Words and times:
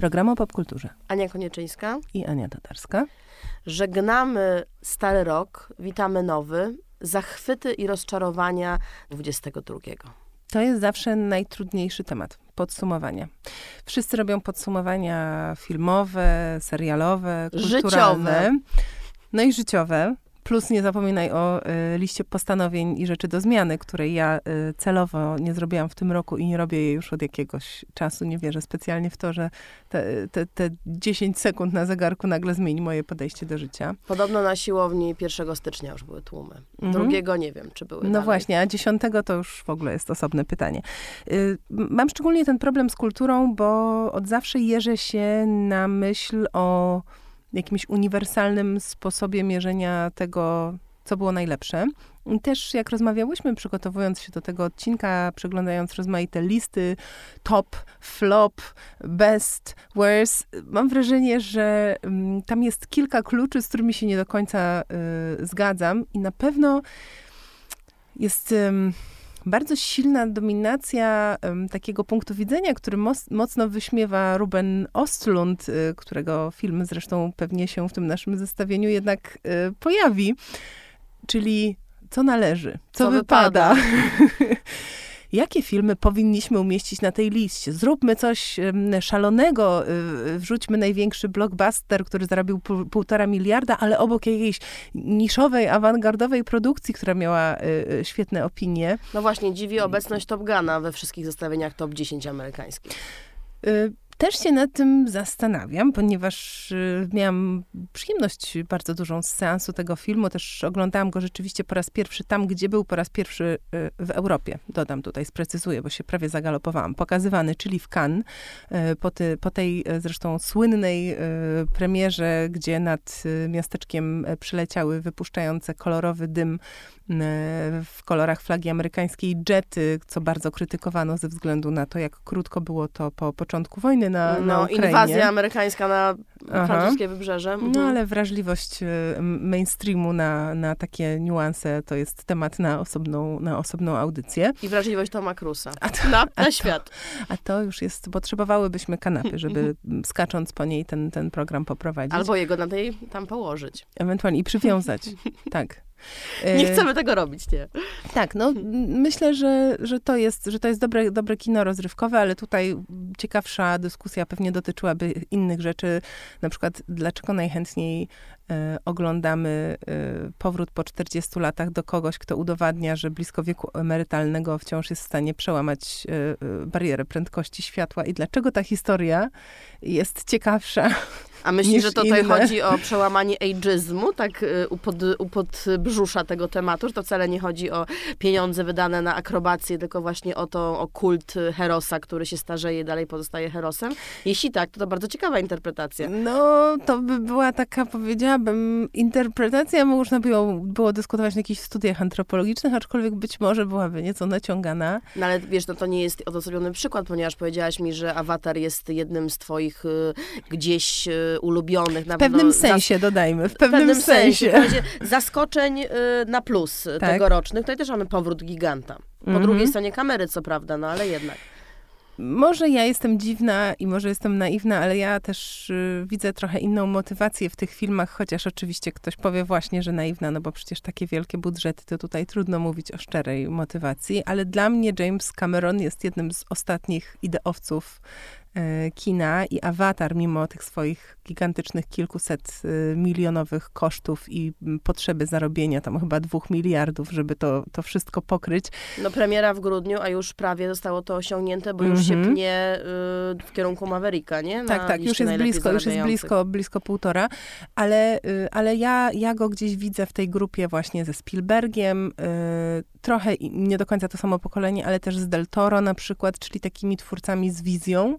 Programu 0.00 0.32
o 0.32 0.36
popkulturze. 0.36 0.88
Ania 1.08 1.28
Konieczyńska. 1.28 1.98
I 2.14 2.26
Ania 2.26 2.48
Tatarska. 2.48 3.06
Żegnamy 3.66 4.62
stary 4.82 5.24
rok, 5.24 5.72
witamy 5.78 6.22
nowy, 6.22 6.76
zachwyty 7.00 7.72
i 7.72 7.86
rozczarowania 7.86 8.78
22. 9.10 9.78
To 10.52 10.60
jest 10.60 10.80
zawsze 10.80 11.16
najtrudniejszy 11.16 12.04
temat 12.04 12.38
podsumowania. 12.54 13.28
Wszyscy 13.84 14.16
robią 14.16 14.40
podsumowania 14.40 15.54
filmowe, 15.58 16.58
serialowe, 16.60 17.50
kulturalne. 17.52 18.40
Życiowe. 18.40 18.58
No 19.32 19.42
i 19.42 19.52
życiowe. 19.52 20.14
Plus 20.50 20.70
nie 20.70 20.82
zapominaj 20.82 21.30
o 21.30 21.60
y, 21.94 21.98
liście 21.98 22.24
postanowień 22.24 22.98
i 22.98 23.06
rzeczy 23.06 23.28
do 23.28 23.40
zmiany, 23.40 23.78
której 23.78 24.14
ja 24.14 24.38
y, 24.38 24.74
celowo 24.76 25.36
nie 25.38 25.54
zrobiłam 25.54 25.88
w 25.88 25.94
tym 25.94 26.12
roku 26.12 26.36
i 26.36 26.46
nie 26.46 26.56
robię 26.56 26.78
jej 26.78 26.94
już 26.94 27.12
od 27.12 27.22
jakiegoś 27.22 27.84
czasu. 27.94 28.24
Nie 28.24 28.38
wierzę 28.38 28.62
specjalnie 28.62 29.10
w 29.10 29.16
to, 29.16 29.32
że 29.32 29.50
te, 29.88 30.28
te, 30.28 30.46
te 30.46 30.70
10 30.86 31.38
sekund 31.38 31.72
na 31.72 31.86
zegarku 31.86 32.26
nagle 32.26 32.54
zmieni 32.54 32.80
moje 32.80 33.04
podejście 33.04 33.46
do 33.46 33.58
życia. 33.58 33.94
Podobno 34.06 34.42
na 34.42 34.56
siłowni 34.56 35.14
1 35.20 35.56
stycznia 35.56 35.92
już 35.92 36.04
były 36.04 36.22
tłumy. 36.22 36.54
Mhm. 36.82 36.92
Drugiego 36.92 37.36
nie 37.36 37.52
wiem, 37.52 37.70
czy 37.74 37.84
były. 37.84 38.04
No 38.04 38.10
dalej. 38.10 38.24
właśnie, 38.24 38.60
a 38.60 38.66
10 38.66 39.02
to 39.24 39.34
już 39.34 39.62
w 39.66 39.70
ogóle 39.70 39.92
jest 39.92 40.10
osobne 40.10 40.44
pytanie. 40.44 40.82
Y, 41.32 41.58
mam 41.70 42.08
szczególnie 42.08 42.44
ten 42.44 42.58
problem 42.58 42.90
z 42.90 42.96
kulturą, 42.96 43.54
bo 43.54 44.12
od 44.12 44.28
zawsze 44.28 44.58
jeżę 44.58 44.96
się 44.96 45.46
na 45.46 45.88
myśl 45.88 46.46
o 46.52 47.02
jakimś 47.52 47.88
uniwersalnym 47.88 48.80
sposobie 48.80 49.42
mierzenia 49.42 50.10
tego, 50.14 50.74
co 51.04 51.16
było 51.16 51.32
najlepsze. 51.32 51.86
I 52.26 52.40
też 52.40 52.74
jak 52.74 52.90
rozmawiałyśmy, 52.90 53.54
przygotowując 53.54 54.20
się 54.20 54.32
do 54.32 54.40
tego 54.40 54.64
odcinka, 54.64 55.32
przeglądając 55.36 55.94
rozmaite 55.94 56.42
listy, 56.42 56.96
top, 57.42 57.76
flop, 58.00 58.60
best, 59.04 59.76
worst, 59.94 60.48
mam 60.64 60.88
wrażenie, 60.88 61.40
że 61.40 61.96
um, 62.02 62.42
tam 62.42 62.62
jest 62.62 62.86
kilka 62.88 63.22
kluczy, 63.22 63.62
z 63.62 63.68
którymi 63.68 63.94
się 63.94 64.06
nie 64.06 64.16
do 64.16 64.26
końca 64.26 64.82
y, 65.40 65.46
zgadzam 65.46 66.04
i 66.14 66.18
na 66.18 66.32
pewno 66.32 66.82
jest... 68.16 68.52
Y, 68.52 68.72
bardzo 69.46 69.76
silna 69.76 70.26
dominacja 70.26 71.36
takiego 71.70 72.04
punktu 72.04 72.34
widzenia, 72.34 72.74
który 72.74 72.96
mocno 73.30 73.68
wyśmiewa 73.68 74.38
Ruben 74.38 74.88
Ostlund, 74.92 75.68
y, 75.68 75.94
którego 75.96 76.50
film 76.50 76.84
zresztą 76.84 77.32
pewnie 77.36 77.68
się 77.68 77.88
w 77.88 77.92
tym 77.92 78.06
naszym 78.06 78.38
zestawieniu 78.38 78.88
jednak 78.88 79.38
y, 79.68 79.72
pojawi. 79.80 80.34
Czyli 81.26 81.76
co 82.10 82.22
należy, 82.22 82.78
co, 82.92 83.04
co 83.04 83.10
wypada. 83.10 83.74
wypada. 83.74 83.82
jakie 85.32 85.62
filmy 85.62 85.96
powinniśmy 85.96 86.60
umieścić 86.60 87.00
na 87.00 87.12
tej 87.12 87.30
liście. 87.30 87.72
Zróbmy 87.72 88.16
coś 88.16 88.56
szalonego, 89.00 89.88
y, 89.88 90.38
wrzućmy 90.38 90.78
największy 90.78 91.28
blockbuster, 91.28 92.04
który 92.04 92.26
zarobił 92.26 92.60
półtora 92.90 93.26
miliarda, 93.26 93.76
ale 93.78 93.98
obok 93.98 94.26
jakiejś 94.26 94.58
niszowej, 94.94 95.68
awangardowej 95.68 96.44
produkcji, 96.44 96.94
która 96.94 97.14
miała 97.14 97.56
y, 97.56 97.64
y, 98.00 98.04
świetne 98.04 98.44
opinie. 98.44 98.98
No 99.14 99.22
właśnie, 99.22 99.54
dziwi 99.54 99.80
obecność 99.80 100.26
Top 100.26 100.40
Guna 100.40 100.80
we 100.80 100.92
wszystkich 100.92 101.26
zestawieniach 101.26 101.74
top 101.74 101.94
10 101.94 102.26
amerykańskich. 102.26 102.92
Też 104.20 104.34
się 104.34 104.52
nad 104.52 104.72
tym 104.72 105.08
zastanawiam, 105.08 105.92
ponieważ 105.92 106.70
y, 106.72 107.08
miałam 107.12 107.64
przyjemność 107.92 108.62
bardzo 108.68 108.94
dużą 108.94 109.22
z 109.22 109.26
seansu 109.26 109.72
tego 109.72 109.96
filmu. 109.96 110.30
Też 110.30 110.64
oglądałam 110.64 111.10
go 111.10 111.20
rzeczywiście 111.20 111.64
po 111.64 111.74
raz 111.74 111.90
pierwszy 111.90 112.24
tam, 112.24 112.46
gdzie 112.46 112.68
był 112.68 112.84
po 112.84 112.96
raz 112.96 113.10
pierwszy 113.10 113.58
y, 113.74 114.06
w 114.06 114.10
Europie. 114.10 114.58
Dodam 114.68 115.02
tutaj, 115.02 115.24
sprecyzuję, 115.24 115.82
bo 115.82 115.88
się 115.88 116.04
prawie 116.04 116.28
zagalopowałam. 116.28 116.94
Pokazywany, 116.94 117.54
czyli 117.54 117.78
w 117.78 117.88
Cannes, 117.88 118.24
y, 118.92 118.96
po, 118.96 119.10
ty, 119.10 119.36
po 119.36 119.50
tej 119.50 119.84
zresztą 119.98 120.38
słynnej 120.38 121.16
premierze, 121.74 122.48
gdzie 122.50 122.80
nad 122.80 123.22
miasteczkiem 123.48 124.26
przyleciały 124.40 125.00
wypuszczające 125.00 125.74
kolorowy 125.74 126.28
dym 126.28 126.58
w 127.84 128.02
kolorach 128.04 128.42
flagi 128.42 128.70
amerykańskiej 128.70 129.36
jety, 129.48 130.00
co 130.06 130.20
bardzo 130.20 130.50
krytykowano 130.50 131.18
ze 131.18 131.28
względu 131.28 131.70
na 131.70 131.86
to, 131.86 131.98
jak 131.98 132.16
krótko 132.24 132.60
było 132.60 132.88
to 132.88 133.10
po 133.10 133.32
początku 133.32 133.80
wojny 133.80 134.10
na, 134.10 134.36
no, 134.40 134.46
na 134.46 134.60
Ukrainie. 134.60 134.86
inwazja 134.86 135.28
amerykańska 135.28 135.88
na 135.88 136.14
Aha. 136.52 136.66
francuskie 136.66 137.08
wybrzeże. 137.08 137.52
Mhm. 137.52 137.72
No 137.72 137.80
ale 137.80 138.06
wrażliwość 138.06 138.82
y, 138.82 138.86
mainstreamu 139.22 140.12
na, 140.12 140.54
na 140.54 140.74
takie 140.74 141.20
niuanse 141.20 141.82
to 141.82 141.94
jest 141.94 142.24
temat 142.24 142.58
na 142.58 142.80
osobną, 142.80 143.40
na 143.40 143.58
osobną 143.58 143.96
audycję. 143.96 144.52
I 144.62 144.68
wrażliwość 144.68 145.12
Toma 145.12 145.34
Cruza 145.34 145.70
na, 146.04 146.10
na 146.10 146.26
a 146.36 146.50
świat. 146.50 146.90
To, 146.90 146.94
a 147.28 147.36
to 147.36 147.62
już 147.62 147.82
jest, 147.82 148.10
potrzebowałybyśmy 148.10 148.98
kanapy, 148.98 149.38
żeby 149.38 149.76
skacząc 150.04 150.52
po 150.52 150.64
niej 150.64 150.84
ten, 150.84 151.10
ten 151.10 151.30
program 151.30 151.64
poprowadzić. 151.64 152.14
Albo 152.14 152.36
jego 152.36 152.56
na 152.56 152.66
tej 152.66 152.92
tam 153.10 153.26
położyć. 153.26 153.86
Ewentualnie 153.96 154.38
i 154.38 154.44
przywiązać, 154.44 155.02
tak. 155.50 155.89
Nie 156.56 156.66
chcemy 156.66 156.94
tego 156.94 157.14
robić, 157.14 157.50
nie? 157.52 157.68
Tak, 158.14 158.34
no 158.34 158.52
myślę, 158.88 159.34
że, 159.34 159.76
że 159.80 160.00
to 160.00 160.16
jest, 160.16 160.46
że 160.46 160.58
to 160.58 160.68
jest 160.68 160.80
dobre, 160.80 161.10
dobre 161.10 161.36
kino 161.36 161.64
rozrywkowe, 161.64 162.18
ale 162.18 162.36
tutaj 162.36 162.76
ciekawsza 163.18 163.78
dyskusja 163.78 164.26
pewnie 164.26 164.52
dotyczyłaby 164.52 165.14
innych 165.30 165.60
rzeczy, 165.60 166.00
na 166.42 166.50
przykład 166.50 166.82
dlaczego 166.88 167.32
najchętniej 167.32 168.08
e, 168.50 168.78
oglądamy 168.84 169.76
e, 169.86 169.94
powrót 170.38 170.70
po 170.70 170.84
40 170.84 171.40
latach 171.40 171.70
do 171.70 171.82
kogoś, 171.82 172.18
kto 172.18 172.36
udowadnia, 172.36 172.96
że 172.96 173.10
blisko 173.10 173.42
wieku 173.42 173.70
emerytalnego 173.74 174.58
wciąż 174.58 174.90
jest 174.90 175.02
w 175.02 175.06
stanie 175.06 175.34
przełamać 175.34 176.06
e, 176.42 176.66
barierę 176.66 177.04
prędkości 177.04 177.62
światła 177.62 178.04
i 178.04 178.14
dlaczego 178.14 178.52
ta 178.52 178.62
historia 178.62 179.30
jest 179.82 180.30
ciekawsza 180.30 180.90
a 181.44 181.52
myślisz, 181.52 181.82
że 181.82 181.92
to 181.92 182.02
tutaj 182.02 182.24
chodzi 182.24 182.62
o 182.62 182.78
przełamanie 182.78 183.36
ageizmu, 183.42 184.12
tak 184.12 184.42
y, 184.42 184.68
u, 184.68 184.76
pod, 184.76 184.96
u 185.18 185.28
podbrzusza 185.28 186.24
tego 186.24 186.48
tematu, 186.48 186.88
że 186.88 186.94
to 186.94 187.02
wcale 187.02 187.28
nie 187.28 187.40
chodzi 187.40 187.70
o 187.70 187.86
pieniądze 188.18 188.64
wydane 188.64 189.02
na 189.02 189.14
akrobację, 189.14 189.78
tylko 189.78 190.00
właśnie 190.00 190.34
o 190.34 190.46
to, 190.46 190.80
o 190.80 190.88
kult 190.88 191.34
Herosa, 191.54 192.00
który 192.00 192.26
się 192.26 192.36
starzeje 192.36 192.80
i 192.80 192.84
dalej 192.84 193.06
pozostaje 193.06 193.50
Herosem? 193.50 193.94
Jeśli 194.24 194.50
tak, 194.50 194.70
to 194.70 194.80
to 194.80 194.86
bardzo 194.86 195.08
ciekawa 195.08 195.38
interpretacja. 195.38 196.08
No, 196.08 196.76
to 196.86 196.98
by 196.98 197.18
była 197.18 197.52
taka, 197.52 197.86
powiedziałabym, 197.86 198.88
interpretacja, 198.94 199.84
można 199.84 200.20
było, 200.20 200.52
było 200.54 200.92
dyskutować 200.92 201.34
na 201.34 201.38
jakichś 201.38 201.60
studiach 201.60 202.02
antropologicznych, 202.02 202.74
aczkolwiek 202.74 203.14
być 203.14 203.40
może 203.40 203.66
byłaby 203.66 204.02
nieco 204.02 204.26
naciągana. 204.26 205.00
No 205.16 205.26
ale 205.26 205.40
wiesz, 205.40 205.66
no 205.66 205.74
to 205.74 205.86
nie 205.86 206.02
jest 206.02 206.22
odosobniony 206.26 206.72
przykład, 206.72 207.06
ponieważ 207.06 207.36
powiedziałaś 207.36 207.80
mi, 207.80 207.92
że 207.92 208.14
Awatar 208.14 208.56
jest 208.56 208.88
jednym 208.88 209.30
z 209.30 209.38
twoich 209.38 209.84
y, 209.84 210.14
gdzieś 210.50 211.08
y, 211.08 211.29
ulubionych. 211.38 212.06
Na 212.06 212.16
w 212.16 212.18
pewnym 212.18 212.52
sensie, 212.52 212.98
dodajmy, 212.98 213.48
w 213.48 213.54
pewnym, 213.54 213.80
w 213.80 213.80
pewnym 213.80 214.02
sensie. 214.02 214.52
sensie. 214.52 214.82
Zaskoczeń 215.02 215.80
y, 215.80 215.88
na 216.26 216.40
plus 216.40 216.88
tak. 217.00 217.10
tegorocznych. 217.10 217.62
Tutaj 217.62 217.76
też 217.76 217.88
mamy 217.88 218.06
powrót 218.06 218.44
giganta. 218.44 218.98
Po 219.24 219.30
mm 219.30 219.42
-hmm. 219.42 219.46
drugiej 219.46 219.68
stronie 219.68 219.92
kamery, 219.92 220.28
co 220.28 220.42
prawda, 220.42 220.76
no 220.76 220.88
ale 220.88 221.08
jednak. 221.08 221.36
Może 222.22 222.68
ja 222.68 222.84
jestem 222.84 223.18
dziwna 223.18 223.74
i 223.78 223.86
może 223.86 224.08
jestem 224.08 224.38
naiwna, 224.38 224.78
ale 224.78 224.96
ja 224.96 225.20
też 225.20 225.70
y, 225.70 226.04
widzę 226.08 226.32
trochę 226.32 226.58
inną 226.58 226.86
motywację 226.86 227.50
w 227.50 227.56
tych 227.56 227.70
filmach, 227.70 228.10
chociaż 228.10 228.46
oczywiście 228.46 228.92
ktoś 228.92 229.16
powie 229.16 229.44
właśnie, 229.44 229.82
że 229.82 229.92
naiwna, 229.92 230.30
no 230.30 230.40
bo 230.40 230.52
przecież 230.52 230.80
takie 230.80 231.06
wielkie 231.06 231.38
budżety, 231.38 231.84
to 231.86 231.98
tutaj 231.98 232.26
trudno 232.26 232.58
mówić 232.58 232.92
o 232.92 232.98
szczerej 232.98 233.48
motywacji, 233.48 234.24
ale 234.24 234.44
dla 234.44 234.70
mnie 234.70 234.92
James 234.98 235.32
Cameron 235.32 235.80
jest 235.80 236.04
jednym 236.04 236.32
z 236.32 236.44
ostatnich 236.50 237.16
ideowców 237.22 238.00
kina 238.94 239.44
i 239.46 239.60
Avatar, 239.60 240.16
mimo 240.16 240.46
tych 240.46 240.64
swoich 240.64 241.16
gigantycznych 241.28 241.88
kilkuset 241.88 242.62
e, 242.64 242.96
milionowych 242.96 243.70
kosztów 243.72 244.24
i 244.28 244.52
potrzeby 244.82 245.26
zarobienia 245.26 245.80
tam 245.80 246.00
chyba 246.00 246.20
dwóch 246.20 246.50
miliardów, 246.50 247.10
żeby 247.10 247.36
to, 247.36 247.64
to 247.72 247.82
wszystko 247.82 248.22
pokryć. 248.22 248.64
No 249.02 249.10
premiera 249.10 249.54
w 249.54 249.60
grudniu, 249.60 249.98
a 250.00 250.08
już 250.08 250.34
prawie 250.34 250.68
zostało 250.68 251.02
to 251.02 251.16
osiągnięte, 251.16 251.74
bo 251.74 251.84
mm 251.84 251.96
-hmm. 251.96 251.98
już 251.98 252.08
się 252.08 252.14
mhm. 252.14 252.34
pnie 252.34 252.78
y, 252.78 252.82
w 253.46 253.52
kierunku 253.52 253.86
Mavericka, 253.86 254.40
nie? 254.40 254.62
Na 254.62 254.68
tak, 254.68 254.88
tak, 254.88 255.02
już 255.02 255.20
jest 255.20 255.36
blisko, 255.36 255.72
już 255.72 255.86
jest 255.86 256.02
blisko, 256.02 256.44
blisko 256.44 256.80
półtora, 256.80 257.28
ale, 257.74 258.18
y, 258.18 258.48
ale 258.50 258.76
ja, 258.76 259.10
ja 259.12 259.34
go 259.34 259.48
gdzieś 259.48 259.76
widzę 259.76 260.06
w 260.06 260.12
tej 260.12 260.28
grupie 260.28 260.68
właśnie 260.68 261.04
ze 261.04 261.12
Spielbergiem, 261.12 262.06
y, 262.06 262.84
trochę 263.00 263.34
nie 263.40 263.78
do 263.78 263.86
końca 263.86 264.08
to 264.08 264.18
samo 264.18 264.38
pokolenie, 264.38 264.86
ale 264.86 265.00
też 265.00 265.18
z 265.18 265.28
Del 265.28 265.46
Toro 265.46 265.80
na 265.80 265.94
przykład, 265.94 266.38
czyli 266.38 266.60
takimi 266.60 266.96
twórcami 266.96 267.50
z 267.50 267.62
wizją, 267.62 268.18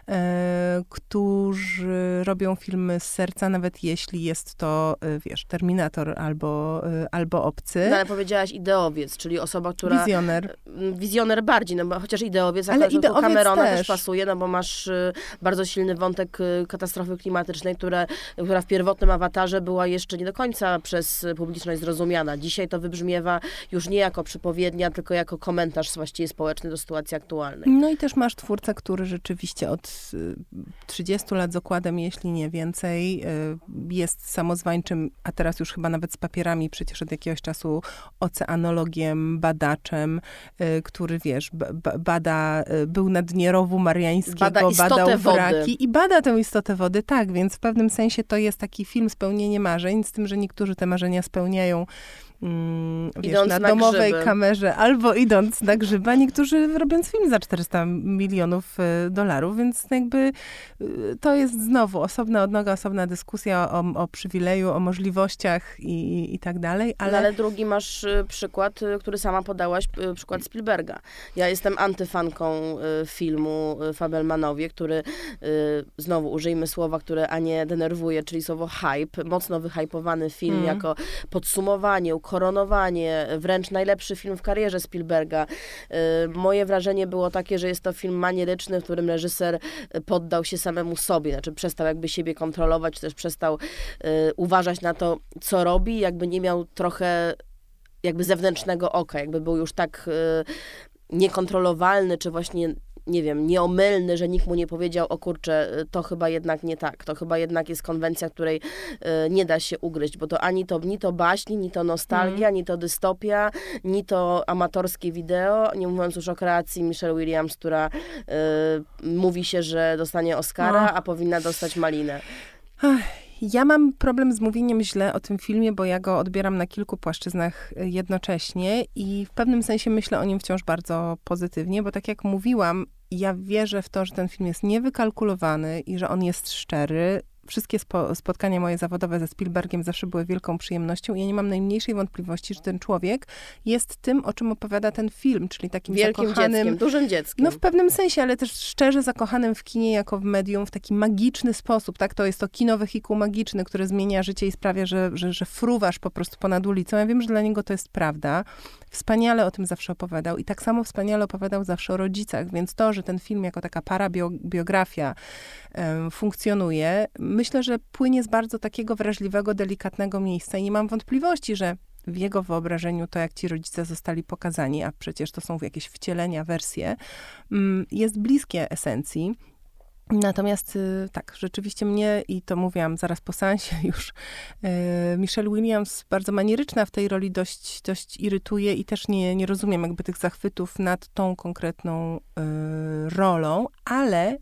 którzy 0.89 2.23
robią 2.23 2.55
filmy 2.55 2.99
z 2.99 3.03
serca, 3.03 3.49
nawet 3.49 3.83
jeśli 3.83 4.23
jest 4.23 4.55
to, 4.55 4.95
e, 5.01 5.19
wiesz, 5.19 5.45
Terminator 5.45 6.19
albo, 6.19 6.81
e, 6.87 7.07
albo 7.11 7.43
Obcy. 7.43 7.87
No 7.89 7.95
ale 7.95 8.05
powiedziałaś 8.05 8.51
ideowiec, 8.51 9.17
czyli 9.17 9.39
osoba, 9.39 9.73
która... 9.73 10.05
Wizjoner. 10.05 10.57
Wizjoner 10.93 11.43
bardziej, 11.43 11.77
no 11.77 11.85
bo 11.85 11.99
chociaż 11.99 12.21
ideowiec, 12.21 12.69
ale 12.69 12.87
ideowiec 12.87 13.21
Camerona 13.21 13.63
też. 13.63 13.77
też 13.77 13.87
pasuje, 13.87 14.25
no 14.25 14.35
bo 14.35 14.47
masz 14.47 14.87
y, 14.87 15.13
bardzo 15.41 15.65
silny 15.65 15.95
wątek 15.95 16.39
y, 16.41 16.65
katastrofy 16.67 17.17
klimatycznej, 17.17 17.75
która, 17.75 18.05
która 18.43 18.61
w 18.61 18.65
pierwotnym 18.65 19.09
awatarze 19.09 19.61
była 19.61 19.87
jeszcze 19.87 20.17
nie 20.17 20.25
do 20.25 20.33
końca 20.33 20.79
przez 20.79 21.25
publiczność 21.37 21.81
zrozumiana. 21.81 22.37
Dzisiaj 22.37 22.67
to 22.67 22.79
wybrzmiewa 22.79 23.39
już 23.71 23.89
nie 23.89 23.97
jako 23.97 24.23
przypowiednia, 24.23 24.91
tylko 24.91 25.13
jako 25.13 25.37
komentarz 25.37 25.93
właściwie 25.93 26.27
społeczny 26.27 26.69
do 26.69 26.77
sytuacji 26.77 27.17
aktualnej. 27.17 27.69
No 27.69 27.89
i 27.89 27.97
też 27.97 28.15
masz 28.15 28.35
twórcę, 28.35 28.73
który 28.73 29.05
rzeczywiście 29.05 29.41
rzeczywiście 29.41 29.69
od 30.13 30.87
30 30.87 31.35
lat 31.35 31.53
z 31.53 31.55
okładem, 31.55 31.99
jeśli 31.99 32.31
nie 32.31 32.49
więcej, 32.49 33.23
jest 33.89 34.31
samozwańczym, 34.31 35.11
a 35.23 35.31
teraz 35.31 35.59
już 35.59 35.73
chyba 35.73 35.89
nawet 35.89 36.13
z 36.13 36.17
papierami, 36.17 36.69
przecież 36.69 37.01
od 37.01 37.11
jakiegoś 37.11 37.41
czasu 37.41 37.81
oceanologiem, 38.19 39.39
badaczem, 39.39 40.21
który 40.83 41.19
wiesz, 41.19 41.51
bada, 41.99 42.63
był 42.87 43.09
na 43.09 43.21
dnie 43.21 43.51
rowu 43.51 43.79
mariańskiego, 43.79 44.39
bada 44.39 44.71
badał 44.77 45.17
wraki 45.17 45.59
wody. 45.59 45.71
i 45.71 45.87
bada 45.87 46.21
tę 46.21 46.39
istotę 46.39 46.75
wody, 46.75 47.03
tak, 47.03 47.31
więc 47.31 47.55
w 47.55 47.59
pewnym 47.59 47.89
sensie 47.89 48.23
to 48.23 48.37
jest 48.37 48.57
taki 48.57 48.85
film 48.85 49.09
spełnienie 49.09 49.59
marzeń, 49.59 50.03
z 50.03 50.11
tym, 50.11 50.27
że 50.27 50.37
niektórzy 50.37 50.75
te 50.75 50.85
marzenia 50.85 51.21
spełniają 51.21 51.85
mm, 52.41 53.11
wiesz, 53.19 53.47
na, 53.47 53.59
na 53.59 53.67
domowej 53.67 54.11
grzyby. 54.11 54.25
kamerze, 54.25 54.75
albo 54.75 55.13
idąc 55.13 55.61
na 55.61 55.77
grzyba, 55.77 56.15
niektórzy 56.15 56.77
robiąc 56.77 57.11
film 57.11 57.29
za 57.29 57.39
400 57.39 57.85
milionów 57.85 58.77
y, 58.79 59.09
dolarów, 59.09 59.57
więc 59.57 59.85
jakby 59.91 60.31
y, 60.81 61.17
to 61.21 61.35
jest 61.35 61.63
znowu 61.65 62.01
osobna 62.01 62.43
odnoga, 62.43 62.73
osobna 62.73 63.07
dyskusja 63.07 63.71
o, 63.71 63.83
o 63.95 64.07
przywileju, 64.07 64.71
o 64.71 64.79
możliwościach 64.79 65.79
i, 65.79 66.35
i 66.35 66.39
tak 66.39 66.59
dalej, 66.59 66.95
ale... 66.97 67.11
No, 67.11 67.17
ale 67.17 67.33
drugi 67.33 67.65
masz 67.65 68.03
y, 68.03 68.25
przykład, 68.27 68.79
który 68.99 69.17
sama 69.17 69.43
podałaś, 69.43 69.85
przykład 70.15 70.43
Spielberga. 70.43 70.99
Ja 71.35 71.47
jestem 71.47 71.75
antyfanką 71.77 72.77
filmu 73.05 73.77
Fabelmanowie, 73.93 74.69
który 74.69 75.03
znowu 75.97 76.31
użyjmy 76.31 76.67
słowa, 76.67 76.99
które 76.99 77.27
Anię 77.27 77.65
denerwuje, 77.65 78.23
czyli 78.23 78.43
słowo 78.43 78.67
hype, 78.67 79.23
mocno 79.23 79.59
wyhypowany 79.59 80.29
film 80.29 80.55
mm. 80.55 80.65
jako 80.65 80.95
podsumowanie, 81.29 82.15
koronowanie, 82.31 83.27
wręcz 83.37 83.71
najlepszy 83.71 84.15
film 84.15 84.37
w 84.37 84.41
karierze 84.41 84.79
Spielberga. 84.79 85.45
Y, 85.45 86.27
moje 86.29 86.65
wrażenie 86.65 87.07
było 87.07 87.31
takie, 87.31 87.59
że 87.59 87.67
jest 87.67 87.81
to 87.81 87.93
film 87.93 88.15
manieryczny, 88.15 88.81
w 88.81 88.83
którym 88.83 89.07
reżyser 89.07 89.59
poddał 90.05 90.43
się 90.43 90.57
samemu 90.57 90.95
sobie, 90.95 91.31
znaczy 91.31 91.51
przestał 91.51 91.87
jakby 91.87 92.09
siebie 92.09 92.35
kontrolować, 92.35 92.99
też 92.99 93.13
przestał 93.13 93.55
y, 93.55 94.33
uważać 94.35 94.81
na 94.81 94.93
to, 94.93 95.17
co 95.41 95.63
robi, 95.63 95.99
jakby 95.99 96.27
nie 96.27 96.41
miał 96.41 96.65
trochę 96.65 97.33
jakby 98.03 98.23
zewnętrznego 98.23 98.91
oka, 98.91 99.19
jakby 99.19 99.41
był 99.41 99.57
już 99.57 99.73
tak 99.73 100.07
y, 100.07 101.15
niekontrolowalny, 101.15 102.17
czy 102.17 102.31
właśnie 102.31 102.75
nie 103.07 103.23
wiem, 103.23 103.47
nieomylny, 103.47 104.17
że 104.17 104.29
nikt 104.29 104.47
mu 104.47 104.55
nie 104.55 104.67
powiedział, 104.67 105.07
o 105.09 105.17
kurczę, 105.17 105.85
to 105.91 106.03
chyba 106.03 106.29
jednak 106.29 106.63
nie 106.63 106.77
tak, 106.77 107.03
to 107.03 107.15
chyba 107.15 107.37
jednak 107.37 107.69
jest 107.69 107.83
konwencja, 107.83 108.29
której 108.29 108.61
y, 109.25 109.29
nie 109.29 109.45
da 109.45 109.59
się 109.59 109.79
ugryźć, 109.79 110.17
bo 110.17 110.27
to 110.27 110.41
ani 110.41 110.65
to, 110.65 110.79
ni 110.79 110.99
to 110.99 111.11
baśni, 111.11 111.57
ni 111.57 111.71
to 111.71 111.83
nostalgia, 111.83 112.47
mm. 112.47 112.55
ni 112.55 112.65
to 112.65 112.77
dystopia, 112.77 113.51
ni 113.83 114.05
to 114.05 114.43
amatorskie 114.47 115.11
wideo, 115.11 115.71
nie 115.75 115.87
mówiąc 115.87 116.15
już 116.15 116.27
o 116.27 116.35
kreacji 116.35 116.83
Michelle 116.83 117.15
Williams, 117.15 117.57
która 117.57 117.89
y, 117.89 119.07
mówi 119.07 119.45
się, 119.45 119.63
że 119.63 119.95
dostanie 119.97 120.37
Oscara, 120.37 120.81
no. 120.81 120.93
a 120.93 121.01
powinna 121.01 121.41
dostać 121.41 121.75
malinę. 121.75 122.21
Ja 123.41 123.65
mam 123.65 123.93
problem 123.93 124.33
z 124.33 124.41
mówieniem 124.41 124.81
źle 124.81 125.13
o 125.13 125.19
tym 125.19 125.37
filmie, 125.37 125.71
bo 125.71 125.85
ja 125.85 125.99
go 125.99 126.17
odbieram 126.17 126.57
na 126.57 126.67
kilku 126.67 126.97
płaszczyznach 126.97 127.71
y, 127.71 127.89
jednocześnie 127.89 128.83
i 128.95 129.25
w 129.25 129.29
pewnym 129.29 129.63
sensie 129.63 129.89
myślę 129.89 130.19
o 130.19 130.25
nim 130.25 130.39
wciąż 130.39 130.63
bardzo 130.63 131.17
pozytywnie, 131.23 131.83
bo 131.83 131.91
tak 131.91 132.07
jak 132.07 132.23
mówiłam, 132.23 132.85
ja 133.11 133.33
wierzę 133.33 133.81
w 133.81 133.89
to, 133.89 134.05
że 134.05 134.15
ten 134.15 134.29
film 134.29 134.47
jest 134.47 134.63
niewykalkulowany 134.63 135.79
i 135.79 135.97
że 135.97 136.09
on 136.09 136.23
jest 136.23 136.51
szczery 136.51 137.21
wszystkie 137.47 137.79
spo, 137.79 138.15
spotkania 138.15 138.59
moje 138.59 138.77
zawodowe 138.77 139.19
ze 139.19 139.27
Spielbergiem 139.27 139.83
zawsze 139.83 140.07
były 140.07 140.25
wielką 140.25 140.57
przyjemnością 140.57 141.13
i 141.13 141.19
ja 141.19 141.25
nie 141.25 141.33
mam 141.33 141.49
najmniejszej 141.49 141.95
wątpliwości, 141.95 142.53
że 142.53 142.61
ten 142.61 142.79
człowiek 142.79 143.27
jest 143.65 143.95
tym, 143.95 144.25
o 144.25 144.33
czym 144.33 144.51
opowiada 144.51 144.91
ten 144.91 145.09
film, 145.09 145.47
czyli 145.49 145.69
takim 145.69 145.95
Wielkim 145.95 146.27
zakochanym... 146.27 146.57
dzieckiem, 146.57 146.77
dużym 146.77 147.09
dzieckiem. 147.09 147.45
No 147.45 147.51
w 147.51 147.59
pewnym 147.59 147.91
sensie, 147.91 148.21
ale 148.21 148.37
też 148.37 148.51
szczerze 148.51 149.03
zakochanym 149.03 149.55
w 149.55 149.63
kinie 149.63 149.91
jako 149.91 150.19
w 150.19 150.23
medium 150.23 150.65
w 150.65 150.71
taki 150.71 150.93
magiczny 150.93 151.53
sposób, 151.53 151.97
tak? 151.97 152.13
To 152.13 152.25
jest 152.25 152.39
to 152.39 152.47
kino 152.47 152.77
wehikuł 152.77 153.15
magiczny, 153.15 153.63
który 153.63 153.87
zmienia 153.87 154.23
życie 154.23 154.47
i 154.47 154.51
sprawia, 154.51 154.85
że, 154.85 155.11
że, 155.13 155.33
że 155.33 155.45
fruwasz 155.45 155.99
po 155.99 156.11
prostu 156.11 156.37
ponad 156.39 156.67
ulicą. 156.67 156.97
Ja 156.97 157.05
wiem, 157.05 157.21
że 157.21 157.27
dla 157.27 157.41
niego 157.41 157.63
to 157.63 157.73
jest 157.73 157.89
prawda. 157.89 158.43
Wspaniale 158.91 159.45
o 159.45 159.51
tym 159.51 159.65
zawsze 159.65 159.93
opowiadał 159.93 160.37
i 160.37 160.45
tak 160.45 160.61
samo 160.61 160.83
wspaniale 160.83 161.23
opowiadał 161.23 161.63
zawsze 161.63 161.93
o 161.93 161.97
rodzicach, 161.97 162.51
więc 162.51 162.73
to, 162.73 162.93
że 162.93 163.03
ten 163.03 163.19
film 163.19 163.43
jako 163.43 163.61
taka 163.61 163.81
parabiografia 163.81 165.15
um, 165.75 166.11
funkcjonuje, 166.11 167.07
myślę, 167.19 167.63
że 167.63 167.79
płynie 167.91 168.23
z 168.23 168.27
bardzo 168.27 168.59
takiego 168.59 168.95
wrażliwego, 168.95 169.53
delikatnego 169.53 170.19
miejsca 170.19 170.57
i 170.57 170.63
nie 170.63 170.71
mam 170.71 170.87
wątpliwości, 170.87 171.55
że 171.55 171.77
w 172.07 172.17
jego 172.17 172.43
wyobrażeniu 172.43 173.07
to, 173.07 173.19
jak 173.19 173.33
ci 173.33 173.47
rodzice 173.47 173.85
zostali 173.85 174.23
pokazani, 174.23 174.83
a 174.83 174.91
przecież 174.99 175.31
to 175.31 175.41
są 175.41 175.57
jakieś 175.61 175.85
wcielenia, 175.87 176.43
wersje, 176.43 176.95
mm, 177.51 177.85
jest 177.91 178.19
bliskie 178.19 178.71
esencji. 178.71 179.35
Natomiast 180.11 180.75
y, 180.75 181.09
tak, 181.11 181.33
rzeczywiście 181.39 181.85
mnie, 181.85 182.23
i 182.27 182.41
to 182.41 182.55
mówiłam 182.55 182.97
zaraz 182.97 183.21
po 183.21 183.33
sensie 183.33 183.75
już, 183.87 184.09
y, 184.09 185.17
Michelle 185.17 185.49
Williams, 185.49 186.05
bardzo 186.09 186.31
manieryczna 186.31 186.85
w 186.85 186.91
tej 186.91 187.07
roli, 187.07 187.31
dość, 187.31 187.81
dość 187.81 188.17
irytuje 188.17 188.73
i 188.73 188.85
też 188.85 189.07
nie, 189.07 189.35
nie 189.35 189.45
rozumiem 189.45 189.83
jakby 189.83 190.03
tych 190.03 190.17
zachwytów 190.17 190.79
nad 190.79 191.07
tą 191.07 191.35
konkretną 191.35 192.17
y, 192.17 192.21
rolą, 193.09 193.67
ale 193.85 194.37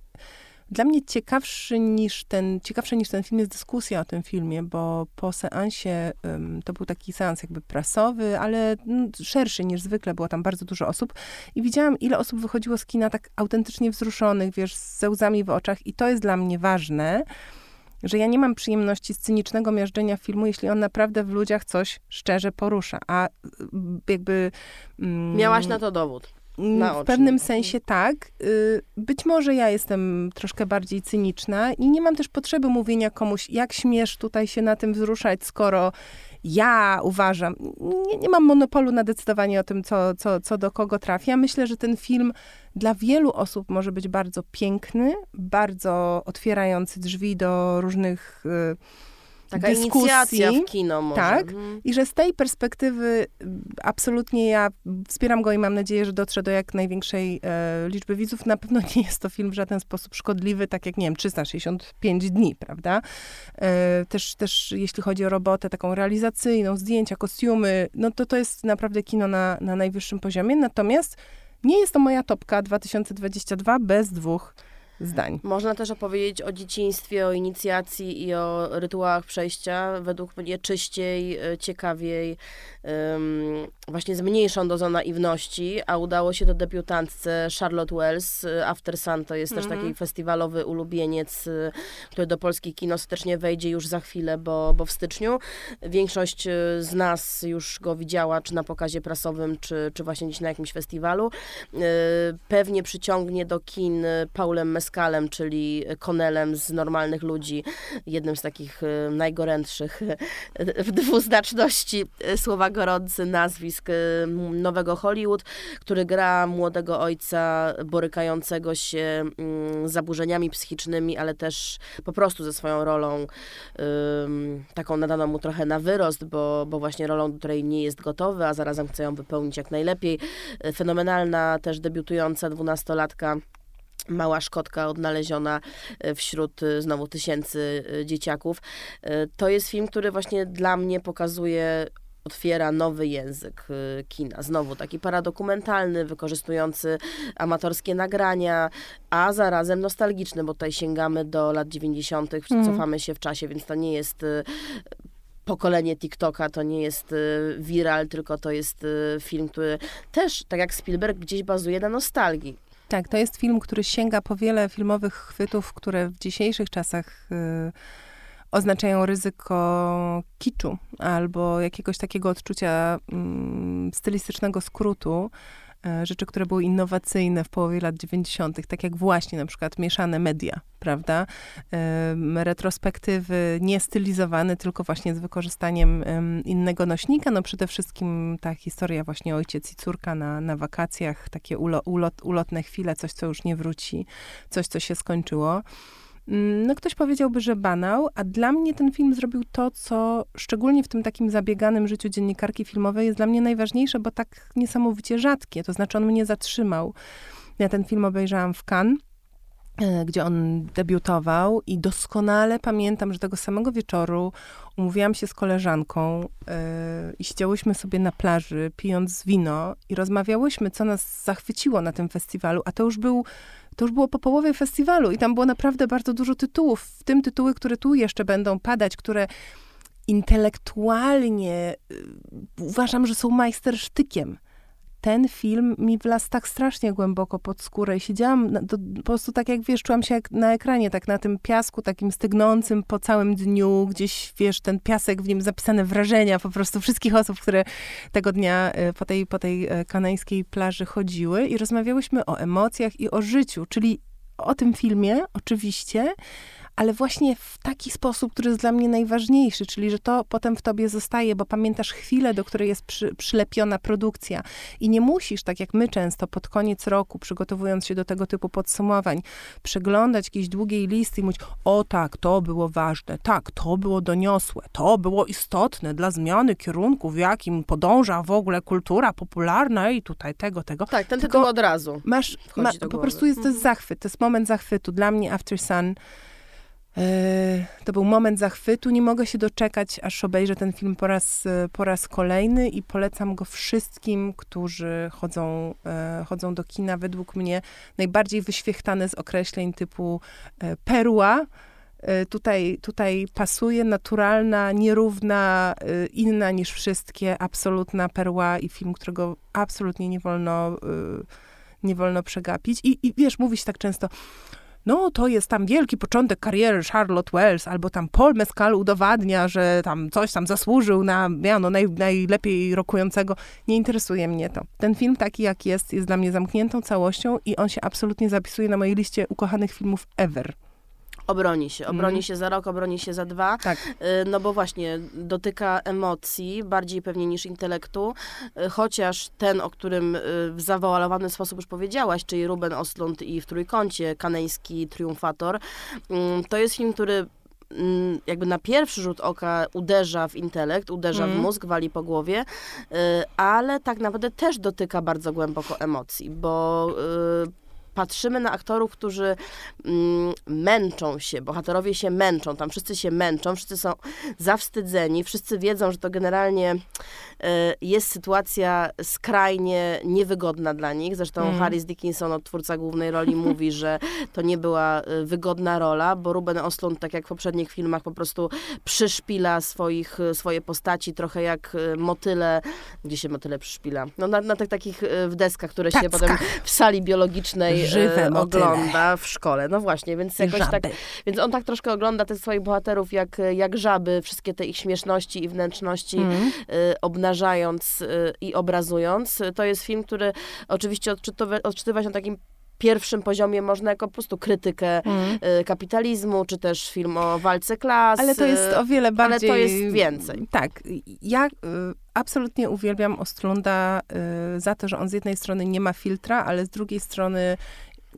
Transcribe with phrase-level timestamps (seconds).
[0.71, 5.07] dla mnie ciekawszy niż ten, ciekawsza niż ten film jest dyskusja o tym filmie, bo
[5.15, 6.11] po seansie,
[6.65, 10.87] to był taki seans jakby prasowy, ale no, szerszy niż zwykle, było tam bardzo dużo
[10.87, 11.13] osób
[11.55, 15.87] i widziałam, ile osób wychodziło z kina tak autentycznie wzruszonych, wiesz, ze łzami w oczach
[15.87, 17.23] i to jest dla mnie ważne,
[18.03, 21.99] że ja nie mam przyjemności z cynicznego miażdżenia filmu, jeśli on naprawdę w ludziach coś
[22.09, 23.27] szczerze porusza, a
[24.07, 24.51] jakby...
[24.99, 26.38] Mm, Miałaś na to dowód.
[27.01, 28.15] W pewnym sensie tak.
[28.43, 33.49] Y, być może ja jestem troszkę bardziej cyniczna i nie mam też potrzeby mówienia komuś,
[33.49, 35.91] jak śmiesz tutaj się na tym wzruszać, skoro
[36.43, 37.55] ja uważam,
[38.07, 41.37] nie, nie mam monopolu na decydowanie o tym, co, co, co do kogo trafia.
[41.37, 42.33] Myślę, że ten film
[42.75, 48.43] dla wielu osób może być bardzo piękny, bardzo otwierający drzwi do różnych.
[48.45, 49.08] Y,
[49.49, 51.21] Taka dyskusji, inicjacja w kino może.
[51.21, 51.47] Tak.
[51.47, 51.81] Mhm.
[51.83, 53.25] I że z tej perspektywy
[53.83, 54.67] absolutnie ja
[55.07, 58.45] wspieram go i mam nadzieję, że dotrze do jak największej e, liczby widzów.
[58.45, 62.31] Na pewno nie jest to film w żaden sposób szkodliwy, tak jak, nie wiem, 365
[62.31, 63.01] dni, prawda?
[63.55, 68.63] E, też, też jeśli chodzi o robotę taką realizacyjną, zdjęcia, kostiumy, no to to jest
[68.63, 70.55] naprawdę kino na, na najwyższym poziomie.
[70.55, 71.17] Natomiast
[71.63, 74.53] nie jest to moja topka 2022 bez dwóch
[75.01, 75.39] zdań.
[75.43, 80.01] Można też opowiedzieć o dzieciństwie, o inicjacji i o rytuałach przejścia.
[80.01, 82.37] Według mnie czyściej, e, ciekawiej,
[83.87, 88.45] właśnie z mniejszą dozą naiwności, a udało się to debiutantce Charlotte Wells.
[88.65, 89.67] After Sun to jest mm -hmm.
[89.67, 89.81] też mhm.
[89.81, 91.71] taki festiwalowy ulubieniec, e,
[92.11, 95.39] który do polskich kino ostatecznie wejdzie już za chwilę, bo, bo w styczniu.
[95.81, 100.41] Większość e, z nas już go widziała, czy na pokazie prasowym, czy, czy właśnie gdzieś
[100.41, 101.31] na jakimś festiwalu.
[102.47, 107.63] Pewnie przyciągnie do kin Paulem Mes Pascalem, czyli Konelem z normalnych ludzi,
[108.05, 110.01] jednym z takich e, najgorętszych
[110.55, 113.87] e, w dwuznaczności e, słowa gorący nazwisk
[114.51, 115.43] nowego Hollywood,
[115.79, 122.53] który gra młodego ojca borykającego się mm, z zaburzeniami psychicznymi, ale też po prostu ze
[122.53, 123.27] swoją rolą
[124.73, 128.45] taką nadaną mu trochę na wyrost, bo, bo właśnie rolą, do której nie jest gotowy,
[128.45, 130.19] a zarazem chce ją wypełnić jak najlepiej.
[130.75, 133.37] Fenomenalna też debiutująca dwunastolatka
[134.07, 135.61] mała szkodka odnaleziona
[136.15, 138.61] wśród znowu tysięcy dzieciaków.
[139.37, 141.87] To jest film, który właśnie dla mnie pokazuje
[142.23, 143.67] otwiera nowy język
[144.07, 144.41] kina.
[144.41, 146.97] Znowu taki paradokumentalny, wykorzystujący
[147.35, 148.69] amatorskie nagrania,
[149.09, 152.65] a zarazem nostalgiczny, bo tutaj sięgamy do lat 90., mm.
[152.65, 154.25] cofamy się w czasie, więc to nie jest
[155.45, 157.15] pokolenie TikToka, to nie jest
[157.59, 158.85] viral, tylko to jest
[159.19, 159.79] film, który
[160.11, 162.57] też, tak jak Spielberg, gdzieś bazuje na nostalgii.
[162.89, 167.29] Tak, to jest film, który sięga po wiele filmowych chwytów, które w dzisiejszych czasach
[168.51, 175.31] oznaczają ryzyko kiczu albo jakiegoś takiego odczucia mm, stylistycznego skrótu,
[176.03, 180.59] rzeczy, które były innowacyjne w połowie lat 90., tak jak właśnie na przykład mieszane media,
[180.79, 181.25] prawda?
[182.35, 186.03] Retrospektywy niestylizowane, tylko właśnie z wykorzystaniem
[186.45, 187.31] innego nośnika.
[187.31, 192.21] No przede wszystkim ta historia właśnie ojciec i córka na, na wakacjach, takie ulo, ulot,
[192.23, 194.05] ulotne chwile, coś, co już nie wróci,
[194.49, 195.61] coś, co się skończyło.
[196.29, 200.83] Mm, no ktoś powiedziałby, że banał, a dla mnie ten film zrobił to, co szczególnie
[200.83, 205.63] w tym takim zabieganym życiu dziennikarki filmowej jest dla mnie najważniejsze, bo tak niesamowicie rzadkie.
[205.63, 206.93] To znaczy on mnie zatrzymał.
[207.59, 208.99] Ja ten film obejrzałam w Cannes
[209.81, 214.31] e, gdzie on debiutował i doskonale pamiętam, że tego samego wieczoru
[214.77, 216.53] umówiłam się z koleżanką yy,
[217.19, 222.61] i siedziałyśmy sobie na plaży, pijąc wino i rozmawiałyśmy, co nas zachwyciło na tym festiwalu,
[222.65, 223.25] a to już był
[223.79, 227.21] to już było po połowie festiwalu i tam było naprawdę bardzo dużo tytułów, w tym
[227.21, 229.27] tytuły, które tu jeszcze będą padać, które
[230.07, 234.37] intelektualnie y, uważam, że są majstersztykiem
[235.01, 239.49] ten film mi wlazł tak strasznie głęboko pod skórę i siedziałam do, po prostu tak
[239.49, 243.35] jak, wiesz, czułam się jak na ekranie, tak na tym piasku takim stygnącym po całym
[243.35, 247.63] dniu, gdzieś, wiesz, ten piasek, w nim zapisane wrażenia po prostu wszystkich osób, które
[248.11, 252.99] tego dnia e, po tej, po tej e, kanańskiej plaży chodziły i rozmawiałyśmy o emocjach
[252.99, 253.99] i o życiu, czyli
[254.37, 256.13] o tym filmie oczywiście,
[256.79, 260.61] ale właśnie w taki sposób, który jest dla mnie najważniejszy, czyli że to potem w
[260.61, 264.41] tobie zostaje, bo pamiętasz chwilę, do której jest przy, przylepiona produkcja
[264.79, 268.49] i nie musisz, tak jak my często pod koniec roku, przygotowując się do tego typu
[268.49, 269.21] podsumowań,
[269.63, 274.65] przeglądać jakiejś długiej listy i mówić, o tak, to było ważne, tak, to było doniosłe,
[274.71, 280.35] to było istotne dla zmiany kierunku, w jakim podąża w ogóle kultura popularna i tutaj
[280.35, 280.85] tego, tego.
[280.85, 282.01] Tak, ten tytuł od razu.
[282.05, 283.75] Masz, ma, po prostu jest to jest mhm.
[283.75, 284.91] zachwyt, to jest moment zachwytu.
[284.91, 285.95] Dla mnie After Sun
[287.83, 288.89] to był moment zachwytu.
[288.89, 293.35] Nie mogę się doczekać, aż obejrzę ten film po raz, po raz kolejny i polecam
[293.35, 296.97] go wszystkim, którzy chodzą, e, chodzą do kina.
[296.97, 297.61] Według mnie
[297.97, 300.21] najbardziej wyświechtane z określeń typu
[300.59, 301.45] e, perła.
[302.29, 305.75] Tutaj, tutaj pasuje naturalna, nierówna,
[306.13, 310.77] inna niż wszystkie, absolutna perła i film, którego absolutnie nie wolno,
[311.83, 312.79] nie wolno przegapić.
[312.83, 314.09] I, I wiesz, mówić tak często,
[314.85, 319.81] no to jest tam wielki początek kariery Charlotte Wells, albo tam Paul Mescal udowadnia, że
[319.83, 323.35] tam coś tam zasłużył na miano naj, najlepiej rokującego.
[323.67, 324.61] Nie interesuje mnie to.
[324.77, 328.69] Ten film taki jak jest, jest dla mnie zamkniętą całością i on się absolutnie zapisuje
[328.69, 330.53] na mojej liście ukochanych filmów ever.
[331.29, 331.87] Obroni się.
[331.87, 332.21] Obroni mm.
[332.21, 333.57] się za rok, obroni się za dwa.
[333.57, 333.77] Tak.
[333.87, 333.93] Y,
[334.25, 338.13] no bo właśnie dotyka emocji bardziej pewnie niż intelektu,
[338.65, 340.19] y, chociaż ten, o którym y,
[340.51, 345.59] w zawoalowany sposób już powiedziałaś, czyli Ruben Ostlund i w Trójkącie, kaneński triumfator,
[346.09, 347.25] mm, to jest film, który
[347.71, 351.37] mm, jakby na pierwszy rzut oka uderza w intelekt, uderza mm.
[351.37, 352.45] w mózg, wali po głowie,
[353.37, 356.87] ale tak naprawdę też dotyka bardzo głęboko emocji, bo
[357.93, 359.35] patrzymy na aktorów, którzy
[359.85, 363.93] mm, męczą się, bohaterowie się męczą, tam wszyscy się męczą, wszyscy są
[364.37, 367.47] zawstydzeni, wszyscy wiedzą, że to generalnie y,
[367.81, 371.15] jest sytuacja skrajnie niewygodna dla nich.
[371.15, 371.59] Zresztą mm.
[371.59, 373.99] Harris Dickinson, twórca głównej roli, mówi, że
[374.33, 378.11] to nie była y, wygodna rola, bo Ruben Ostlund, tak jak w poprzednich filmach, po
[378.11, 378.49] prostu
[378.83, 382.61] przyszpila swoich, y, swoje postaci, trochę jak motyle,
[383.05, 384.05] gdzie się motyle przyszpila?
[384.17, 388.33] No na, na tych takich w deskach, które się potem w sali biologicznej żywe e,
[388.33, 389.67] ogląda w szkole.
[389.67, 390.83] No właśnie, więc jakoś tak,
[391.25, 395.43] więc on tak troszkę ogląda tych swoich bohaterów jak, jak żaby, wszystkie te ich śmieszności
[395.43, 396.51] i wnętrzności mm.
[397.01, 398.05] obnażając e,
[398.41, 399.41] i obrazując.
[399.55, 400.33] To jest film, który
[400.67, 401.13] oczywiście
[401.63, 402.37] odczytywa się na takim
[402.79, 405.39] pierwszym poziomie można jako po prostu krytykę mm.
[405.65, 408.19] kapitalizmu, czy też film o walce klas.
[408.19, 409.49] Ale to jest o wiele bardziej...
[409.49, 410.47] Ale to jest więcej.
[410.51, 410.71] Tak.
[411.21, 411.49] Ja y,
[412.13, 414.01] absolutnie uwielbiam Ostrunda
[414.55, 417.57] y, za to, że on z jednej strony nie ma filtra, ale z drugiej strony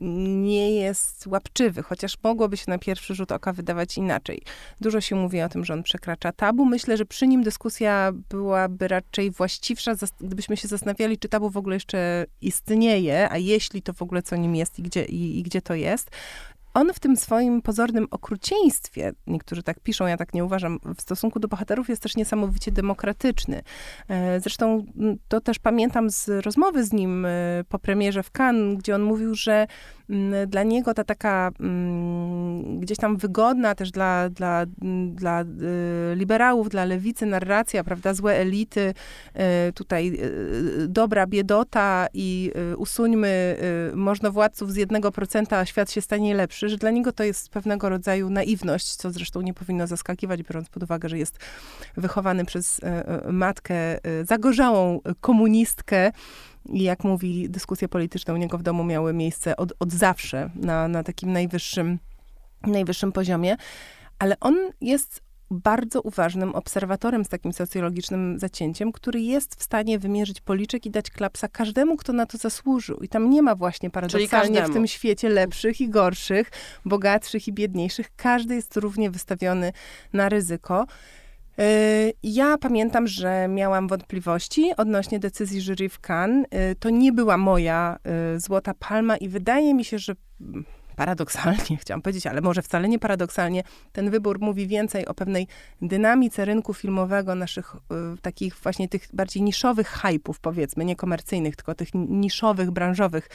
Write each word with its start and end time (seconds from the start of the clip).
nie 0.00 0.74
jest 0.74 1.26
łapczywy, 1.26 1.82
chociaż 1.82 2.16
mogłoby 2.22 2.56
się 2.56 2.64
na 2.68 2.78
pierwszy 2.78 3.14
rzut 3.14 3.32
oka 3.32 3.52
wydawać 3.52 3.98
inaczej. 3.98 4.42
Dużo 4.80 5.00
się 5.00 5.16
mówi 5.16 5.42
o 5.42 5.48
tym, 5.48 5.64
że 5.64 5.74
on 5.74 5.82
przekracza 5.82 6.32
tabu. 6.32 6.64
Myślę, 6.64 6.96
że 6.96 7.06
przy 7.06 7.26
nim 7.26 7.42
dyskusja 7.42 8.12
byłaby 8.28 8.88
raczej 8.88 9.30
właściwsza, 9.30 9.94
gdybyśmy 10.20 10.56
się 10.56 10.68
zastanawiali, 10.68 11.18
czy 11.18 11.28
tabu 11.28 11.50
w 11.50 11.56
ogóle 11.56 11.76
jeszcze 11.76 12.26
istnieje, 12.40 13.28
a 13.30 13.38
jeśli 13.38 13.82
to 13.82 13.92
w 13.92 14.02
ogóle 14.02 14.22
co 14.22 14.36
nim 14.36 14.56
jest 14.56 14.78
i 14.78 14.82
gdzie, 14.82 15.04
i, 15.04 15.38
i 15.38 15.42
gdzie 15.42 15.62
to 15.62 15.74
jest 15.74 16.10
on 16.74 16.92
w 16.92 17.00
tym 17.00 17.16
swoim 17.16 17.62
pozornym 17.62 18.06
okrucieństwie, 18.10 19.12
niektórzy 19.26 19.62
tak 19.62 19.80
piszą, 19.80 20.06
ja 20.06 20.16
tak 20.16 20.34
nie 20.34 20.44
uważam, 20.44 20.78
w 20.96 21.02
stosunku 21.02 21.40
do 21.40 21.48
bohaterów 21.48 21.88
jest 21.88 22.02
też 22.02 22.16
niesamowicie 22.16 22.72
demokratyczny. 22.72 23.62
E, 24.08 24.40
zresztą 24.40 24.84
to 25.28 25.40
też 25.40 25.58
pamiętam 25.58 26.10
z 26.10 26.28
rozmowy 26.28 26.84
z 26.84 26.92
nim 26.92 27.26
e, 27.26 27.30
po 27.68 27.78
premierze 27.78 28.22
w 28.22 28.30
Cannes, 28.38 28.78
gdzie 28.78 28.94
on 28.94 29.02
mówił, 29.02 29.34
że 29.34 29.66
Mm, 29.66 29.66
dla 30.46 30.62
niego 30.62 30.94
ta 30.94 31.04
taka 31.04 31.50
mm, 31.60 32.80
gdzieś 32.80 32.98
tam 32.98 33.16
wygodna 33.16 33.74
też 33.74 33.90
dla, 33.90 34.28
dla, 34.28 34.66
dla 35.06 35.42
y, 35.42 35.46
liberałów, 36.16 36.68
dla 36.68 36.84
lewicy 36.84 37.26
narracja, 37.26 37.84
prawda, 37.84 38.14
złe 38.14 38.36
elity, 38.36 38.94
y, 39.68 39.72
tutaj 39.72 40.18
y, 40.22 40.88
dobra 40.88 41.26
biedota 41.26 42.06
i 42.14 42.52
usuńmy 42.76 43.56
możnowładców 43.94 44.72
z 44.72 44.76
jednego 44.76 45.12
procenta, 45.12 45.58
a 45.58 45.66
świat 45.66 45.90
się 45.90 46.00
stanie 46.00 46.34
lepszy, 46.34 46.68
że 46.68 46.76
dla 46.76 46.90
niego 46.90 47.12
to 47.12 47.24
jest 47.24 47.48
pewnego 47.48 47.88
rodzaju 47.88 48.30
naiwność, 48.30 48.96
co 48.96 49.10
zresztą 49.10 49.40
nie 49.40 49.54
powinno 49.54 49.86
zaskakiwać, 49.86 50.42
biorąc 50.42 50.68
pod 50.68 50.82
uwagę, 50.82 51.08
że 51.08 51.18
jest 51.18 51.38
wychowany 51.96 52.44
przez 52.44 52.80
matkę 53.30 53.98
zagorzałą 54.24 55.00
komunistkę, 55.20 56.12
i 56.68 56.82
jak 56.82 57.04
mówi, 57.04 57.50
dyskusje 57.50 57.88
polityczne 57.88 58.34
u 58.34 58.36
niego 58.36 58.58
w 58.58 58.62
domu 58.62 58.84
miały 58.84 59.12
miejsce 59.12 59.56
od, 59.56 59.72
od 59.80 59.92
zawsze 59.92 60.50
na, 60.54 60.88
na 60.88 61.02
takim 61.02 61.32
najwyższym, 61.32 61.98
najwyższym 62.66 63.12
poziomie. 63.12 63.56
Ale 64.18 64.40
on 64.40 64.56
jest 64.80 65.22
bardzo 65.52 66.00
uważnym 66.00 66.54
obserwatorem 66.54 67.24
z 67.24 67.28
takim 67.28 67.52
socjologicznym 67.52 68.38
zacięciem, 68.38 68.92
który 68.92 69.20
jest 69.20 69.54
w 69.54 69.62
stanie 69.62 69.98
wymierzyć 69.98 70.40
policzek 70.40 70.86
i 70.86 70.90
dać 70.90 71.10
klapsa 71.10 71.48
każdemu, 71.48 71.96
kto 71.96 72.12
na 72.12 72.26
to 72.26 72.38
zasłużył. 72.38 72.96
I 72.96 73.08
tam 73.08 73.30
nie 73.30 73.42
ma 73.42 73.54
właśnie 73.54 73.90
paradoksalnie 73.90 74.64
w 74.64 74.72
tym 74.72 74.86
świecie 74.86 75.28
lepszych 75.28 75.80
i 75.80 75.88
gorszych, 75.88 76.50
bogatszych 76.84 77.48
i 77.48 77.52
biedniejszych. 77.52 78.10
Każdy 78.16 78.54
jest 78.54 78.76
równie 78.76 79.10
wystawiony 79.10 79.72
na 80.12 80.28
ryzyko. 80.28 80.86
Y, 81.60 82.12
ja 82.22 82.58
pamiętam, 82.58 83.06
że 83.06 83.48
miałam 83.48 83.88
wątpliwości 83.88 84.72
odnośnie 84.76 85.18
decyzji 85.18 85.60
jury 85.60 85.88
w 85.88 85.98
Cannes. 86.00 86.46
Y, 86.72 86.76
to 86.76 86.90
nie 86.90 87.12
była 87.12 87.36
moja 87.36 87.98
y, 88.36 88.40
złota 88.40 88.74
palma 88.74 89.16
i 89.16 89.28
wydaje 89.28 89.74
mi 89.74 89.84
się, 89.84 89.98
że 89.98 90.14
paradoksalnie, 90.96 91.76
chciałam 91.80 92.02
powiedzieć, 92.02 92.26
ale 92.26 92.40
może 92.40 92.62
wcale 92.62 92.88
nie 92.88 92.98
paradoksalnie, 92.98 93.62
ten 93.92 94.10
wybór 94.10 94.40
mówi 94.40 94.66
więcej 94.66 95.06
o 95.06 95.14
pewnej 95.14 95.46
dynamice 95.82 96.44
rynku 96.44 96.74
filmowego, 96.74 97.34
naszych 97.34 97.76
takich 98.22 98.56
właśnie 98.56 98.88
tych 98.88 99.08
bardziej 99.12 99.42
niszowych 99.42 99.88
hypów, 99.88 100.40
powiedzmy, 100.40 100.84
nie 100.84 100.96
komercyjnych, 100.96 101.56
tylko 101.56 101.74
tych 101.74 101.88
niszowych, 101.94 102.70
branżowych, 102.70 103.28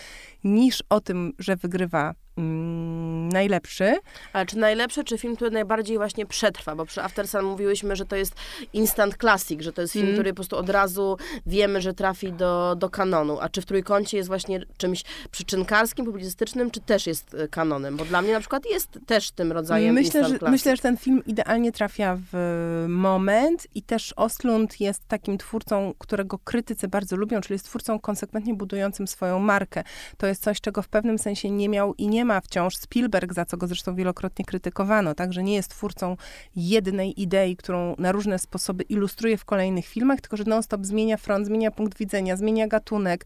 niż 0.43 0.83
o 0.89 1.01
tym, 1.01 1.33
że 1.39 1.55
wygrywa 1.55 2.15
mm, 2.37 3.29
najlepszy. 3.29 3.95
Ale 4.33 4.45
czy 4.45 4.57
najlepszy, 4.57 5.03
czy 5.03 5.17
film, 5.17 5.35
który 5.35 5.51
najbardziej 5.51 5.97
właśnie 5.97 6.25
przetrwa? 6.25 6.75
Bo 6.75 6.85
przy 6.85 7.03
After 7.03 7.27
Sun 7.27 7.45
mówiłyśmy, 7.45 7.95
że 7.95 8.05
to 8.05 8.15
jest 8.15 8.35
instant 8.73 9.17
classic, 9.17 9.61
że 9.61 9.73
to 9.73 9.81
jest 9.81 9.93
film, 9.93 10.05
mm. 10.05 10.15
który 10.15 10.29
po 10.29 10.35
prostu 10.35 10.57
od 10.57 10.69
razu 10.69 11.17
wiemy, 11.45 11.81
że 11.81 11.93
trafi 11.93 12.31
do, 12.31 12.75
do 12.75 12.89
kanonu. 12.89 13.37
A 13.41 13.49
czy 13.49 13.61
w 13.61 13.65
Trójkącie 13.65 14.17
jest 14.17 14.27
właśnie 14.27 14.65
czymś 14.77 15.03
przyczynkarskim, 15.31 16.05
publicystycznym, 16.05 16.71
czy 16.71 16.79
też 16.81 17.07
jest 17.07 17.33
y, 17.33 17.47
kanonem? 17.47 17.97
Bo 17.97 18.05
dla 18.05 18.21
mnie 18.21 18.33
na 18.33 18.39
przykład 18.39 18.65
jest 18.65 18.99
też 19.05 19.31
tym 19.31 19.51
rodzajem 19.51 19.95
myślę, 19.95 20.19
instant 20.19 20.41
że, 20.41 20.51
Myślę, 20.51 20.75
że 20.75 20.81
ten 20.81 20.97
film 20.97 21.23
idealnie 21.25 21.71
trafia 21.71 22.17
w 22.31 22.85
moment 22.89 23.67
i 23.75 23.81
też 23.81 24.13
Oslund 24.15 24.79
jest 24.79 25.07
takim 25.07 25.37
twórcą, 25.37 25.93
którego 25.97 26.39
krytycy 26.39 26.87
bardzo 26.87 27.15
lubią, 27.15 27.41
czyli 27.41 27.53
jest 27.53 27.65
twórcą 27.65 27.99
konsekwentnie 27.99 28.53
budującym 28.53 29.07
swoją 29.07 29.39
markę. 29.39 29.83
To 30.17 30.27
jest 30.27 30.43
coś, 30.43 30.61
czego 30.61 30.81
w 30.81 30.87
pewnym 30.87 31.19
sensie 31.19 31.51
nie 31.51 31.69
miał 31.69 31.93
i 31.93 32.07
nie 32.07 32.25
ma 32.27 32.41
wciąż 32.41 32.77
Spielberg, 32.77 33.33
za 33.33 33.45
co 33.45 33.57
go 33.57 33.67
zresztą 33.67 33.95
wielokrotnie 33.95 34.45
krytykowano, 34.45 35.15
także 35.15 35.43
nie 35.43 35.55
jest 35.55 35.69
twórcą 35.69 36.17
jednej 36.55 37.21
idei, 37.21 37.55
którą 37.55 37.95
na 37.97 38.11
różne 38.11 38.39
sposoby 38.39 38.83
ilustruje 38.83 39.37
w 39.37 39.45
kolejnych 39.45 39.85
filmach, 39.85 40.21
tylko 40.21 40.37
że 40.37 40.43
non-stop 40.43 40.85
zmienia 40.85 41.17
front, 41.17 41.45
zmienia 41.47 41.71
punkt 41.71 41.97
widzenia, 41.97 42.37
zmienia 42.37 42.67
gatunek. 42.67 43.25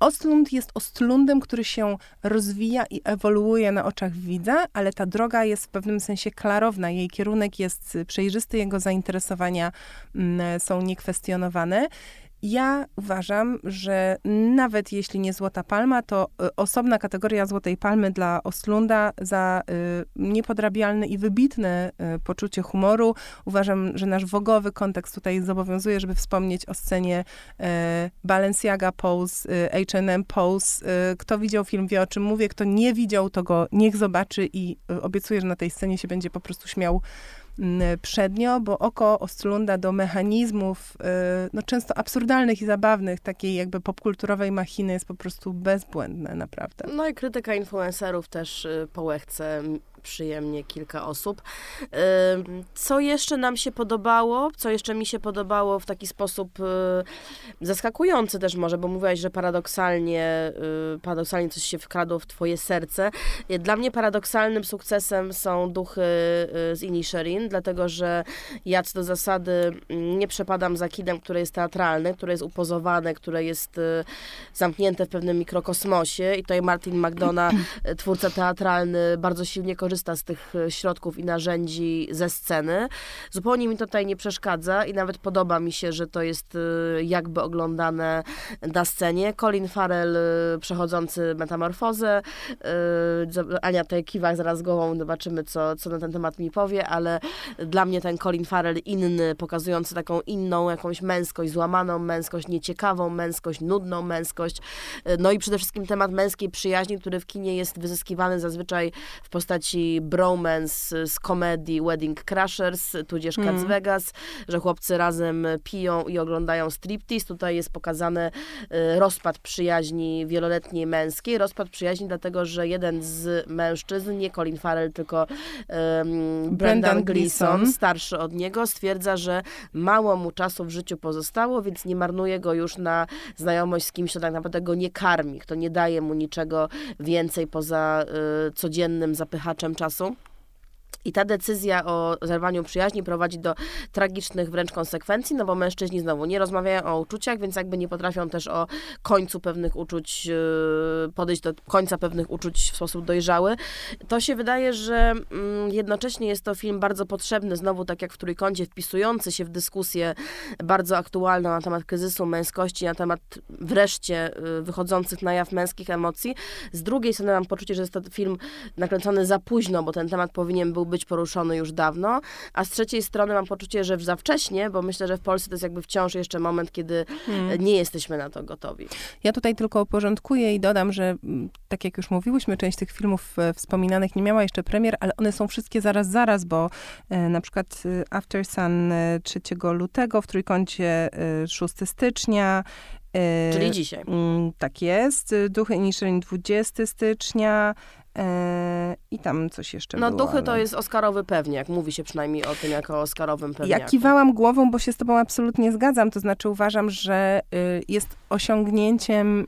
Ostlund 0.00 0.52
jest 0.52 0.70
Ostlundem, 0.74 1.40
który 1.40 1.64
się 1.64 1.96
rozwija 2.22 2.84
i 2.90 3.00
ewoluuje 3.04 3.72
na 3.72 3.84
oczach 3.84 4.12
widza, 4.12 4.64
ale 4.72 4.92
ta 4.92 5.06
droga 5.06 5.44
jest 5.44 5.64
w 5.64 5.68
pewnym 5.68 6.00
sensie 6.00 6.30
klarowna. 6.30 6.90
Jej 6.90 7.10
kierunek 7.10 7.58
jest 7.58 7.98
przejrzysty, 8.06 8.58
jego 8.58 8.80
zainteresowania 8.80 9.72
mm, 10.14 10.60
są 10.60 10.82
niekwestionowane. 10.82 11.88
Ja 12.42 12.86
uważam, 12.96 13.58
że 13.64 14.16
nawet 14.54 14.92
jeśli 14.92 15.20
nie 15.20 15.32
Złota 15.32 15.64
Palma, 15.64 16.02
to 16.02 16.28
y, 16.46 16.56
osobna 16.56 16.98
kategoria 16.98 17.46
Złotej 17.46 17.76
Palmy 17.76 18.10
dla 18.10 18.40
Oslunda 18.44 19.12
za 19.20 19.62
y, 19.70 20.04
niepodrabialne 20.16 21.06
i 21.06 21.18
wybitne 21.18 21.92
y, 22.16 22.18
poczucie 22.18 22.62
humoru. 22.62 23.14
Uważam, 23.44 23.98
że 23.98 24.06
nasz 24.06 24.26
wogowy 24.26 24.72
kontekst 24.72 25.14
tutaj 25.14 25.40
zobowiązuje, 25.40 26.00
żeby 26.00 26.14
wspomnieć 26.14 26.68
o 26.68 26.74
scenie 26.74 27.24
Balenciaga 28.24 28.92
Pose, 28.92 29.68
H&M 29.72 30.24
Pose. 30.24 30.86
Kto 31.18 31.38
widział 31.38 31.64
film, 31.64 31.86
wie 31.86 32.02
o 32.02 32.06
czym 32.06 32.22
mówię. 32.22 32.48
Kto 32.48 32.64
nie 32.64 32.94
widział, 32.94 33.30
to 33.30 33.42
go 33.42 33.66
niech 33.72 33.96
zobaczy 33.96 34.48
i 34.52 34.76
obiecuję, 35.02 35.40
że 35.40 35.46
na 35.46 35.56
tej 35.56 35.70
scenie 35.70 35.98
się 35.98 36.08
będzie 36.08 36.30
po 36.30 36.40
prostu 36.40 36.68
śmiał 36.68 37.02
przednio, 38.02 38.60
bo 38.60 38.78
oko 38.78 39.18
Ostrlunda 39.18 39.78
do 39.78 39.92
mechanizmów, 39.92 40.96
y, 41.46 41.50
no 41.52 41.62
często 41.62 41.98
absurdalnych 41.98 42.62
i 42.62 42.66
zabawnych, 42.66 43.20
takiej 43.20 43.54
jakby 43.54 43.80
popkulturowej 43.80 44.52
machiny 44.52 44.92
jest 44.92 45.06
po 45.06 45.14
prostu 45.14 45.52
bezbłędne, 45.52 46.34
naprawdę. 46.34 46.84
No 46.96 47.08
i 47.08 47.14
krytyka 47.14 47.54
influencerów 47.54 48.28
też 48.28 48.64
y, 48.64 48.88
po 48.92 49.02
łechce 49.02 49.62
przyjemnie 50.02 50.64
kilka 50.64 51.06
osób. 51.06 51.42
Co 52.74 53.00
jeszcze 53.00 53.36
nam 53.36 53.56
się 53.56 53.72
podobało? 53.72 54.50
Co 54.56 54.70
jeszcze 54.70 54.94
mi 54.94 55.06
się 55.06 55.20
podobało 55.20 55.78
w 55.78 55.86
taki 55.86 56.06
sposób 56.06 56.60
y, 56.60 56.64
zaskakujący 57.60 58.38
też 58.38 58.54
może, 58.54 58.78
bo 58.78 58.88
mówiłaś, 58.88 59.18
że 59.18 59.30
paradoksalnie, 59.30 60.52
y, 60.96 60.98
paradoksalnie 60.98 61.48
coś 61.48 61.62
się 61.62 61.78
wkradło 61.78 62.18
w 62.18 62.26
twoje 62.26 62.56
serce. 62.56 63.10
Dla 63.60 63.76
mnie 63.76 63.90
paradoksalnym 63.90 64.64
sukcesem 64.64 65.32
są 65.32 65.72
duchy 65.72 66.02
y, 66.72 66.76
z 66.76 66.82
Inisherin, 66.82 67.48
dlatego 67.48 67.88
że 67.88 68.24
ja 68.66 68.82
co 68.82 68.98
do 68.98 69.04
zasady 69.04 69.72
mm, 69.88 70.18
nie 70.18 70.28
przepadam 70.28 70.76
za 70.76 70.88
kinem, 70.88 71.20
które 71.20 71.40
jest 71.40 71.54
teatralne, 71.54 72.14
które 72.14 72.32
jest 72.32 72.42
upozowane, 72.42 73.14
które 73.14 73.44
jest 73.44 73.80
zamknięte 74.54 75.06
w 75.06 75.08
pewnym 75.08 75.38
mikrokosmosie 75.38 76.34
i 76.34 76.42
tutaj 76.42 76.62
Martin 76.62 77.06
McDonough, 77.06 77.54
twórca 77.98 78.30
teatralny, 78.30 79.16
bardzo 79.18 79.44
silnie 79.44 79.76
korzysta 79.76 79.91
korzysta 79.92 80.16
z 80.16 80.24
tych 80.24 80.54
e, 80.54 80.70
środków 80.70 81.18
i 81.18 81.24
narzędzi 81.24 82.08
ze 82.10 82.30
sceny. 82.30 82.88
Zupełnie 83.30 83.68
mi 83.68 83.76
to 83.76 83.86
tutaj 83.86 84.06
nie 84.06 84.16
przeszkadza 84.16 84.84
i 84.84 84.94
nawet 84.94 85.18
podoba 85.18 85.60
mi 85.60 85.72
się, 85.72 85.92
że 85.92 86.06
to 86.06 86.22
jest 86.22 86.54
e, 86.54 87.02
jakby 87.02 87.42
oglądane 87.42 88.22
na 88.74 88.84
scenie. 88.84 89.34
Colin 89.34 89.68
Farrell 89.68 90.16
e, 90.16 90.58
przechodzący 90.58 91.34
metamorfozę. 91.34 92.22
Ania 93.62 93.82
tutaj 93.82 94.04
kiwa 94.04 94.36
zaraz 94.36 94.62
głową, 94.62 94.98
zobaczymy 94.98 95.44
co, 95.44 95.76
co 95.76 95.90
na 95.90 95.98
ten 95.98 96.12
temat 96.12 96.38
mi 96.38 96.50
powie, 96.50 96.86
ale 96.86 97.20
dla 97.58 97.84
mnie 97.84 98.00
ten 98.00 98.18
Colin 98.18 98.44
Farrell 98.44 98.78
inny, 98.84 99.34
pokazujący 99.34 99.94
taką 99.94 100.20
inną 100.20 100.70
jakąś 100.70 101.02
męskość, 101.02 101.52
złamaną 101.52 101.98
męskość, 101.98 102.48
nieciekawą 102.48 103.10
męskość, 103.10 103.60
nudną 103.60 104.02
męskość. 104.02 104.56
No 105.18 105.32
i 105.32 105.38
przede 105.38 105.58
wszystkim 105.58 105.86
temat 105.86 106.12
męskiej 106.12 106.50
przyjaźni, 106.50 106.98
który 106.98 107.20
w 107.20 107.26
kinie 107.26 107.56
jest 107.56 107.78
wyzyskiwany 107.78 108.40
zazwyczaj 108.40 108.92
w 109.22 109.28
postaci 109.28 109.81
bromance 110.00 111.06
z 111.06 111.20
komedii 111.20 111.82
Wedding 111.82 112.24
Crashers, 112.24 112.96
tudzież 113.08 113.36
Cats 113.36 113.48
mm. 113.48 113.66
Vegas, 113.66 114.12
że 114.48 114.58
chłopcy 114.58 114.98
razem 114.98 115.46
piją 115.64 116.04
i 116.04 116.18
oglądają 116.18 116.70
striptease. 116.70 117.26
Tutaj 117.26 117.56
jest 117.56 117.70
pokazany 117.70 118.30
y, 118.62 119.00
rozpad 119.00 119.38
przyjaźni 119.38 120.26
wieloletniej 120.26 120.86
męskiej. 120.86 121.38
Rozpad 121.38 121.68
przyjaźni 121.68 122.08
dlatego, 122.08 122.44
że 122.44 122.68
jeden 122.68 123.02
z 123.02 123.50
mężczyzn, 123.50 124.18
nie 124.18 124.30
Colin 124.30 124.58
Farrell, 124.58 124.92
tylko 124.92 125.26
um, 125.68 126.56
Brendan 126.56 127.04
Gleeson, 127.04 127.72
starszy 127.72 128.18
od 128.18 128.32
niego, 128.32 128.66
stwierdza, 128.66 129.16
że 129.16 129.42
mało 129.72 130.16
mu 130.16 130.30
czasu 130.30 130.64
w 130.64 130.70
życiu 130.70 130.96
pozostało, 130.96 131.62
więc 131.62 131.84
nie 131.84 131.96
marnuje 131.96 132.40
go 132.40 132.54
już 132.54 132.76
na 132.76 133.06
znajomość 133.36 133.86
z 133.86 133.92
kimś, 133.92 134.10
kto 134.10 134.20
tak 134.20 134.32
naprawdę 134.32 134.60
go 134.60 134.74
nie 134.74 134.90
karmi, 134.90 135.38
kto 135.38 135.54
nie 135.54 135.70
daje 135.70 136.00
mu 136.00 136.14
niczego 136.14 136.68
więcej 137.00 137.46
poza 137.46 138.04
y, 138.48 138.52
codziennym 138.52 139.14
zapychaczem 139.14 139.71
czasu. 139.74 140.16
I 141.04 141.12
ta 141.12 141.24
decyzja 141.24 141.84
o 141.84 142.16
zerwaniu 142.22 142.64
przyjaźni 142.64 143.02
prowadzi 143.02 143.38
do 143.38 143.54
tragicznych 143.92 144.50
wręcz 144.50 144.72
konsekwencji, 144.72 145.36
no 145.36 145.44
bo 145.44 145.54
mężczyźni 145.54 146.00
znowu 146.00 146.24
nie 146.24 146.38
rozmawiają 146.38 146.84
o 146.84 147.00
uczuciach, 147.00 147.38
więc 147.38 147.56
jakby 147.56 147.78
nie 147.78 147.88
potrafią 147.88 148.28
też 148.28 148.48
o 148.48 148.66
końcu 149.02 149.40
pewnych 149.40 149.76
uczuć, 149.76 150.26
yy, 150.26 150.34
podejść 151.14 151.42
do 151.42 151.52
końca 151.68 151.98
pewnych 151.98 152.30
uczuć 152.30 152.70
w 152.72 152.76
sposób 152.76 153.04
dojrzały. 153.04 153.56
To 154.08 154.20
się 154.20 154.36
wydaje, 154.36 154.72
że 154.72 155.12
mm, 155.30 155.70
jednocześnie 155.70 156.28
jest 156.28 156.44
to 156.44 156.54
film 156.54 156.80
bardzo 156.80 157.06
potrzebny, 157.06 157.56
znowu 157.56 157.84
tak 157.84 158.02
jak 158.02 158.12
w 158.12 158.18
Trójkącie, 158.18 158.66
wpisujący 158.66 159.32
się 159.32 159.44
w 159.44 159.48
dyskusję 159.48 160.14
bardzo 160.64 160.96
aktualną 160.96 161.48
na 161.48 161.60
temat 161.60 161.84
kryzysu 161.84 162.26
męskości, 162.26 162.84
na 162.84 162.94
temat 162.94 163.20
wreszcie 163.48 164.30
yy, 164.42 164.62
wychodzących 164.62 165.22
na 165.22 165.32
jaw 165.32 165.52
męskich 165.52 165.90
emocji. 165.90 166.34
Z 166.72 166.82
drugiej 166.82 167.14
strony 167.14 167.32
mam 167.32 167.44
poczucie, 167.44 167.74
że 167.74 167.82
jest 167.82 167.92
to 167.92 168.00
film 168.10 168.38
nakręcony 168.76 169.26
za 169.26 169.38
późno, 169.38 169.82
bo 169.82 169.92
ten 169.92 170.08
temat 170.08 170.32
powinien 170.32 170.72
był 170.72 170.86
być 170.92 171.04
poruszony 171.04 171.56
już 171.56 171.72
dawno, 171.72 172.20
a 172.52 172.64
z 172.64 172.70
trzeciej 172.70 173.02
strony 173.02 173.34
mam 173.34 173.46
poczucie, 173.46 173.84
że 173.84 173.98
za 173.98 174.16
wcześnie, 174.16 174.70
bo 174.70 174.82
myślę, 174.82 175.08
że 175.08 175.16
w 175.16 175.20
Polsce 175.20 175.48
to 175.48 175.54
jest 175.54 175.62
jakby 175.62 175.82
wciąż 175.82 176.14
jeszcze 176.14 176.38
moment, 176.38 176.72
kiedy 176.72 177.04
hmm. 177.26 177.64
nie 177.64 177.76
jesteśmy 177.76 178.18
na 178.18 178.30
to 178.30 178.42
gotowi. 178.42 178.88
Ja 179.24 179.32
tutaj 179.32 179.54
tylko 179.54 179.82
uporządkuję 179.82 180.54
i 180.54 180.60
dodam, 180.60 180.92
że 180.92 181.16
tak 181.68 181.84
jak 181.84 181.96
już 181.96 182.10
mówiłyśmy, 182.10 182.56
część 182.56 182.78
tych 182.78 182.90
filmów 182.90 183.38
e, 183.38 183.54
wspominanych 183.54 184.16
nie 184.16 184.22
miała 184.22 184.42
jeszcze 184.42 184.62
premier, 184.62 184.96
ale 185.00 185.12
one 185.16 185.32
są 185.32 185.48
wszystkie 185.48 185.80
zaraz, 185.80 186.06
zaraz, 186.06 186.44
bo 186.44 186.70
e, 187.10 187.28
na 187.28 187.40
przykład 187.40 187.82
e, 187.86 188.04
After 188.14 188.44
Sun 188.44 188.92
3 189.22 189.40
lutego, 189.72 190.22
w 190.22 190.26
Trójkącie 190.26 191.08
6 191.48 191.74
stycznia, 191.84 192.64
Czyli 193.52 193.70
dzisiaj. 193.70 194.04
Tak 194.58 194.82
jest. 194.82 195.34
Duchy 195.50 195.74
Inisherin 195.74 196.20
20 196.20 196.86
stycznia, 196.86 197.74
E, 198.18 198.96
I 199.10 199.18
tam 199.18 199.50
coś 199.50 199.74
jeszcze 199.74 199.98
No 199.98 200.08
było, 200.08 200.18
duchy 200.18 200.32
ale... 200.32 200.42
to 200.42 200.56
jest 200.56 200.74
Oscarowy 200.74 201.24
pewniak. 201.24 201.68
Mówi 201.68 201.92
się 201.92 202.04
przynajmniej 202.04 202.44
o 202.44 202.54
tym 202.54 202.70
jako 202.70 203.00
Oscarowym 203.00 203.54
pewniaku. 203.54 203.80
Ja 203.80 203.88
kiwałam 203.88 204.32
głową, 204.34 204.70
bo 204.70 204.78
się 204.78 204.92
z 204.92 204.96
tobą 204.96 205.18
absolutnie 205.18 205.72
zgadzam. 205.72 206.10
To 206.10 206.20
znaczy 206.20 206.48
uważam, 206.48 206.90
że 206.90 207.40
y, 207.54 207.82
jest 207.88 208.16
osiągnięciem 208.30 209.40
y, 209.40 209.46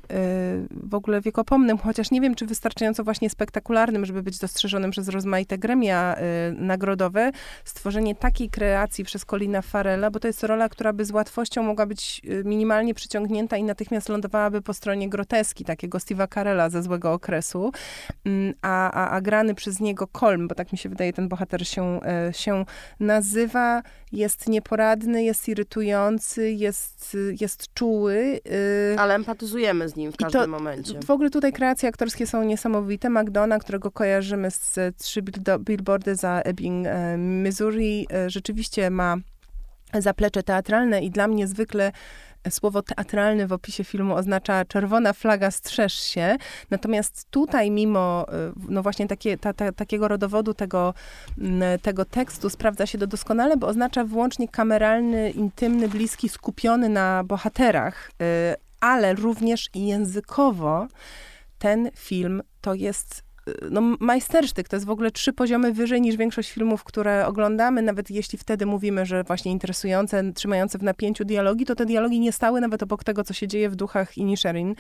w 0.71 0.95
ogóle 0.95 1.21
wiekopomnym, 1.21 1.79
chociaż 1.79 2.11
nie 2.11 2.21
wiem, 2.21 2.35
czy 2.35 2.47
wystarczająco 2.47 3.05
właśnie 3.05 3.31
spektakularnym, 3.31 4.07
żeby 4.07 4.23
być 4.23 4.39
dostrzeżonym 4.39 4.91
przez 4.91 5.09
rozmaite 5.09 5.59
gremia 5.59 6.17
y, 6.17 6.21
nagrodowe. 6.53 7.31
Stworzenie 7.65 8.15
takiej 8.15 8.51
kreacji 8.51 9.05
przez 9.05 9.25
Colina 9.25 9.63
Farella, 9.63 10.11
bo 10.11 10.21
to 10.21 10.27
jest 10.27 10.43
rola, 10.43 10.69
która 10.69 10.93
by 10.93 11.05
z 11.05 11.11
łatwością 11.11 11.63
mogła 11.63 11.87
być 11.87 12.23
minimalnie 12.45 12.95
przyciągnięta 12.95 13.57
i 13.57 13.63
natychmiast 13.63 14.09
lądowałaby 14.09 14.63
po 14.63 14.75
stronie 14.75 15.09
groteski, 15.09 15.65
takiego 15.65 15.99
Steve'a 15.99 16.35
Carella 16.35 16.71
ze 16.71 16.83
złego 16.83 17.13
okresu. 17.13 17.73
A, 18.63 18.91
a, 18.91 19.11
a 19.11 19.21
grany 19.21 19.55
przez 19.55 19.81
niego 19.81 20.07
Kolm, 20.07 20.49
bo 20.49 20.55
tak 20.55 20.73
mi 20.73 20.79
się 20.79 20.89
wydaje, 20.89 21.13
ten 21.13 21.29
bohater 21.29 21.69
się, 21.69 22.01
e, 22.03 22.33
się 22.33 22.65
nazywa, 23.01 23.83
jest 24.13 24.49
nieporadny, 24.49 25.25
jest 25.25 25.49
irytujący, 25.49 26.51
jest, 26.51 27.17
jest 27.41 27.75
czuły. 27.75 28.41
Y, 28.95 28.97
Ale 28.99 29.15
empatyzujemy 29.15 29.89
z 29.89 29.97
nim 29.97 30.13
w 30.13 30.17
każdym 30.17 30.41
to, 30.41 30.49
momencie. 30.49 31.01
W 31.07 31.11
ogóle 31.11 31.31
tutaj 31.31 31.53
kreacje 31.53 31.89
aktorskie 31.89 32.27
są 32.27 32.43
niesamowite. 32.43 33.11
McDonough, 33.11 33.63
którego 33.63 33.91
kojarzymy 33.91 34.51
z 34.51 34.79
trzy 34.99 35.23
billboardy 35.59 36.17
za 36.17 36.41
Ebbing, 36.45 36.87
e, 36.87 37.17
Missouri, 37.19 38.07
e, 38.13 38.31
rzeczywiście 38.31 38.91
ma 38.91 39.17
zaplecze 39.99 40.43
teatralne 40.43 41.03
i 41.03 41.11
dla 41.11 41.29
mnie 41.29 41.47
zwykle 41.47 41.93
słowo 42.51 42.83
teatralny 42.83 43.47
w 43.47 43.53
opisie 43.53 43.85
filmu 43.85 44.15
oznacza 44.15 44.65
czerwona 44.65 45.13
flaga 45.13 45.51
strzeż 45.51 45.95
się. 45.95 46.37
Natomiast 46.71 47.31
tutaj 47.31 47.71
mimo 47.71 48.27
y, 48.29 48.53
no 48.69 48.83
właśnie 48.83 49.07
takie, 49.07 49.39
ta, 49.39 49.53
ta, 49.53 49.73
takiego 49.73 50.09
rodowodu 50.09 50.55
tego, 50.55 50.95
mm, 51.39 51.79
tego 51.79 52.05
tekstu 52.05 52.51
sprawdza 52.51 52.87
się 52.87 52.99
to 52.99 53.07
doskonale, 53.07 53.57
bo 53.57 53.67
oznacza 53.67 54.05
wyłącznie 54.05 54.49
kameralny, 54.49 55.31
intymny, 55.31 55.89
bliski, 55.89 56.29
skupiony 56.29 56.89
na 56.89 57.25
bohaterach, 57.25 58.11
y, 58.11 58.55
ale 58.81 59.15
również 59.15 59.71
językowo 59.75 60.87
ten 61.59 61.91
film 61.97 62.43
to 62.61 62.75
jest 62.75 63.24
no, 63.71 63.81
majstersztyk. 64.01 64.69
To 64.69 64.77
jest 64.77 64.87
w 64.87 64.91
ogóle 64.91 65.11
trzy 65.11 65.33
poziomy 65.33 65.73
wyżej 65.73 66.01
niż 66.01 66.17
większość 66.17 66.53
filmów, 66.53 66.85
które 66.85 67.27
oglądamy. 67.27 67.83
Nawet 67.83 68.11
jeśli 68.11 68.39
wtedy 68.39 68.67
mówimy, 68.67 69.07
że 69.07 69.25
właśnie 69.25 69.53
interesujące, 69.53 70.33
trzymające 70.33 70.79
w 70.79 70.83
napięciu 70.83 71.25
dialogi, 71.25 71.65
to 71.65 71.75
te 71.75 71.87
dialogi 71.87 72.21
nie 72.21 72.33
stały 72.33 72.61
nawet 72.61 72.83
obok 72.83 73.05
tego, 73.05 73.25
co 73.25 73.35
się 73.35 73.49
dzieje 73.49 73.71
w 73.71 73.77
duchach 73.77 74.19
Inisherin. 74.19 74.75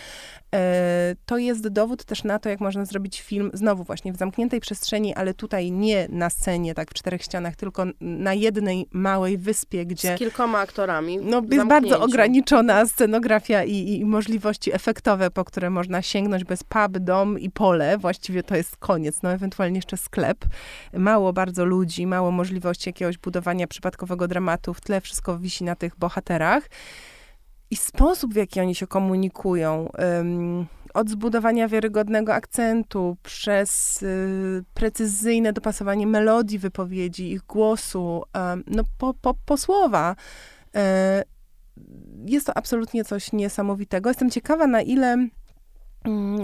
E, 0.55 1.14
to 1.27 1.38
jest 1.38 1.68
dowód 1.68 2.05
też 2.05 2.24
na 2.24 2.38
to, 2.38 2.48
jak 2.48 2.61
można 2.61 2.85
zrobić 2.85 3.22
film 3.22 3.50
znowu 3.55 3.85
właśnie 3.85 4.12
w 4.12 4.16
zamkniętej 4.16 4.61
przestrzeni, 4.61 5.14
ale 5.14 5.35
tutaj 5.35 5.72
nie 5.72 6.07
na 6.09 6.31
scenie, 6.31 6.74
tak 6.74 6.90
w 6.90 6.94
czterech 6.94 7.22
ścianach, 7.22 7.57
tylko 7.57 7.85
na 8.00 8.35
jednej 8.35 8.87
małej 8.92 9.38
wyspie, 9.38 9.87
gdzie... 9.87 10.16
Z 10.16 10.18
kilkoma 10.18 10.59
aktorami. 10.59 11.18
No, 11.22 11.42
jest 11.50 11.66
bardzo 11.66 12.00
ograniczona 12.00 12.87
scenografia 12.87 13.64
i, 13.64 13.98
i 13.98 14.05
możliwości 14.05 14.74
efektowe, 14.74 15.31
po 15.31 15.44
które 15.44 15.70
można 15.70 16.03
sięgnąć 16.03 16.44
bez 16.44 16.64
pub, 16.64 16.98
dom 16.98 17.38
i 17.38 17.50
pole. 17.50 17.98
Właściwie 17.98 18.42
to 18.42 18.53
to 18.54 18.58
jest 18.58 18.76
koniec, 18.76 19.22
no 19.22 19.32
ewentualnie 19.32 19.78
jeszcze 19.78 19.96
sklep. 19.96 20.44
Mało 20.92 21.32
bardzo 21.32 21.64
ludzi, 21.64 22.06
mało 22.06 22.30
możliwości 22.30 22.88
jakiegoś 22.88 23.18
budowania 23.18 23.66
przypadkowego 23.66 24.28
dramatu, 24.28 24.74
w 24.74 24.80
tle 24.80 25.00
wszystko 25.00 25.38
wisi 25.38 25.64
na 25.64 25.76
tych 25.76 25.96
bohaterach. 25.96 26.70
I 27.70 27.76
sposób, 27.76 28.34
w 28.34 28.36
jaki 28.36 28.60
oni 28.60 28.74
się 28.74 28.86
komunikują, 28.86 29.88
um, 29.98 30.66
od 30.94 31.10
zbudowania 31.10 31.68
wiarygodnego 31.68 32.34
akcentu, 32.34 33.16
przez 33.22 34.02
y, 34.02 34.64
precyzyjne 34.74 35.52
dopasowanie 35.52 36.06
melodii 36.06 36.58
wypowiedzi, 36.58 37.32
ich 37.32 37.42
głosu, 37.42 38.22
um, 38.34 38.64
no 38.66 38.82
po, 38.98 39.14
po, 39.14 39.34
po 39.46 39.56
słowa. 39.56 40.16
Y, 40.76 40.80
jest 42.26 42.46
to 42.46 42.56
absolutnie 42.56 43.04
coś 43.04 43.32
niesamowitego. 43.32 44.10
Jestem 44.10 44.30
ciekawa, 44.30 44.66
na 44.66 44.82
ile 44.82 45.28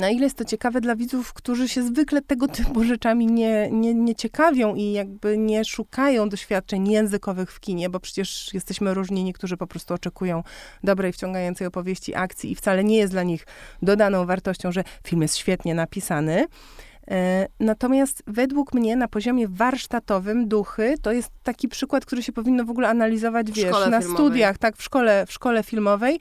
na 0.00 0.10
ile 0.10 0.24
jest 0.24 0.36
to 0.36 0.44
ciekawe 0.44 0.80
dla 0.80 0.96
widzów, 0.96 1.32
którzy 1.32 1.68
się 1.68 1.82
zwykle 1.82 2.22
tego 2.22 2.48
typu 2.58 2.84
rzeczami 2.84 3.26
nie, 3.26 3.70
nie, 3.70 3.94
nie 3.94 4.14
ciekawią 4.14 4.74
i 4.74 4.92
jakby 4.92 5.38
nie 5.38 5.64
szukają 5.64 6.28
doświadczeń 6.28 6.90
językowych 6.90 7.52
w 7.52 7.60
kinie, 7.60 7.90
bo 7.90 8.00
przecież 8.00 8.54
jesteśmy 8.54 8.94
różni. 8.94 9.24
Niektórzy 9.24 9.56
po 9.56 9.66
prostu 9.66 9.94
oczekują 9.94 10.42
dobrej, 10.84 11.12
wciągającej 11.12 11.66
opowieści, 11.66 12.14
akcji 12.14 12.52
i 12.52 12.54
wcale 12.54 12.84
nie 12.84 12.96
jest 12.96 13.12
dla 13.12 13.22
nich 13.22 13.46
dodaną 13.82 14.26
wartością, 14.26 14.72
że 14.72 14.84
film 15.06 15.22
jest 15.22 15.36
świetnie 15.36 15.74
napisany. 15.74 16.46
E, 17.10 17.46
natomiast 17.60 18.22
według 18.26 18.74
mnie 18.74 18.96
na 18.96 19.08
poziomie 19.08 19.48
warsztatowym 19.48 20.48
duchy 20.48 20.94
to 21.02 21.12
jest 21.12 21.30
taki 21.42 21.68
przykład, 21.68 22.06
który 22.06 22.22
się 22.22 22.32
powinno 22.32 22.64
w 22.64 22.70
ogóle 22.70 22.88
analizować, 22.88 23.52
wiesz, 23.52 23.70
na 23.72 23.80
filmowej. 23.80 24.12
studiach, 24.12 24.58
tak, 24.58 24.76
w 24.76 24.82
szkole, 24.82 25.26
w 25.26 25.32
szkole 25.32 25.62
filmowej, 25.62 26.20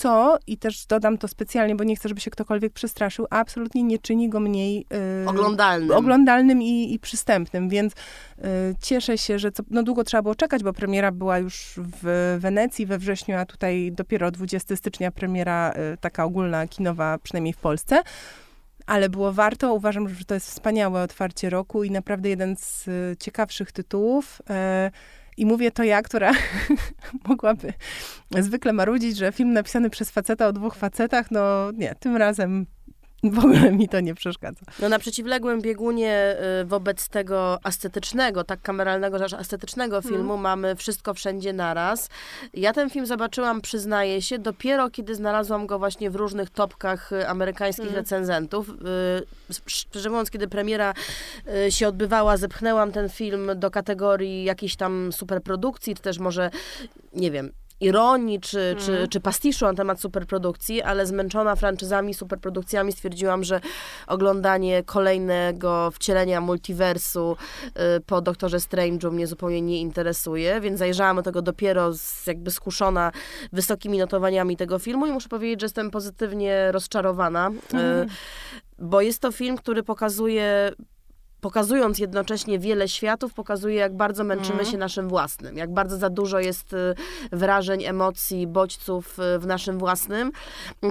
co, 0.00 0.38
i 0.46 0.58
też 0.58 0.86
dodam 0.86 1.18
to 1.18 1.28
specjalnie, 1.28 1.74
bo 1.74 1.84
nie 1.84 1.96
chcę, 1.96 2.08
żeby 2.08 2.20
się 2.20 2.30
ktokolwiek 2.30 2.72
przestraszył, 2.72 3.26
absolutnie 3.30 3.82
nie 3.82 3.98
czyni 3.98 4.28
go 4.28 4.40
mniej 4.40 4.86
yy, 5.22 5.28
oglądalnym, 5.28 5.90
oglądalnym 5.90 6.62
i, 6.62 6.94
i 6.94 6.98
przystępnym, 6.98 7.68
więc 7.68 7.92
yy, 8.38 8.44
cieszę 8.82 9.18
się, 9.18 9.38
że 9.38 9.52
co, 9.52 9.62
no 9.70 9.82
długo 9.82 10.04
trzeba 10.04 10.22
było 10.22 10.34
czekać, 10.34 10.62
bo 10.62 10.72
premiera 10.72 11.12
była 11.12 11.38
już 11.38 11.80
w 12.02 12.36
Wenecji 12.40 12.86
we 12.86 12.98
wrześniu, 12.98 13.36
a 13.36 13.46
tutaj 13.46 13.92
dopiero 13.92 14.30
20 14.30 14.76
stycznia 14.76 15.10
premiera 15.10 15.72
yy, 15.76 15.96
taka 16.00 16.24
ogólna, 16.24 16.66
kinowa, 16.66 17.18
przynajmniej 17.18 17.52
w 17.52 17.58
Polsce 17.58 18.02
ale 18.86 19.08
było 19.08 19.32
warto. 19.32 19.74
Uważam, 19.74 20.08
że 20.08 20.24
to 20.24 20.34
jest 20.34 20.46
wspaniałe 20.50 21.02
otwarcie 21.02 21.50
roku 21.50 21.84
i 21.84 21.90
naprawdę 21.90 22.28
jeden 22.28 22.56
z 22.56 22.88
y, 22.88 23.16
ciekawszych 23.18 23.72
tytułów. 23.72 24.42
I 25.40 25.46
mówię 25.46 25.70
to 25.70 25.82
ja, 25.82 26.02
która 26.02 26.32
mogłaby 27.28 27.72
zwykle 28.30 28.72
marudzić, 28.72 29.16
że 29.16 29.32
film 29.32 29.52
napisany 29.52 29.90
przez 29.90 30.10
faceta 30.10 30.46
o 30.46 30.52
dwóch 30.52 30.74
facetach, 30.74 31.30
no 31.30 31.70
nie, 31.72 31.94
tym 31.94 32.16
razem 32.16 32.66
w 33.22 33.38
ogóle 33.38 33.72
mi 33.72 33.88
to 33.88 34.00
nie 34.00 34.14
przeszkadza. 34.14 34.60
No 34.78 34.88
na 34.88 34.98
przeciwległym 34.98 35.60
biegunie 35.60 36.36
y, 36.62 36.64
wobec 36.64 37.08
tego 37.08 37.58
ascetycznego, 37.62 38.44
tak 38.44 38.62
kameralnego, 38.62 39.18
że 39.18 39.24
aż 39.24 39.32
ascetycznego 39.32 39.96
mhm. 39.96 40.14
filmu 40.14 40.28
hmm. 40.28 40.42
mamy 40.42 40.76
Wszystko 40.76 41.14
Wszędzie 41.14 41.52
Naraz. 41.52 42.08
Ja 42.54 42.72
ten 42.72 42.90
film 42.90 43.06
zobaczyłam, 43.06 43.60
przyznaję 43.60 44.22
się, 44.22 44.38
dopiero 44.38 44.90
kiedy 44.90 45.14
znalazłam 45.14 45.66
go 45.66 45.78
właśnie 45.78 46.10
w 46.10 46.14
różnych 46.14 46.50
topkach 46.50 47.12
y, 47.12 47.28
amerykańskich 47.28 47.84
hmm. 47.84 48.02
recenzentów. 48.02 48.68
Y, 48.68 49.54
szczerze 49.66 50.10
mówiąc, 50.10 50.30
kiedy 50.30 50.48
premiera 50.48 50.94
się 51.70 51.88
odbywała, 51.88 52.36
zepchnęłam 52.36 52.92
ten 52.92 53.08
film 53.08 53.50
do 53.56 53.70
kategorii 53.70 54.44
jakiejś 54.44 54.76
tam 54.76 55.12
superprodukcji, 55.12 55.94
czy 55.94 56.02
też 56.02 56.18
może, 56.18 56.50
nie 57.12 57.30
wiem, 57.30 57.52
ironii 57.80 58.40
czy, 58.40 58.60
mm. 58.60 58.84
czy, 58.84 59.08
czy 59.08 59.20
pastiszu 59.20 59.64
na 59.64 59.74
temat 59.74 60.00
superprodukcji, 60.00 60.82
ale 60.82 61.06
zmęczona 61.06 61.56
franczyzami, 61.56 62.14
superprodukcjami 62.14 62.92
stwierdziłam, 62.92 63.44
że 63.44 63.60
oglądanie 64.06 64.82
kolejnego 64.82 65.90
wcielenia 65.90 66.40
multiversu 66.40 67.36
y, 67.66 68.00
po 68.00 68.20
Doktorze 68.20 68.56
Strange'u 68.58 69.12
mnie 69.12 69.26
zupełnie 69.26 69.62
nie 69.62 69.80
interesuje, 69.80 70.60
więc 70.60 70.78
zajrzałam 70.78 71.16
do 71.16 71.22
tego 71.22 71.42
dopiero 71.42 71.94
z, 71.94 72.26
jakby 72.26 72.50
skuszona 72.50 73.12
wysokimi 73.52 73.98
notowaniami 73.98 74.56
tego 74.56 74.78
filmu 74.78 75.06
i 75.06 75.12
muszę 75.12 75.28
powiedzieć, 75.28 75.60
że 75.60 75.64
jestem 75.64 75.90
pozytywnie 75.90 76.72
rozczarowana, 76.72 77.50
y, 77.74 77.76
mm. 77.76 78.08
bo 78.78 79.00
jest 79.00 79.22
to 79.22 79.32
film, 79.32 79.56
który 79.56 79.82
pokazuje 79.82 80.72
pokazując 81.40 81.98
jednocześnie 81.98 82.58
wiele 82.58 82.88
światów, 82.88 83.34
pokazuje, 83.34 83.74
jak 83.74 83.96
bardzo 83.96 84.24
męczymy 84.24 84.60
mm. 84.60 84.66
się 84.66 84.78
naszym 84.78 85.08
własnym, 85.08 85.56
jak 85.56 85.74
bardzo 85.74 85.96
za 85.96 86.10
dużo 86.10 86.40
jest 86.40 86.72
y, 86.72 86.94
wrażeń, 87.32 87.84
emocji, 87.84 88.46
bodźców 88.46 89.18
y, 89.18 89.38
w 89.38 89.46
naszym 89.46 89.78
własnym. 89.78 90.32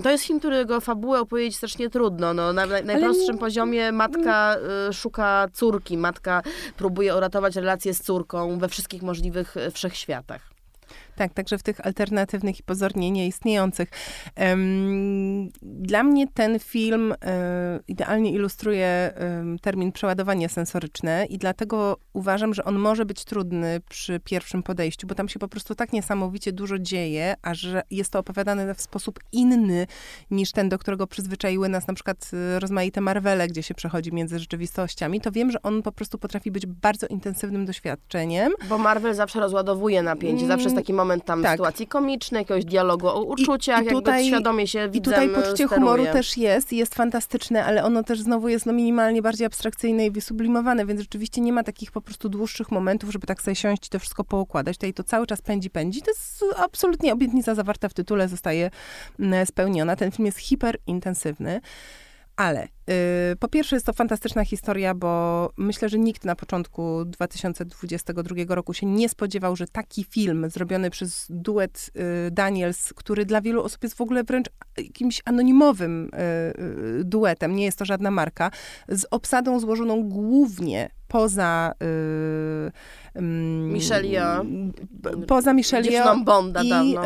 To 0.04 0.10
jest 0.10 0.24
film, 0.24 0.40
którego 0.40 0.82
fabułę 0.82 1.20
opowiedzieć 1.20 1.58
strasznie 1.58 1.90
trudno. 1.90 2.34
No, 2.34 2.54
na 2.54 2.66
najprostszym 2.66 3.30
Ale... 3.30 3.40
poziomie 3.40 3.92
matka 3.92 4.56
y, 4.90 4.94
szuka 4.94 5.48
córki, 5.54 5.98
matka 5.98 6.42
próbuje 6.78 7.16
uratować 7.16 7.56
relacje 7.56 7.94
z 7.94 8.02
córką 8.02 8.60
we 8.60 8.70
wszystkich 8.70 9.02
możliwych 9.02 9.56
wszechświatach. 9.74 10.59
Tak, 11.20 11.34
także 11.34 11.58
w 11.58 11.64
tych 11.64 11.86
alternatywnych 11.86 12.60
i 12.60 12.64
pozornie 12.64 13.12
nieistniejących. 13.12 13.90
Dla 15.62 16.04
mnie 16.04 16.28
ten 16.28 16.60
film 16.60 17.14
e, 17.26 17.80
idealnie 17.88 18.32
ilustruje 18.32 19.14
termin 19.62 19.92
przeładowanie 19.92 20.50
sensoryczne 20.50 21.26
i 21.26 21.38
dlatego 21.38 21.98
uważam, 22.14 22.54
że 22.54 22.64
on 22.64 22.76
może 22.76 23.06
być 23.06 23.26
trudny 23.26 23.82
przy 23.90 24.20
pierwszym 24.20 24.64
podejściu, 24.64 25.08
bo 25.08 25.16
tam 25.16 25.30
się 25.30 25.40
po 25.40 25.48
prostu 25.48 25.76
tak 25.76 25.94
niesamowicie 25.94 26.52
dużo 26.52 26.80
dzieje, 26.80 27.36
a 27.42 27.54
że 27.54 27.82
jest 27.92 28.12
to 28.12 28.20
opowiadane 28.20 28.76
w 28.76 28.82
sposób 28.82 29.20
inny 29.32 29.88
niż 30.32 30.52
ten, 30.52 30.70
do 30.70 30.78
którego 30.78 31.08
przyzwyczaiły 31.08 31.70
nas 31.70 31.88
na 31.88 31.94
przykład 31.94 32.32
e, 32.34 32.60
rozmaite 32.60 33.02
Marvele, 33.02 33.48
gdzie 33.48 33.64
się 33.64 33.74
przechodzi 33.74 34.14
między 34.14 34.40
rzeczywistościami, 34.40 35.22
to 35.22 35.32
wiem, 35.32 35.52
że 35.52 35.62
on 35.62 35.82
po 35.82 35.92
prostu 35.92 36.18
potrafi 36.18 36.52
być 36.52 36.66
bardzo 36.66 37.08
intensywnym 37.08 37.66
doświadczeniem. 37.66 38.54
Bo 38.70 38.78
Marvel 38.78 39.14
zawsze 39.14 39.40
rozładowuje 39.40 40.04
napięcie, 40.04 40.48
zawsze 40.48 40.64
jest 40.64 40.76
taki 40.76 40.94
moment 40.94 41.09
moment 41.10 41.26
tam 41.26 41.44
tak. 41.44 41.52
sytuacji 41.52 41.88
komicznej, 41.88 42.40
jakiegoś 42.40 42.66
dialogu 42.66 43.08
o 43.08 43.24
uczuciach, 43.24 43.84
I, 43.84 43.88
i 43.88 43.90
tutaj, 43.90 44.26
jakby 44.26 44.28
świadomie 44.28 44.68
się 44.68 44.90
widzę. 44.90 44.98
I 44.98 45.02
tutaj 45.02 45.30
poczucie 45.30 45.66
steruje. 45.66 45.68
humoru 45.68 46.04
też 46.06 46.38
jest, 46.38 46.74
jest 46.74 46.96
fantastyczne, 46.96 47.66
ale 47.66 47.84
ono 47.84 48.04
też 48.04 48.22
znowu 48.22 48.48
jest 48.48 48.66
no 48.66 48.74
minimalnie 48.74 49.22
bardziej 49.22 49.48
abstrakcyjne 49.48 50.06
i 50.06 50.12
wysublimowane, 50.12 50.86
więc 50.86 51.02
rzeczywiście 51.02 51.42
nie 51.42 51.54
ma 51.54 51.64
takich 51.64 51.92
po 51.92 52.02
prostu 52.02 52.30
dłuższych 52.30 52.72
momentów, 52.72 53.12
żeby 53.12 53.28
tak 53.28 53.42
sobie 53.42 53.56
siąść 53.56 53.88
i 53.88 53.90
to 53.90 54.00
wszystko 54.00 54.24
poukładać. 54.24 54.78
Tutaj 54.78 54.94
to 54.94 55.04
cały 55.04 55.28
czas 55.28 55.42
pędzi, 55.42 55.70
pędzi. 55.70 56.02
To 56.02 56.12
jest 56.12 56.46
absolutnie 56.58 57.14
obietnica 57.14 57.56
zawarta 57.56 57.90
w 57.90 57.94
tytule 57.94 58.28
zostaje 58.28 58.72
mm, 59.20 59.46
spełniona. 59.46 59.96
Ten 59.96 60.12
film 60.12 60.26
jest 60.26 60.38
hiperintensywny. 60.38 61.62
Ale 62.36 62.68
po 63.40 63.48
pierwsze 63.48 63.76
jest 63.76 63.86
to 63.86 63.94
fantastyczna 63.94 64.46
historia, 64.46 64.94
bo 64.94 65.50
myślę, 65.58 65.90
że 65.90 66.00
nikt 66.00 66.26
na 66.26 66.36
początku 66.36 67.06
2022 67.06 68.56
roku 68.56 68.74
się 68.74 68.86
nie 68.86 69.10
spodziewał, 69.10 69.56
że 69.56 69.68
taki 69.68 70.04
film 70.04 70.50
zrobiony 70.50 70.90
przez 70.90 71.26
duet 71.30 71.90
yy, 71.96 72.32
Daniels, 72.32 72.94
który 72.94 73.26
dla 73.26 73.42
wielu 73.42 73.64
osób 73.64 73.84
jest 73.84 73.96
w 73.96 74.02
ogóle 74.02 74.24
wręcz 74.24 74.48
jakimś 74.78 75.22
anonimowym 75.26 76.12
yy, 76.58 77.04
duetem, 77.04 77.56
nie 77.56 77.66
jest 77.66 77.78
to 77.78 77.86
żadna 77.86 78.12
marka, 78.12 78.52
z 78.90 79.06
obsadą 79.12 79.60
złożoną 79.60 80.04
głównie 80.04 80.90
poza 81.10 81.74
yy, 81.82 83.22
Michelia. 83.74 84.44
Poza 85.28 85.54
Michelia. 85.54 86.16
Bonda 86.16 86.64
I 86.64 86.70
dawno. 86.70 87.04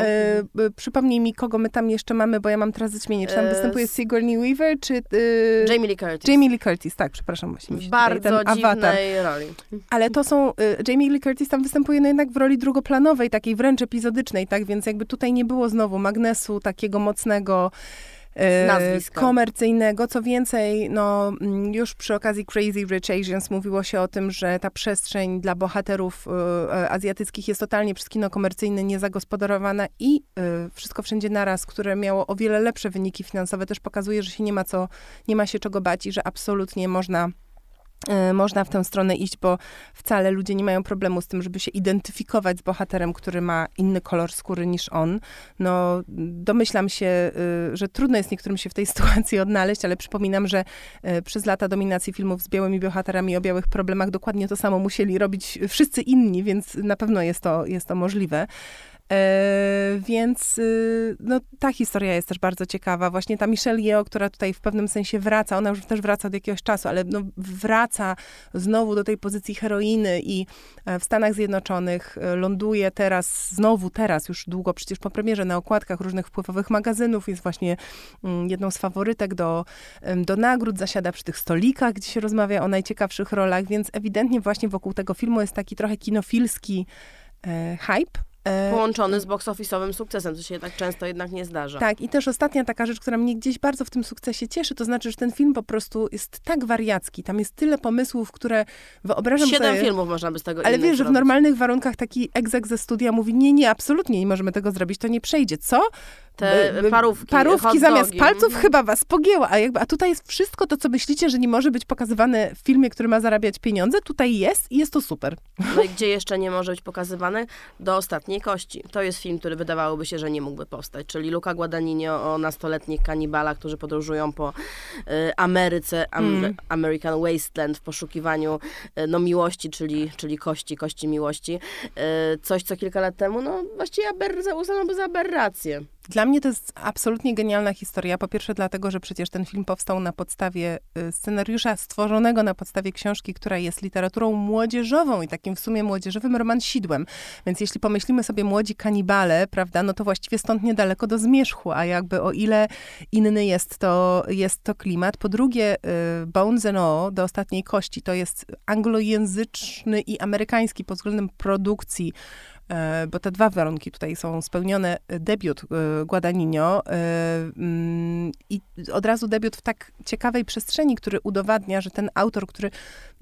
Yy, 0.54 0.70
przypomnij 0.70 1.20
mi, 1.20 1.34
kogo 1.34 1.58
my 1.58 1.70
tam 1.70 1.90
jeszcze 1.90 2.14
mamy, 2.14 2.40
bo 2.40 2.48
ja 2.48 2.56
mam 2.56 2.72
teraz 2.72 2.90
zaćmienie. 2.90 3.26
Czy 3.26 3.34
tam 3.34 3.44
yy, 3.44 3.50
występuje 3.50 3.88
Sigourney 3.88 4.38
Weaver, 4.38 4.80
czy... 4.80 4.94
Yy, 4.94 5.64
Jamie 5.74 5.88
Lee 5.88 5.96
Curtis. 5.96 6.28
Jamie 6.28 6.48
Lee 6.48 6.58
Curtis, 6.58 6.96
tak, 6.96 7.12
przepraszam. 7.12 7.50
Właśnie 7.50 7.76
w 7.76 7.88
bardzo 7.88 8.44
dziwnej 8.54 9.22
roli. 9.22 9.46
Ale 9.90 10.10
to 10.10 10.24
są... 10.24 10.52
Yy, 10.58 10.76
Jamie 10.88 11.10
Lee 11.10 11.20
Curtis 11.20 11.48
tam 11.48 11.62
występuje 11.62 12.00
no 12.00 12.08
jednak 12.08 12.30
w 12.30 12.36
roli 12.36 12.58
drugoplanowej, 12.58 13.30
takiej 13.30 13.56
wręcz 13.56 13.82
epizodycznej, 13.82 14.46
tak? 14.46 14.64
Więc 14.64 14.86
jakby 14.86 15.06
tutaj 15.06 15.32
nie 15.32 15.44
było 15.44 15.68
znowu 15.68 15.98
magnesu 15.98 16.60
takiego 16.60 16.98
mocnego 16.98 17.70
E, 18.36 18.98
komercyjnego. 19.14 20.06
Co 20.06 20.22
więcej, 20.22 20.90
no, 20.90 21.32
mm, 21.40 21.74
już 21.74 21.94
przy 21.94 22.14
okazji 22.14 22.44
Crazy 22.46 22.84
Rich 22.84 23.10
Asians 23.10 23.50
mówiło 23.50 23.82
się 23.82 24.00
o 24.00 24.08
tym, 24.08 24.30
że 24.30 24.58
ta 24.58 24.70
przestrzeń 24.70 25.40
dla 25.40 25.54
bohaterów 25.54 26.26
y, 26.26 26.90
azjatyckich 26.90 27.48
jest 27.48 27.60
totalnie 27.60 27.94
przez 27.94 28.08
kino 28.08 28.30
komercyjne 28.30 28.84
niezagospodarowana 28.84 29.86
i 29.98 30.16
y, 30.16 30.70
Wszystko 30.74 31.02
Wszędzie 31.02 31.30
Naraz, 31.30 31.66
które 31.66 31.96
miało 31.96 32.26
o 32.26 32.34
wiele 32.34 32.60
lepsze 32.60 32.90
wyniki 32.90 33.24
finansowe, 33.24 33.66
też 33.66 33.80
pokazuje, 33.80 34.22
że 34.22 34.30
się 34.30 34.44
nie 34.44 34.52
ma 34.52 34.64
co, 34.64 34.88
nie 35.28 35.36
ma 35.36 35.46
się 35.46 35.58
czego 35.58 35.80
bać 35.80 36.06
i 36.06 36.12
że 36.12 36.26
absolutnie 36.26 36.88
można 36.88 37.28
E, 37.28 37.43
można 38.34 38.64
w 38.64 38.68
tę 38.68 38.84
stronę 38.84 39.16
iść, 39.16 39.36
bo 39.36 39.58
wcale 39.94 40.30
ludzie 40.30 40.54
nie 40.54 40.64
mają 40.64 40.82
problemu 40.82 41.20
z 41.20 41.26
tym, 41.26 41.42
żeby 41.42 41.60
się 41.60 41.70
identyfikować 41.70 42.58
z 42.58 42.62
bohaterem, 42.62 43.12
który 43.12 43.40
ma 43.40 43.66
inny 43.78 44.00
kolor 44.00 44.32
skóry 44.32 44.66
niż 44.66 44.88
on. 44.88 45.20
No, 45.58 46.02
domyślam 46.08 46.88
się, 46.88 47.30
y, 47.72 47.76
że 47.76 47.88
trudno 47.88 48.16
jest 48.16 48.30
niektórym 48.30 48.56
się 48.56 48.70
w 48.70 48.74
tej 48.74 48.86
sytuacji 48.94 49.38
odnaleźć, 49.38 49.84
ale 49.84 49.96
przypominam, 49.96 50.46
że 50.46 50.64
y, 51.18 51.22
przez 51.22 51.46
lata 51.46 51.68
dominacji 51.68 52.12
filmów 52.12 52.42
z 52.42 52.48
białymi 52.48 52.80
bohaterami 52.80 53.36
o 53.36 53.40
białych 53.40 53.68
problemach 53.68 54.10
dokładnie 54.10 54.48
to 54.48 54.56
samo 54.56 54.78
musieli 54.78 55.18
robić 55.18 55.58
wszyscy 55.68 56.02
inni, 56.02 56.42
więc 56.42 56.74
na 56.74 56.96
pewno 56.96 57.22
jest 57.22 57.40
to, 57.40 57.66
jest 57.66 57.86
to 57.86 57.94
możliwe. 57.94 58.46
E, 59.12 59.98
więc 59.98 60.58
y, 60.58 61.16
no, 61.20 61.40
ta 61.58 61.72
historia 61.72 62.14
jest 62.14 62.28
też 62.28 62.38
bardzo 62.38 62.66
ciekawa. 62.66 63.10
Właśnie 63.10 63.38
ta 63.38 63.46
Michelle 63.46 63.80
Yeoh, 63.80 64.06
która 64.06 64.30
tutaj 64.30 64.52
w 64.52 64.60
pewnym 64.60 64.88
sensie 64.88 65.18
wraca, 65.18 65.58
ona 65.58 65.70
już 65.70 65.84
też 65.84 66.00
wraca 66.00 66.28
od 66.28 66.34
jakiegoś 66.34 66.62
czasu, 66.62 66.88
ale 66.88 67.04
no, 67.04 67.20
wraca 67.36 68.16
znowu 68.54 68.94
do 68.94 69.04
tej 69.04 69.18
pozycji 69.18 69.54
heroiny 69.54 70.20
i 70.22 70.46
e, 70.86 70.98
w 70.98 71.04
Stanach 71.04 71.34
Zjednoczonych 71.34 72.18
e, 72.20 72.36
ląduje 72.36 72.90
teraz, 72.90 73.50
znowu 73.52 73.90
teraz, 73.90 74.28
już 74.28 74.44
długo 74.48 74.74
przecież 74.74 74.98
po 74.98 75.10
premierze 75.10 75.44
na 75.44 75.56
okładkach 75.56 76.00
różnych 76.00 76.26
wpływowych 76.26 76.70
magazynów, 76.70 77.28
jest 77.28 77.42
właśnie 77.42 77.76
mm, 78.24 78.48
jedną 78.48 78.70
z 78.70 78.78
faworytek 78.78 79.34
do, 79.34 79.64
do 80.16 80.36
nagród, 80.36 80.78
zasiada 80.78 81.12
przy 81.12 81.24
tych 81.24 81.38
stolikach, 81.38 81.92
gdzie 81.92 82.10
się 82.10 82.20
rozmawia 82.20 82.62
o 82.62 82.68
najciekawszych 82.68 83.32
rolach, 83.32 83.64
więc 83.64 83.90
ewidentnie 83.92 84.40
właśnie 84.40 84.68
wokół 84.68 84.92
tego 84.92 85.14
filmu 85.14 85.40
jest 85.40 85.52
taki 85.52 85.76
trochę 85.76 85.96
kinofilski 85.96 86.86
hype, 87.80 88.20
E, 88.20 88.33
Połączony 88.70 89.20
z 89.20 89.24
box 89.24 89.46
office'owym 89.46 89.92
sukcesem, 89.92 90.36
co 90.36 90.42
się 90.42 90.58
tak 90.58 90.76
często 90.76 91.06
jednak 91.06 91.32
nie 91.32 91.44
zdarza. 91.44 91.78
Tak, 91.78 92.00
i 92.00 92.08
też 92.08 92.28
ostatnia 92.28 92.64
taka 92.64 92.86
rzecz, 92.86 93.00
która 93.00 93.18
mnie 93.18 93.36
gdzieś 93.36 93.58
bardzo 93.58 93.84
w 93.84 93.90
tym 93.90 94.04
sukcesie 94.04 94.48
cieszy, 94.48 94.74
to 94.74 94.84
znaczy, 94.84 95.10
że 95.10 95.16
ten 95.16 95.32
film 95.32 95.54
po 95.54 95.62
prostu 95.62 96.08
jest 96.12 96.40
tak 96.40 96.64
wariacki, 96.64 97.22
tam 97.22 97.38
jest 97.38 97.56
tyle 97.56 97.78
pomysłów, 97.78 98.32
które 98.32 98.64
wyobrażam 99.04 99.48
Siedem 99.48 99.74
sobie... 99.74 99.86
filmów 99.86 100.08
można 100.08 100.32
by 100.32 100.38
z 100.38 100.42
tego 100.42 100.66
Ale 100.66 100.78
wiesz, 100.78 100.98
że 100.98 101.04
w 101.04 101.10
normalnych 101.10 101.56
warunkach 101.56 101.96
taki 101.96 102.30
egzek 102.34 102.66
ze 102.66 102.78
studia 102.78 103.12
mówi, 103.12 103.34
nie, 103.34 103.52
nie, 103.52 103.70
absolutnie 103.70 104.20
nie 104.20 104.26
możemy 104.26 104.52
tego 104.52 104.72
zrobić, 104.72 104.98
to 104.98 105.08
nie 105.08 105.20
przejdzie. 105.20 105.58
Co? 105.58 105.88
te 106.36 106.82
parówki. 106.90 107.26
Parówki 107.26 107.78
zamiast 107.78 108.14
palców 108.18 108.44
mhm. 108.44 108.62
chyba 108.62 108.82
was 108.82 109.04
pogięła. 109.04 109.50
A, 109.50 109.58
jakby, 109.58 109.80
a 109.80 109.86
tutaj 109.86 110.08
jest 110.08 110.28
wszystko 110.28 110.66
to, 110.66 110.76
co 110.76 110.88
myślicie, 110.88 111.30
że 111.30 111.38
nie 111.38 111.48
może 111.48 111.70
być 111.70 111.84
pokazywane 111.84 112.54
w 112.54 112.58
filmie, 112.58 112.90
który 112.90 113.08
ma 113.08 113.20
zarabiać 113.20 113.58
pieniądze. 113.58 114.00
Tutaj 114.00 114.38
jest 114.38 114.72
i 114.72 114.76
jest 114.78 114.92
to 114.92 115.00
super. 115.00 115.36
No 115.76 115.82
i 115.82 115.88
gdzie 115.88 116.08
jeszcze 116.08 116.38
nie 116.38 116.50
może 116.50 116.72
być 116.72 116.80
pokazywane? 116.80 117.46
Do 117.80 117.96
ostatniej 117.96 118.33
kości. 118.40 118.84
To 118.90 119.02
jest 119.02 119.18
film, 119.18 119.38
który 119.38 119.56
wydawałoby 119.56 120.06
się, 120.06 120.18
że 120.18 120.30
nie 120.30 120.40
mógłby 120.40 120.66
powstać. 120.66 121.06
Czyli 121.06 121.30
Luca 121.30 121.54
Guadagnino 121.54 122.34
o 122.34 122.38
nastoletnich 122.38 123.02
kanibalach, 123.02 123.58
którzy 123.58 123.76
podróżują 123.76 124.32
po 124.32 124.48
y, 124.48 125.36
Ameryce, 125.36 126.14
am, 126.14 126.24
mm. 126.24 126.54
American 126.68 127.20
Wasteland 127.20 127.78
w 127.78 127.80
poszukiwaniu 127.80 128.58
y, 128.98 129.06
no, 129.06 129.18
miłości, 129.18 129.70
czyli, 129.70 130.10
czyli 130.16 130.38
kości, 130.38 130.76
kości 130.76 131.08
miłości. 131.08 131.58
Y, 132.34 132.38
coś, 132.38 132.62
co 132.62 132.76
kilka 132.76 133.00
lat 133.00 133.16
temu, 133.16 133.42
no 133.42 133.64
właściwie 133.76 134.08
aber, 134.08 134.36
uznano 134.56 134.86
by 134.86 134.94
za 134.94 135.04
aberrację. 135.04 135.84
Dla 136.08 136.26
mnie 136.26 136.40
to 136.40 136.48
jest 136.48 136.72
absolutnie 136.74 137.34
genialna 137.34 137.74
historia. 137.74 138.18
Po 138.18 138.28
pierwsze, 138.28 138.54
dlatego, 138.54 138.90
że 138.90 139.00
przecież 139.00 139.30
ten 139.30 139.44
film 139.44 139.64
powstał 139.64 140.00
na 140.00 140.12
podstawie 140.12 140.78
y, 140.98 141.12
scenariusza 141.12 141.76
stworzonego 141.76 142.42
na 142.42 142.54
podstawie 142.54 142.92
książki, 142.92 143.34
która 143.34 143.58
jest 143.58 143.82
literaturą 143.82 144.32
młodzieżową 144.32 145.22
i 145.22 145.28
takim 145.28 145.56
w 145.56 145.60
sumie 145.60 145.82
młodzieżowym 145.82 146.36
romansidłem. 146.36 147.06
Więc 147.46 147.60
jeśli 147.60 147.80
pomyślimy 147.80 148.22
sobie 148.22 148.44
młodzi 148.44 148.74
kanibale, 148.74 149.46
prawda, 149.46 149.82
no 149.82 149.94
to 149.94 150.04
właściwie 150.04 150.38
stąd 150.38 150.62
niedaleko 150.62 151.06
do 151.06 151.18
zmierzchu, 151.18 151.72
a 151.72 151.84
jakby 151.84 152.22
o 152.22 152.32
ile 152.32 152.68
inny 153.12 153.46
jest 153.46 153.78
to, 153.78 154.24
jest 154.28 154.62
to 154.62 154.74
klimat. 154.74 155.16
Po 155.16 155.28
drugie, 155.28 155.76
y, 156.22 156.26
Bones 156.26 156.66
and 156.66 156.78
All, 156.78 157.12
do 157.12 157.24
ostatniej 157.24 157.62
kości, 157.62 158.02
to 158.02 158.14
jest 158.14 158.46
anglojęzyczny 158.66 160.00
i 160.00 160.20
amerykański 160.20 160.84
pod 160.84 160.98
względem 160.98 161.28
produkcji 161.36 162.12
bo 163.08 163.18
te 163.18 163.30
dwa 163.30 163.50
warunki 163.50 163.90
tutaj 163.90 164.16
są 164.16 164.42
spełnione. 164.42 164.96
Debiut 165.08 165.62
e, 165.62 166.04
Guadagnino 166.04 166.86
e, 166.86 166.90
mm, 167.56 168.32
i 168.50 168.60
od 168.92 169.06
razu 169.06 169.28
debiut 169.28 169.56
w 169.56 169.62
tak 169.62 169.92
ciekawej 170.04 170.44
przestrzeni, 170.44 170.96
który 170.96 171.18
udowadnia, 171.24 171.80
że 171.80 171.90
ten 171.90 172.10
autor, 172.14 172.46
który 172.46 172.70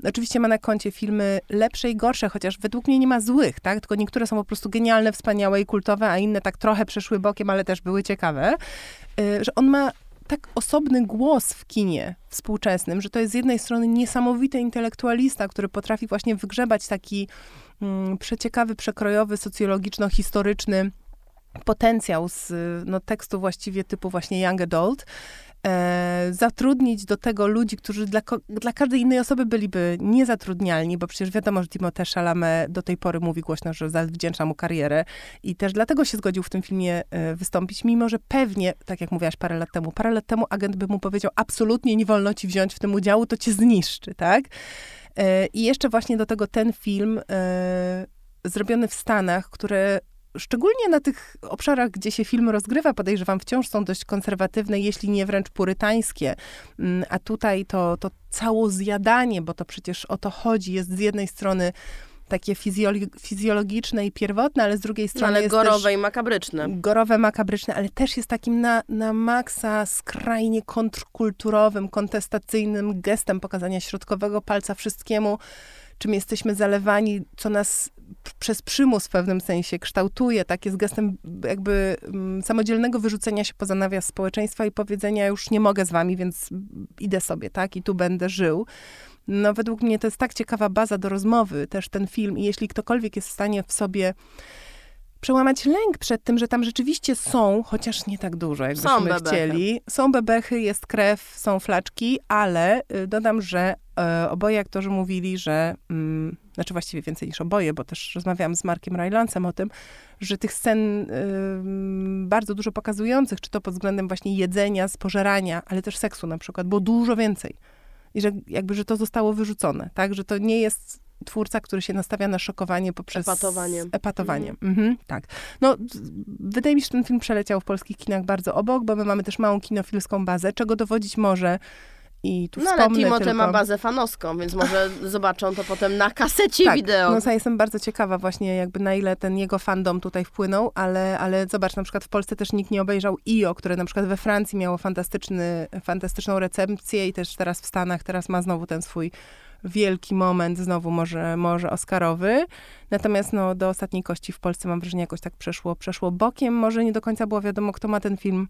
oczywiście 0.04 0.40
ma 0.40 0.48
na 0.48 0.58
koncie 0.58 0.90
filmy 0.90 1.40
lepsze 1.50 1.90
i 1.90 1.96
gorsze, 1.96 2.28
chociaż 2.28 2.58
według 2.58 2.88
mnie 2.88 2.98
nie 2.98 3.06
ma 3.06 3.20
złych, 3.20 3.60
tak? 3.60 3.80
Tylko 3.80 3.94
niektóre 3.94 4.26
są 4.26 4.36
po 4.36 4.44
prostu 4.44 4.70
genialne, 4.70 5.12
wspaniałe 5.12 5.60
i 5.60 5.66
kultowe, 5.66 6.10
a 6.10 6.18
inne 6.18 6.40
tak 6.40 6.56
trochę 6.58 6.84
przeszły 6.84 7.18
bokiem, 7.18 7.50
ale 7.50 7.64
też 7.64 7.80
były 7.80 8.02
ciekawe, 8.02 8.54
że 9.40 9.54
on 9.54 9.66
ma 9.66 9.92
tak 10.26 10.48
osobny 10.54 11.06
głos 11.06 11.52
w 11.52 11.66
kinie 11.66 12.14
współczesnym, 12.28 13.00
że 13.00 13.10
to 13.10 13.18
jest 13.18 13.32
z 13.32 13.34
jednej 13.34 13.58
strony 13.58 13.88
niesamowity 13.88 14.58
intelektualista, 14.58 15.48
który 15.48 15.68
potrafi 15.68 16.06
właśnie 16.06 16.36
wygrzebać 16.36 16.86
taki 16.86 17.28
przeciekawy, 18.18 18.74
przekrojowy, 18.74 19.36
socjologiczno-historyczny 19.36 20.90
potencjał 21.64 22.28
z 22.28 22.52
no, 22.86 23.00
tekstu 23.00 23.40
właściwie 23.40 23.84
typu 23.84 24.10
właśnie 24.10 24.40
young 24.40 24.60
adult, 24.60 25.06
e, 25.66 26.28
zatrudnić 26.30 27.04
do 27.04 27.16
tego 27.16 27.46
ludzi, 27.46 27.76
którzy 27.76 28.06
dla, 28.06 28.20
dla 28.48 28.72
każdej 28.72 29.00
innej 29.00 29.18
osoby 29.18 29.46
byliby 29.46 29.98
niezatrudnialni, 30.00 30.98
bo 30.98 31.06
przecież 31.06 31.30
wiadomo, 31.30 31.62
że 31.62 31.68
Timothée 31.68 32.14
Chalamet 32.14 32.72
do 32.72 32.82
tej 32.82 32.96
pory 32.96 33.20
mówi 33.20 33.40
głośno, 33.40 33.72
że 33.72 33.90
zawdzięcza 33.90 34.46
mu 34.46 34.54
karierę 34.54 35.04
i 35.42 35.56
też 35.56 35.72
dlatego 35.72 36.04
się 36.04 36.16
zgodził 36.16 36.42
w 36.42 36.50
tym 36.50 36.62
filmie 36.62 37.02
e, 37.10 37.34
wystąpić, 37.34 37.84
mimo 37.84 38.08
że 38.08 38.18
pewnie, 38.28 38.74
tak 38.84 39.00
jak 39.00 39.12
mówiłaś 39.12 39.36
parę 39.36 39.58
lat 39.58 39.72
temu, 39.72 39.92
parę 39.92 40.10
lat 40.10 40.26
temu 40.26 40.44
agent 40.50 40.76
by 40.76 40.86
mu 40.86 40.98
powiedział, 40.98 41.30
absolutnie 41.36 41.96
nie 41.96 42.06
wolno 42.06 42.34
ci 42.34 42.48
wziąć 42.48 42.74
w 42.74 42.78
tym 42.78 42.94
udziału, 42.94 43.26
to 43.26 43.36
cię 43.36 43.52
zniszczy, 43.52 44.14
tak? 44.14 44.44
E, 45.16 45.46
I 45.46 45.62
jeszcze 45.62 45.88
właśnie 45.88 46.16
do 46.16 46.26
tego 46.26 46.46
ten 46.46 46.72
film 46.72 47.20
e, 47.30 48.06
zrobiony 48.44 48.88
w 48.88 48.94
Stanach, 48.94 49.50
które 49.50 50.00
szczególnie 50.38 50.88
na 50.90 51.00
tych 51.00 51.36
obszarach, 51.42 51.90
gdzie 51.90 52.10
się 52.10 52.24
film 52.24 52.50
rozgrywa, 52.50 52.94
podejrzewam, 52.94 53.40
wciąż 53.40 53.68
są 53.68 53.84
dość 53.84 54.04
konserwatywne, 54.04 54.80
jeśli 54.80 55.10
nie 55.10 55.26
wręcz 55.26 55.50
purytańskie. 55.50 56.34
Mm, 56.78 57.04
a 57.08 57.18
tutaj 57.18 57.66
to, 57.66 57.96
to 57.96 58.10
cało 58.30 58.70
zjadanie, 58.70 59.42
bo 59.42 59.54
to 59.54 59.64
przecież 59.64 60.04
o 60.04 60.16
to 60.16 60.30
chodzi, 60.30 60.72
jest 60.72 60.96
z 60.96 60.98
jednej 60.98 61.28
strony 61.28 61.72
takie 62.28 62.54
fizjologiczne 63.20 64.06
i 64.06 64.12
pierwotne, 64.12 64.62
ale 64.62 64.76
z 64.76 64.80
drugiej 64.80 65.08
strony 65.08 65.26
no, 65.26 65.36
ale 65.36 65.42
jest 65.42 65.54
gorowe 65.54 65.92
i 65.92 65.96
makabryczne. 65.96 66.66
Gorowe, 66.68 67.18
makabryczne, 67.18 67.74
ale 67.74 67.88
też 67.88 68.16
jest 68.16 68.28
takim 68.28 68.60
na, 68.60 68.82
na 68.88 69.12
maksa 69.12 69.86
skrajnie 69.86 70.62
kontrkulturowym, 70.62 71.88
kontestacyjnym 71.88 73.00
gestem 73.00 73.40
pokazania 73.40 73.80
środkowego 73.80 74.42
palca 74.42 74.74
wszystkiemu, 74.74 75.38
czym 75.98 76.14
jesteśmy 76.14 76.54
zalewani, 76.54 77.20
co 77.36 77.50
nas 77.50 77.90
przez 78.38 78.62
przymus 78.62 79.06
w 79.06 79.08
pewnym 79.08 79.40
sensie 79.40 79.78
kształtuje, 79.78 80.44
tak, 80.44 80.64
jest 80.64 80.76
gestem 80.76 81.16
jakby 81.44 81.96
um, 82.02 82.42
samodzielnego 82.42 82.98
wyrzucenia 82.98 83.44
się 83.44 83.54
poza 83.54 83.74
nawias 83.74 84.04
społeczeństwa 84.04 84.66
i 84.66 84.70
powiedzenia 84.70 85.26
już 85.26 85.50
nie 85.50 85.60
mogę 85.60 85.84
z 85.84 85.90
wami, 85.90 86.16
więc 86.16 86.48
idę 87.00 87.20
sobie, 87.20 87.50
tak, 87.50 87.76
i 87.76 87.82
tu 87.82 87.94
będę 87.94 88.28
żył. 88.28 88.66
No 89.28 89.54
według 89.54 89.82
mnie 89.82 89.98
to 89.98 90.06
jest 90.06 90.16
tak 90.16 90.34
ciekawa 90.34 90.68
baza 90.68 90.98
do 90.98 91.08
rozmowy, 91.08 91.66
też 91.66 91.88
ten 91.88 92.06
film 92.06 92.38
i 92.38 92.44
jeśli 92.44 92.68
ktokolwiek 92.68 93.16
jest 93.16 93.28
w 93.28 93.32
stanie 93.32 93.62
w 93.62 93.72
sobie 93.72 94.14
przełamać 95.22 95.66
lęk 95.66 95.98
przed 95.98 96.24
tym, 96.24 96.38
że 96.38 96.48
tam 96.48 96.64
rzeczywiście 96.64 97.16
są, 97.16 97.62
chociaż 97.62 98.06
nie 98.06 98.18
tak 98.18 98.36
dużo, 98.36 98.64
jakbyśmy 98.64 98.90
są 98.90 99.24
chcieli. 99.26 99.80
Są 99.90 100.12
bebechy, 100.12 100.60
jest 100.60 100.86
krew, 100.86 101.32
są 101.36 101.60
flaczki, 101.60 102.18
ale 102.28 102.82
y, 102.94 103.06
dodam, 103.06 103.42
że 103.42 103.74
e, 104.00 104.30
oboje 104.30 104.60
aktorzy 104.60 104.90
mówili, 104.90 105.38
że, 105.38 105.74
mm, 105.90 106.36
znaczy 106.54 106.74
właściwie 106.74 107.02
więcej 107.02 107.28
niż 107.28 107.40
oboje, 107.40 107.74
bo 107.74 107.84
też 107.84 108.14
rozmawiałam 108.14 108.56
z 108.56 108.64
Markiem 108.64 108.96
Rylancem 108.96 109.46
o 109.46 109.52
tym, 109.52 109.70
że 110.20 110.38
tych 110.38 110.52
scen 110.52 111.10
y, 111.10 112.28
bardzo 112.28 112.54
dużo 112.54 112.72
pokazujących, 112.72 113.40
czy 113.40 113.50
to 113.50 113.60
pod 113.60 113.74
względem 113.74 114.08
właśnie 114.08 114.36
jedzenia, 114.36 114.88
spożerania, 114.88 115.62
ale 115.66 115.82
też 115.82 115.96
seksu 115.96 116.26
na 116.26 116.38
przykład, 116.38 116.66
było 116.66 116.80
dużo 116.80 117.16
więcej. 117.16 117.56
I 118.14 118.20
że 118.20 118.30
jakby, 118.46 118.74
że 118.74 118.84
to 118.84 118.96
zostało 118.96 119.32
wyrzucone, 119.32 119.90
tak? 119.94 120.14
Że 120.14 120.24
to 120.24 120.38
nie 120.38 120.60
jest 120.60 121.00
twórca, 121.24 121.60
który 121.60 121.82
się 121.82 121.92
nastawia 121.92 122.28
na 122.28 122.38
szokowanie 122.38 122.92
poprzez... 122.92 123.28
Epatowanie. 123.28 123.84
Epatowanie, 123.92 124.50
mhm. 124.50 124.70
Mhm, 124.70 124.96
tak. 125.06 125.24
No, 125.60 125.76
wydaje 126.40 126.74
mi 126.74 126.80
się, 126.80 126.84
że 126.84 126.90
ten 126.90 127.04
film 127.04 127.20
przeleciał 127.20 127.60
w 127.60 127.64
polskich 127.64 127.96
kinach 127.96 128.24
bardzo 128.24 128.54
obok, 128.54 128.84
bo 128.84 128.96
my 128.96 129.04
mamy 129.04 129.22
też 129.22 129.38
małą 129.38 129.60
kinofilską 129.60 130.24
bazę, 130.24 130.52
czego 130.52 130.76
dowodzić 130.76 131.16
może 131.16 131.58
i 132.22 132.48
tu 132.48 132.60
no 132.60 132.70
ale 132.70 132.94
Timote 132.94 133.24
tylko... 133.24 133.38
ma 133.38 133.52
bazę 133.52 133.78
fanowską, 133.78 134.38
więc 134.38 134.54
może 134.54 134.90
zobaczą 135.14 135.54
to 135.54 135.64
potem 135.64 135.96
na 135.96 136.10
kasecie 136.10 136.64
tak, 136.64 136.74
wideo. 136.74 137.10
No 137.10 137.18
ja 137.26 137.32
jestem 137.32 137.56
bardzo 137.56 137.78
ciekawa 137.78 138.18
właśnie 138.18 138.56
jakby 138.56 138.80
na 138.80 138.94
ile 138.94 139.16
ten 139.16 139.38
jego 139.38 139.58
fandom 139.58 140.00
tutaj 140.00 140.24
wpłynął, 140.24 140.72
ale, 140.74 141.18
ale 141.18 141.46
zobacz, 141.46 141.76
na 141.76 141.82
przykład 141.82 142.04
w 142.04 142.08
Polsce 142.08 142.36
też 142.36 142.52
nikt 142.52 142.70
nie 142.70 142.82
obejrzał 142.82 143.16
IO, 143.28 143.54
które 143.54 143.76
na 143.76 143.84
przykład 143.84 144.06
we 144.06 144.16
Francji 144.16 144.58
miało 144.58 144.78
fantastyczny, 144.78 145.66
fantastyczną 145.84 146.38
recepcję 146.38 147.08
i 147.08 147.12
też 147.12 147.36
teraz 147.36 147.60
w 147.60 147.66
Stanach, 147.66 148.02
teraz 148.02 148.28
ma 148.28 148.42
znowu 148.42 148.66
ten 148.66 148.82
swój 148.82 149.10
wielki 149.64 150.14
moment, 150.14 150.58
znowu 150.58 150.90
może, 150.90 151.36
może 151.36 151.70
Oscarowy. 151.70 152.44
Natomiast 152.90 153.32
no, 153.32 153.54
do 153.54 153.68
ostatniej 153.68 154.02
kości 154.02 154.32
w 154.32 154.40
Polsce 154.40 154.68
mam 154.68 154.80
wrażenie 154.80 155.00
jakoś 155.00 155.20
tak 155.20 155.36
przeszło, 155.36 155.76
przeszło 155.76 156.10
bokiem. 156.10 156.54
Może 156.54 156.84
nie 156.84 156.92
do 156.92 157.00
końca 157.00 157.26
było 157.26 157.40
wiadomo, 157.40 157.72
kto 157.72 157.88
ma 157.88 158.00
ten 158.00 158.16
film 158.16 158.48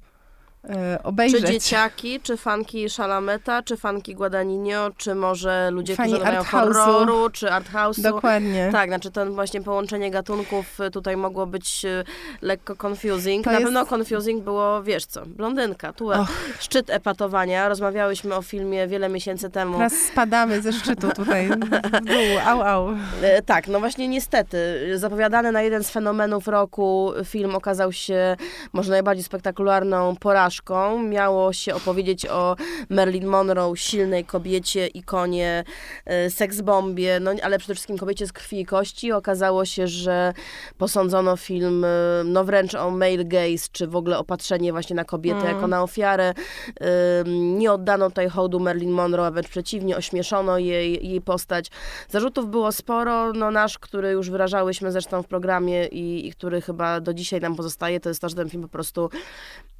obejrzeć. 1.04 1.40
Czy 1.40 1.52
dzieciaki, 1.52 2.20
czy 2.20 2.36
fanki 2.36 2.90
Szalameta, 2.90 3.62
czy 3.62 3.76
fanki 3.76 4.14
Guadagnino, 4.14 4.90
czy 4.96 5.14
może 5.14 5.70
ludzie, 5.70 5.96
Fani 5.96 6.12
którzy 6.12 6.26
mają 6.26 6.44
horroru, 6.44 7.30
czy 7.30 7.46
arthouse'u. 7.46 8.02
Dokładnie. 8.02 8.68
Tak, 8.72 8.88
znaczy 8.88 9.10
to 9.10 9.26
właśnie 9.26 9.62
połączenie 9.62 10.10
gatunków 10.10 10.80
y, 10.80 10.90
tutaj 10.90 11.16
mogło 11.16 11.46
być 11.46 11.84
y, 11.84 12.04
lekko 12.42 12.86
confusing. 12.86 13.44
To 13.44 13.50
Na 13.50 13.58
jest... 13.58 13.64
pewno 13.64 13.96
confusing 13.96 14.44
było, 14.44 14.82
wiesz 14.82 15.06
co, 15.06 15.26
blondynka, 15.26 15.92
tu 15.92 16.10
oh. 16.10 16.26
szczyt 16.60 16.90
epatowania. 16.90 17.68
Rozmawiałyśmy 17.68 18.34
o 18.34 18.42
filmie 18.42 18.86
wiele 18.86 19.08
miesięcy 19.08 19.50
temu. 19.50 19.76
Teraz 19.76 19.92
spadamy 19.92 20.62
ze 20.62 20.72
szczytu 20.72 21.08
tutaj 21.16 21.48
w 21.48 22.04
dół, 22.04 22.38
au, 22.46 22.62
au. 22.62 22.88
E, 23.22 23.42
tak, 23.42 23.68
no 23.68 23.80
właśnie 23.80 24.08
niestety. 24.08 24.58
Zapowiadany 24.94 25.52
na 25.52 25.62
jeden 25.62 25.84
z 25.84 25.90
fenomenów 25.90 26.48
roku 26.48 27.12
film 27.24 27.54
okazał 27.54 27.92
się 27.92 28.36
może 28.72 28.90
najbardziej 28.90 29.24
spektakularną 29.24 30.16
porażką 30.16 30.51
Miało 30.98 31.52
się 31.52 31.74
opowiedzieć 31.74 32.26
o 32.26 32.56
Marilyn 32.88 33.26
Monroe, 33.26 33.76
silnej 33.76 34.24
kobiecie, 34.24 34.86
ikonie, 34.86 35.64
e, 36.04 36.30
seksbombie, 36.30 37.08
no 37.20 37.30
ale 37.42 37.58
przede 37.58 37.74
wszystkim 37.74 37.98
kobiecie 37.98 38.26
z 38.26 38.32
krwi 38.32 38.60
i 38.60 38.66
kości. 38.66 39.12
Okazało 39.12 39.64
się, 39.64 39.86
że 39.86 40.32
posądzono 40.78 41.36
film, 41.36 41.84
e, 41.84 41.88
no 42.24 42.44
wręcz 42.44 42.74
o 42.74 42.90
male 42.90 43.24
gaze, 43.24 43.68
czy 43.72 43.86
w 43.86 43.96
ogóle 43.96 44.18
opatrzenie 44.18 44.72
właśnie 44.72 44.96
na 44.96 45.04
kobietę 45.04 45.40
mm. 45.40 45.54
jako 45.54 45.66
na 45.66 45.82
ofiarę. 45.82 46.34
E, 46.80 46.84
nie 47.30 47.72
oddano 47.72 48.08
tutaj 48.08 48.28
hołdu 48.28 48.60
Marilyn 48.60 48.90
Monroe, 48.90 49.26
a 49.26 49.30
wręcz 49.30 49.48
przeciwnie, 49.48 49.96
ośmieszono 49.96 50.58
jej, 50.58 51.08
jej 51.08 51.20
postać. 51.20 51.70
Zarzutów 52.08 52.50
było 52.50 52.72
sporo, 52.72 53.32
no 53.32 53.50
nasz, 53.50 53.78
który 53.78 54.10
już 54.10 54.30
wyrażałyśmy 54.30 54.92
zresztą 54.92 55.22
w 55.22 55.26
programie 55.26 55.86
i, 55.86 56.26
i 56.26 56.32
który 56.32 56.60
chyba 56.60 57.00
do 57.00 57.14
dzisiaj 57.14 57.40
nam 57.40 57.56
pozostaje, 57.56 58.00
to 58.00 58.08
jest 58.08 58.20
to, 58.20 58.28
że 58.28 58.34
ten 58.34 58.50
film 58.50 58.62
po 58.62 58.68
prostu 58.68 59.10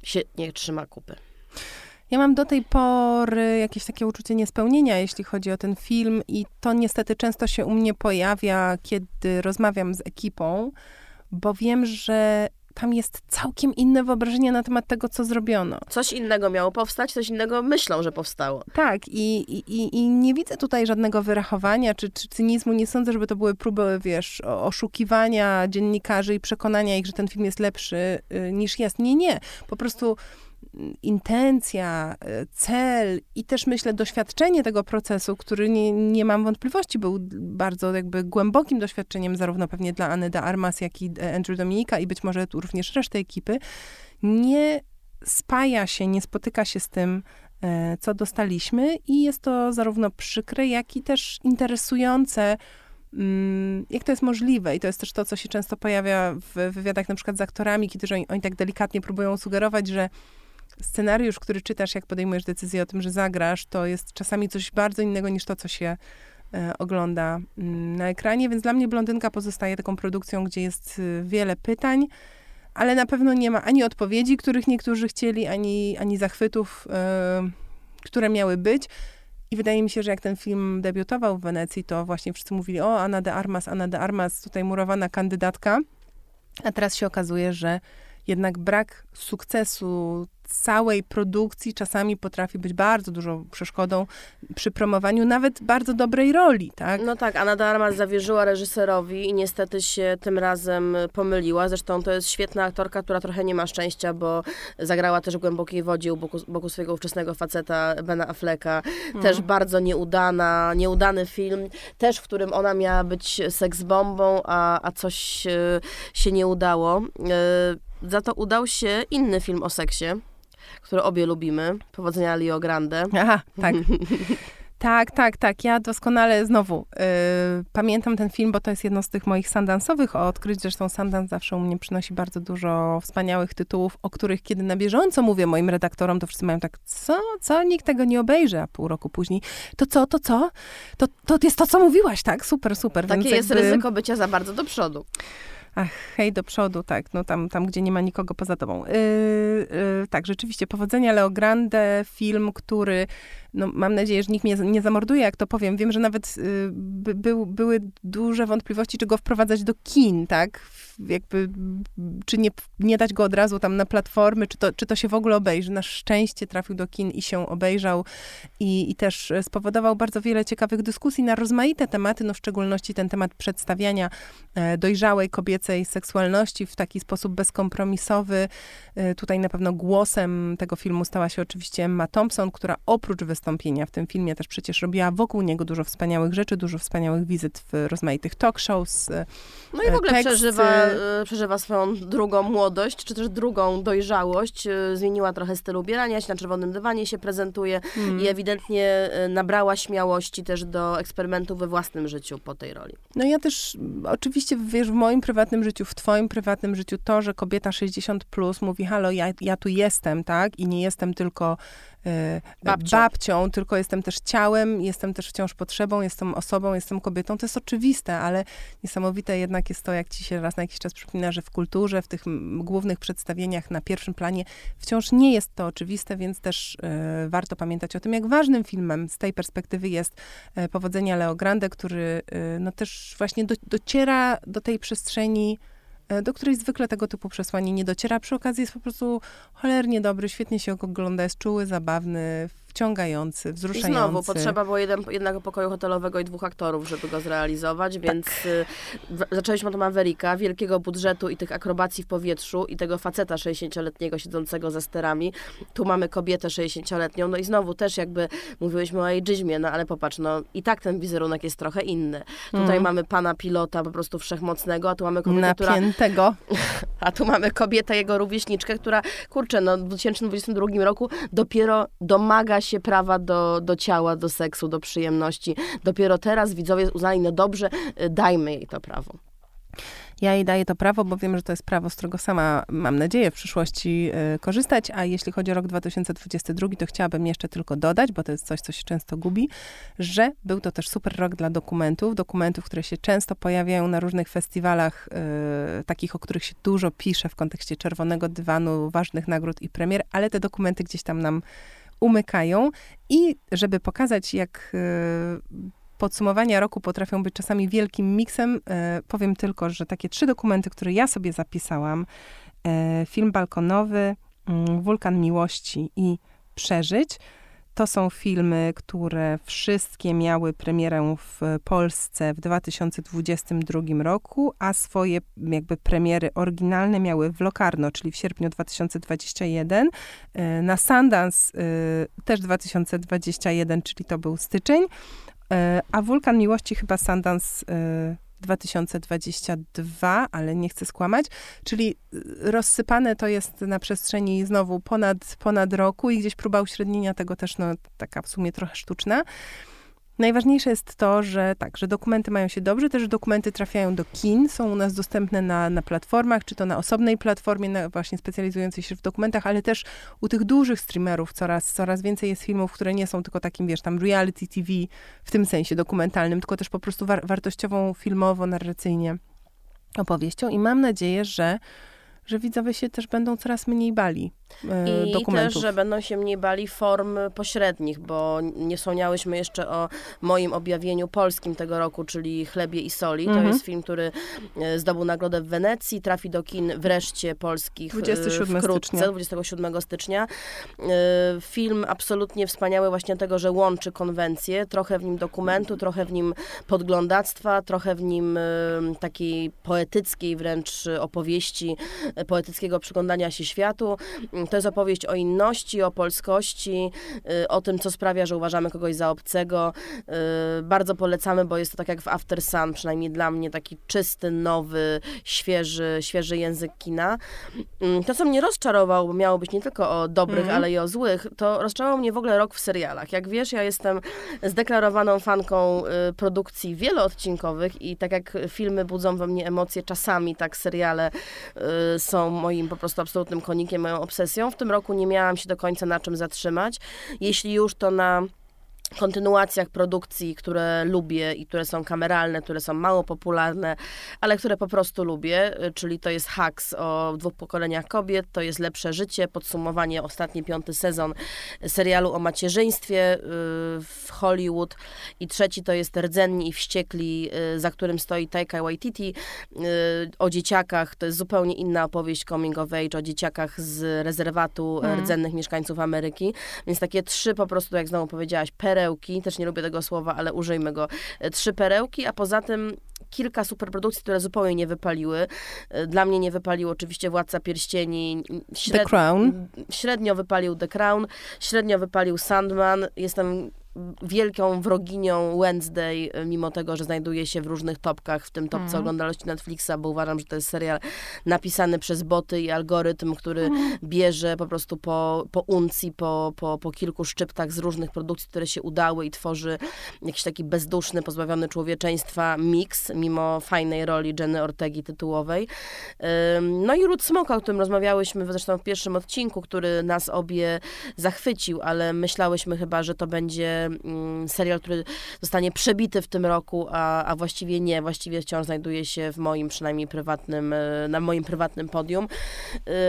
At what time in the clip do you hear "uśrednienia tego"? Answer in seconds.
346.61-347.35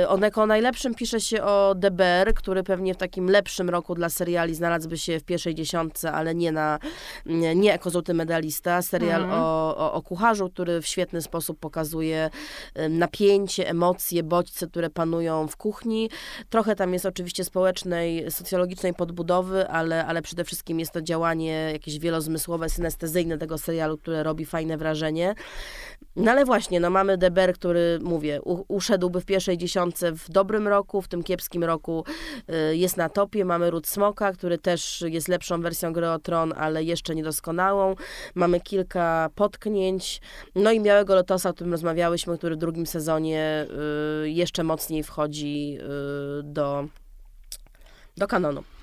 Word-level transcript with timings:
On 0.09 0.21
jako 0.21 0.47
najlepszym 0.47 0.95
pisze 0.95 1.21
się 1.21 1.43
o 1.43 1.75
DBR, 1.75 2.35
który 2.35 2.63
pewnie 2.63 2.95
w 2.95 2.97
takim 2.97 3.31
lepszym 3.31 3.71
roku 3.71 3.95
dla 3.95 4.09
seriali 4.09 4.55
znalazłby 4.55 4.99
się 4.99 5.21
w 5.21 5.25
pierwszej 5.25 5.55
dziesiątce, 5.55 6.13
ale 6.13 6.35
nie 6.35 6.53
na 6.53 6.79
nie, 7.27 7.55
nie 7.55 7.69
jako 7.69 7.91
złoty 7.91 8.15
medalista. 8.15 8.83
Serial 8.83 9.23
Mhm. 9.23 9.43
o, 9.43 9.77
o, 9.77 9.93
o 9.93 10.03
kucharzu, 10.03 10.51
który 10.51 10.81
w 10.81 10.87
świetny 10.87 11.23
sposób 11.23 11.59
pokazuje 11.59 12.31
y, 12.79 12.89
napięcie, 12.89 13.69
emocje, 13.69 14.23
bodźce, 14.23 14.67
które 14.67 14.91
panują 14.91 15.49
w 15.49 15.57
kuchni. 15.57 16.11
Trochę 16.51 16.77
tam 16.77 16.93
jest 16.93 17.07
oczywiście 17.07 17.45
społecznej, 17.45 18.31
socjologicznej 18.31 18.95
podbudowy, 18.95 19.69
ale, 19.69 20.07
ale 20.07 20.23
przede 20.23 20.45
wszystkim 20.45 20.64
jest 20.69 20.93
to 20.93 21.03
działanie 21.03 21.71
jakieś 21.73 21.99
wielozmysłowe, 21.99 22.69
synestezyjne 22.69 23.39
tego 23.39 23.59
serialu, 23.59 23.99
które 23.99 24.23
robi 24.23 24.45
fajne 24.45 24.77
wrażenie. 24.77 25.35
No 26.17 26.31
ale 26.31 26.45
właśnie, 26.45 26.81
no 26.81 26.91
mamy 26.91 27.19
Deber, 27.19 27.55
który, 27.55 27.99
mówię, 28.03 28.43
u, 28.43 28.65
uszedłby 28.69 29.21
w 29.21 29.25
pierwszej 29.25 29.59
dziesiątce 29.59 30.13
w 30.13 30.31
dobrym 30.31 30.69
roku, 30.69 31.03
w 31.03 31.09
tym 31.09 31.23
kiepskim 31.23 31.65
roku 31.65 32.05
y, 32.71 32.77
jest 32.77 32.97
na 32.97 33.09
topie. 33.09 33.45
Mamy 33.45 33.71
Ród 33.71 33.87
Smoka, 33.87 34.33
który 34.33 34.59
też 34.59 35.05
jest 35.07 35.29
lepszą 35.29 35.61
wersją 35.61 35.93
gry 35.93 36.09
o 36.09 36.19
Tron, 36.19 36.55
ale 36.57 36.85
jeszcze 36.85 37.15
niedoskonałą. 37.15 37.95
Mamy 38.35 38.61
kilka 38.61 39.31
potknięć. 39.35 40.21
No 40.55 40.73
i 40.73 40.81
Białego 40.81 41.15
Lotosa, 41.15 41.51
o 41.51 41.55
którym 41.55 41.73
rozmawiałyśmy, 41.73 42.39
który 42.39 42.57
w 42.57 42.59
drugim 42.59 42.87
sezonie 42.87 43.67
y, 44.25 44.31
jeszcze 44.31 44.65
mocniej 44.65 45.03
wchodzi 45.03 45.79
y, 45.81 46.43
do, 46.43 46.87
do 48.17 48.27
kanonu. 48.27 48.74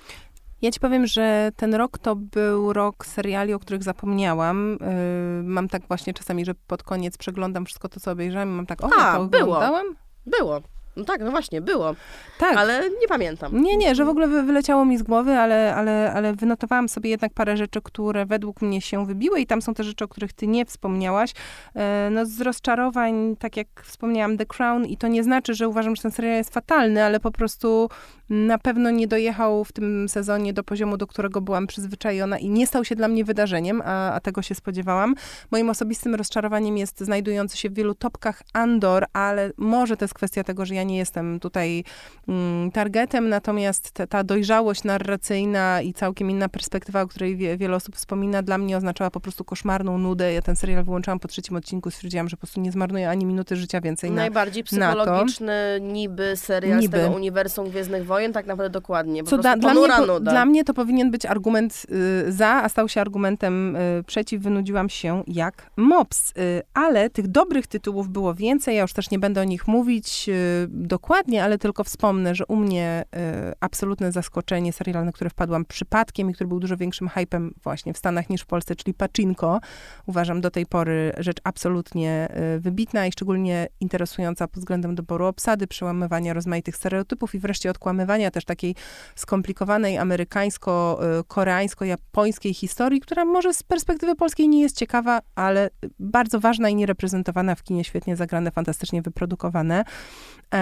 Ja 0.62 0.70
ci 0.70 0.80
powiem, 0.80 1.06
że 1.06 1.50
ten 1.56 1.74
rok 1.74 1.98
to 1.98 2.16
był 2.16 2.72
rok 2.72 3.06
seriali, 3.06 3.54
o 3.54 3.58
których 3.58 3.82
zapomniałam. 3.82 4.78
Yy, 4.80 5.42
mam 5.42 5.68
tak 5.68 5.82
właśnie 5.88 6.14
czasami, 6.14 6.44
że 6.44 6.54
pod 6.54 6.82
koniec 6.82 7.18
przeglądam 7.18 7.64
wszystko 7.66 7.88
to, 7.88 8.00
co 8.00 8.10
obejrzałam 8.10 8.48
i 8.48 8.52
mam 8.52 8.66
tak, 8.66 8.84
o, 8.84 8.90
A, 8.98 9.04
ja 9.06 9.12
to 9.12 9.24
było. 9.26 9.42
oglądałam? 9.42 9.86
Było. 10.26 10.60
No 10.96 11.04
tak, 11.04 11.20
no 11.20 11.30
właśnie, 11.30 11.60
było. 11.60 11.94
Tak. 12.38 12.56
Ale 12.56 12.90
nie 13.00 13.08
pamiętam. 13.08 13.62
Nie, 13.62 13.76
nie, 13.76 13.94
że 13.94 14.04
w 14.04 14.08
ogóle 14.08 14.28
wy- 14.28 14.42
wyleciało 14.42 14.84
mi 14.84 14.98
z 14.98 15.02
głowy, 15.02 15.38
ale, 15.38 15.74
ale, 15.74 16.12
ale 16.14 16.34
wynotowałam 16.34 16.88
sobie 16.88 17.10
jednak 17.10 17.32
parę 17.34 17.56
rzeczy, 17.56 17.80
które 17.82 18.26
według 18.26 18.62
mnie 18.62 18.80
się 18.80 19.06
wybiły 19.06 19.40
i 19.40 19.46
tam 19.46 19.62
są 19.62 19.74
te 19.74 19.84
rzeczy, 19.84 20.04
o 20.04 20.08
których 20.08 20.32
ty 20.32 20.46
nie 20.46 20.64
wspomniałaś. 20.66 21.32
E, 21.74 22.08
No 22.10 22.26
z 22.26 22.40
rozczarowań, 22.40 23.36
tak 23.38 23.56
jak 23.56 23.66
wspomniałam, 23.84 24.36
The 24.38 24.46
Crown 24.46 24.84
i 24.84 24.96
to 24.96 25.08
nie 25.08 25.22
znaczy, 25.24 25.54
że 25.54 25.68
uważam, 25.68 25.96
że 25.96 26.02
ten 26.02 26.10
serial 26.10 26.36
jest 26.36 26.54
fatalny, 26.54 27.04
ale 27.04 27.20
po 27.20 27.30
prostu 27.30 27.88
na 28.30 28.58
pewno 28.58 28.90
nie 28.90 29.08
dojechał 29.08 29.64
w 29.64 29.72
tym 29.72 30.08
sezonie 30.08 30.52
do 30.52 30.64
poziomu, 30.64 30.96
do 30.96 31.06
którego 31.06 31.40
byłam 31.40 31.66
przyzwyczajona 31.66 32.38
i 32.38 32.48
nie 32.48 32.66
stał 32.66 32.84
się 32.84 32.96
dla 32.96 33.08
mnie 33.08 33.24
wydarzeniem, 33.24 33.82
a, 33.84 34.12
a 34.12 34.20
tego 34.20 34.42
się 34.42 34.54
spodziewałam. 34.54 35.14
Moim 35.50 35.70
osobistym 35.70 36.14
rozczarowaniem 36.14 36.78
jest 36.78 37.00
znajdujący 37.00 37.56
się 37.56 37.70
w 37.70 37.74
wielu 37.74 37.94
topkach 37.94 38.42
Andor, 38.52 39.06
ale 39.12 39.50
może 39.56 39.96
to 39.96 40.04
jest 40.04 40.14
kwestia 40.14 40.44
tego, 40.44 40.66
że 40.66 40.74
ja 40.74 40.81
nie 40.84 40.98
jestem 40.98 41.40
tutaj 41.40 41.84
mm, 42.28 42.70
targetem, 42.70 43.28
natomiast 43.28 43.92
ta, 44.08 44.24
dojrzałość 44.24 44.84
narracyjna 44.84 45.82
i 45.82 45.92
całkiem 45.92 46.30
inna 46.30 46.48
perspektywa, 46.48 47.02
o 47.02 47.06
której 47.06 47.36
wie, 47.36 47.56
wiele 47.56 47.76
osób 47.76 47.96
wspomina, 47.96 48.42
dla 48.42 48.58
mnie 48.58 48.76
oznaczała 48.76 49.10
po 49.10 49.20
prostu 49.20 49.44
koszmarną 49.44 49.98
nudę. 49.98 50.32
Ja 50.32 50.42
ten 50.42 50.56
serial 50.56 50.84
wyłączałam 50.84 51.18
po 51.18 51.28
trzecim 51.28 51.56
odcinku, 51.56 51.90
stwierdziłam, 51.90 52.28
że 52.28 52.36
po 52.36 52.40
prostu 52.40 52.60
nie 52.60 52.72
zmarnuję 52.72 53.10
ani 53.10 53.26
minuty 53.26 53.56
życia 53.56 53.80
więcej 53.80 54.10
na, 54.10 54.16
Najbardziej 54.16 54.64
na 54.72 54.92
psychologiczny 54.92 55.78
niby 55.80 56.36
serial 56.36 56.80
Niby. 56.80 56.98
z 56.98 57.00
tego 57.00 57.16
uniwersum 57.16 57.70
Gwiezdnych 57.70 58.06
Wojen, 58.06 58.32
tak 58.32 58.46
naprawdę 58.46 58.70
dokładnie. 58.70 59.24
Po 59.24 59.30
Co 59.30 59.38
da, 59.38 59.56
dla, 59.56 59.74
mnie, 59.74 59.88
po, 60.06 60.20
dla 60.20 60.44
mnie 60.44 60.64
to 60.64 60.74
powinien 60.74 61.10
być 61.10 61.26
argument 61.26 61.86
y, 62.26 62.32
za, 62.32 62.48
a 62.48 62.68
stał 62.68 62.88
się 62.88 63.00
argumentem 63.00 63.76
y, 63.76 64.04
przeciw. 64.06 64.42
Wynudziłam 64.42 64.88
się 64.88 65.22
jak 65.26 65.70
mops. 65.76 66.30
Y, 66.30 66.62
ale 66.74 67.10
tych 67.10 67.28
dobrych 67.28 67.66
tytułów 67.66 68.08
było 68.08 68.34
więcej. 68.34 68.76
Ja 68.76 68.82
już 68.82 68.92
też 68.92 69.10
nie 69.10 69.18
będę 69.18 69.40
o 69.40 69.44
nich 69.44 69.68
mówić 69.68 70.28
y, 70.28 70.68
dokładnie, 70.72 71.44
ale 71.44 71.58
tylko 71.58 71.84
wspomnę, 71.84 72.34
że 72.34 72.46
u 72.46 72.56
mnie 72.56 73.04
y, 73.16 73.18
absolutne 73.60 74.12
zaskoczenie, 74.12 74.72
serial, 74.72 75.04
na 75.04 75.12
który 75.12 75.30
wpadłam 75.30 75.64
przypadkiem 75.64 76.30
i 76.30 76.34
który 76.34 76.48
był 76.48 76.60
dużo 76.60 76.76
większym 76.76 77.08
hypem 77.08 77.54
właśnie 77.62 77.92
w 77.92 77.98
Stanach 77.98 78.30
niż 78.30 78.42
w 78.42 78.46
Polsce, 78.46 78.76
czyli 78.76 78.94
Pachinko. 78.94 79.60
Uważam 80.06 80.40
do 80.40 80.50
tej 80.50 80.66
pory 80.66 81.12
rzecz 81.18 81.36
absolutnie 81.44 82.28
y, 82.56 82.60
wybitna 82.60 83.06
i 83.06 83.12
szczególnie 83.12 83.68
interesująca 83.80 84.48
pod 84.48 84.58
względem 84.58 84.94
doboru 84.94 85.26
obsady, 85.26 85.66
przełamywania 85.66 86.34
rozmaitych 86.34 86.76
stereotypów 86.76 87.34
i 87.34 87.38
wreszcie 87.38 87.70
odkłamywania 87.70 88.30
też 88.30 88.44
takiej 88.44 88.74
skomplikowanej 89.14 89.98
amerykańsko-koreańsko-japońskiej 89.98 92.54
historii, 92.54 93.00
która 93.00 93.24
może 93.24 93.54
z 93.54 93.62
perspektywy 93.62 94.14
polskiej 94.14 94.48
nie 94.48 94.62
jest 94.62 94.76
ciekawa, 94.76 95.20
ale 95.34 95.70
bardzo 95.98 96.40
ważna 96.40 96.68
i 96.68 96.74
niereprezentowana 96.74 97.54
w 97.54 97.62
kinie, 97.62 97.84
świetnie 97.84 98.16
zagrane, 98.16 98.50
fantastycznie 98.50 99.02
wyprodukowane. 99.02 99.84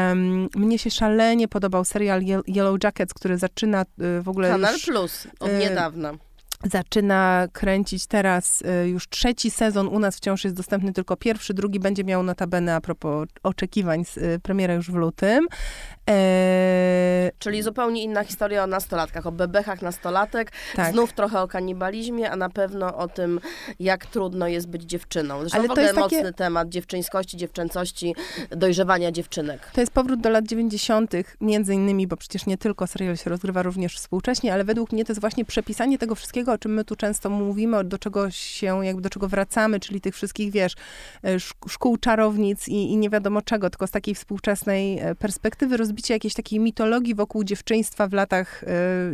Um, 0.09 0.49
mnie 0.55 0.79
się 0.79 0.91
szalenie 0.91 1.49
podobał 1.49 1.85
serial 1.85 2.23
Yellow 2.49 2.85
Jackets, 2.85 3.15
który 3.15 3.39
zaczyna 3.39 3.83
y, 3.83 4.23
w 4.23 4.29
ogóle 4.29 4.49
Kanal 4.51 4.73
już, 4.73 4.85
Plus, 4.85 5.27
od 5.41 5.51
y, 5.51 5.59
niedawna 5.59 6.13
zaczyna 6.65 7.49
kręcić 7.53 8.07
teraz 8.07 8.63
y, 8.63 8.89
już 8.89 9.09
trzeci 9.09 9.51
sezon. 9.51 9.89
U 9.89 9.99
nas 9.99 10.17
wciąż 10.17 10.45
jest 10.45 10.57
dostępny 10.57 10.93
tylko 10.93 11.17
pierwszy, 11.17 11.55
drugi 11.55 11.81
będzie 11.81 12.05
miał 12.05 12.23
notabene 12.23 12.75
a 12.75 12.81
propos 12.81 13.29
oczekiwań 13.43 14.05
z 14.05 14.17
y, 14.17 14.41
premiera 14.43 14.75
już 14.75 14.91
w 14.91 14.95
lutym. 14.95 15.47
E... 16.11 17.31
Czyli 17.39 17.63
zupełnie 17.63 18.03
inna 18.03 18.25
historia 18.25 18.65
o 18.65 18.67
nastolatkach, 18.67 19.27
o 19.27 19.33
bebechach 19.33 19.83
nastolatek. 19.83 20.53
Tak. 20.77 20.93
Znów 20.93 21.13
trochę 21.13 21.41
o 21.41 21.49
kanibalizmie, 21.49 22.31
a 22.31 22.37
na 22.37 22.49
pewno 22.49 22.97
o 22.97 23.09
tym, 23.09 23.41
jak 23.81 24.07
trudno 24.07 24.49
jest 24.49 24.69
być 24.69 24.83
dziewczyną. 24.83 25.41
Zresztą 25.41 25.59
Ale 25.59 25.69
to 25.69 25.81
jest 25.81 25.97
mocny 25.97 26.23
takie... 26.23 26.33
temat 26.33 26.69
dziewczyńskości, 26.69 27.37
dziewczęcości, 27.37 28.15
dojrzewania 28.51 29.13
dziewczynek. 29.13 29.71
To 29.73 29.81
jest 29.81 29.93
powrót 29.93 30.21
do 30.21 30.31
lat 30.31 30.47
90., 30.47 31.13
między 31.41 31.75
innymi, 31.75 32.07
bo 32.07 32.17
przecież 32.17 32.47
nie 32.47 32.59
tylko 32.59 32.87
serial 32.87 33.17
się 33.17 33.31
rozgrywa 33.31 33.63
również 33.63 33.97
współcześnie, 33.97 34.55
ale 34.55 34.65
według 34.65 34.93
mnie 34.93 35.05
to 35.05 35.13
jest 35.13 35.21
właśnie 35.21 35.45
przepisanie 35.45 35.99
tego 35.99 36.15
wszystkiego, 36.15 36.50
o 36.53 36.59
czym 36.59 36.75
my 36.75 36.85
tu 36.85 36.97
często 36.97 37.31
mówimy, 37.31 37.85
do 37.85 37.99
czego 37.99 38.31
się, 38.31 38.87
jakby 38.87 39.03
do 39.03 39.11
czego 39.11 39.29
wracamy, 39.29 39.81
czyli 39.81 40.01
tych 40.01 40.15
wszystkich, 40.15 40.53
wiesz, 40.53 40.75
e, 41.25 41.41
szkół 41.69 41.97
czarownic 41.97 42.69
i, 42.69 42.93
i 42.93 42.97
nie 42.97 43.11
wiadomo 43.11 43.43
czego, 43.43 43.71
tylko 43.71 43.87
z 43.87 43.91
takiej 43.91 44.15
współczesnej 44.15 44.99
e, 44.99 45.15
perspektywy 45.15 45.77
rozbicie 45.77 46.15
jakiejś 46.15 46.35
takiej 46.35 46.61
mitologii 46.61 47.15
wokół 47.15 47.45
dziewczyństwa 47.45 48.07
w 48.09 48.13
latach 48.13 48.63
y, 48.63 48.67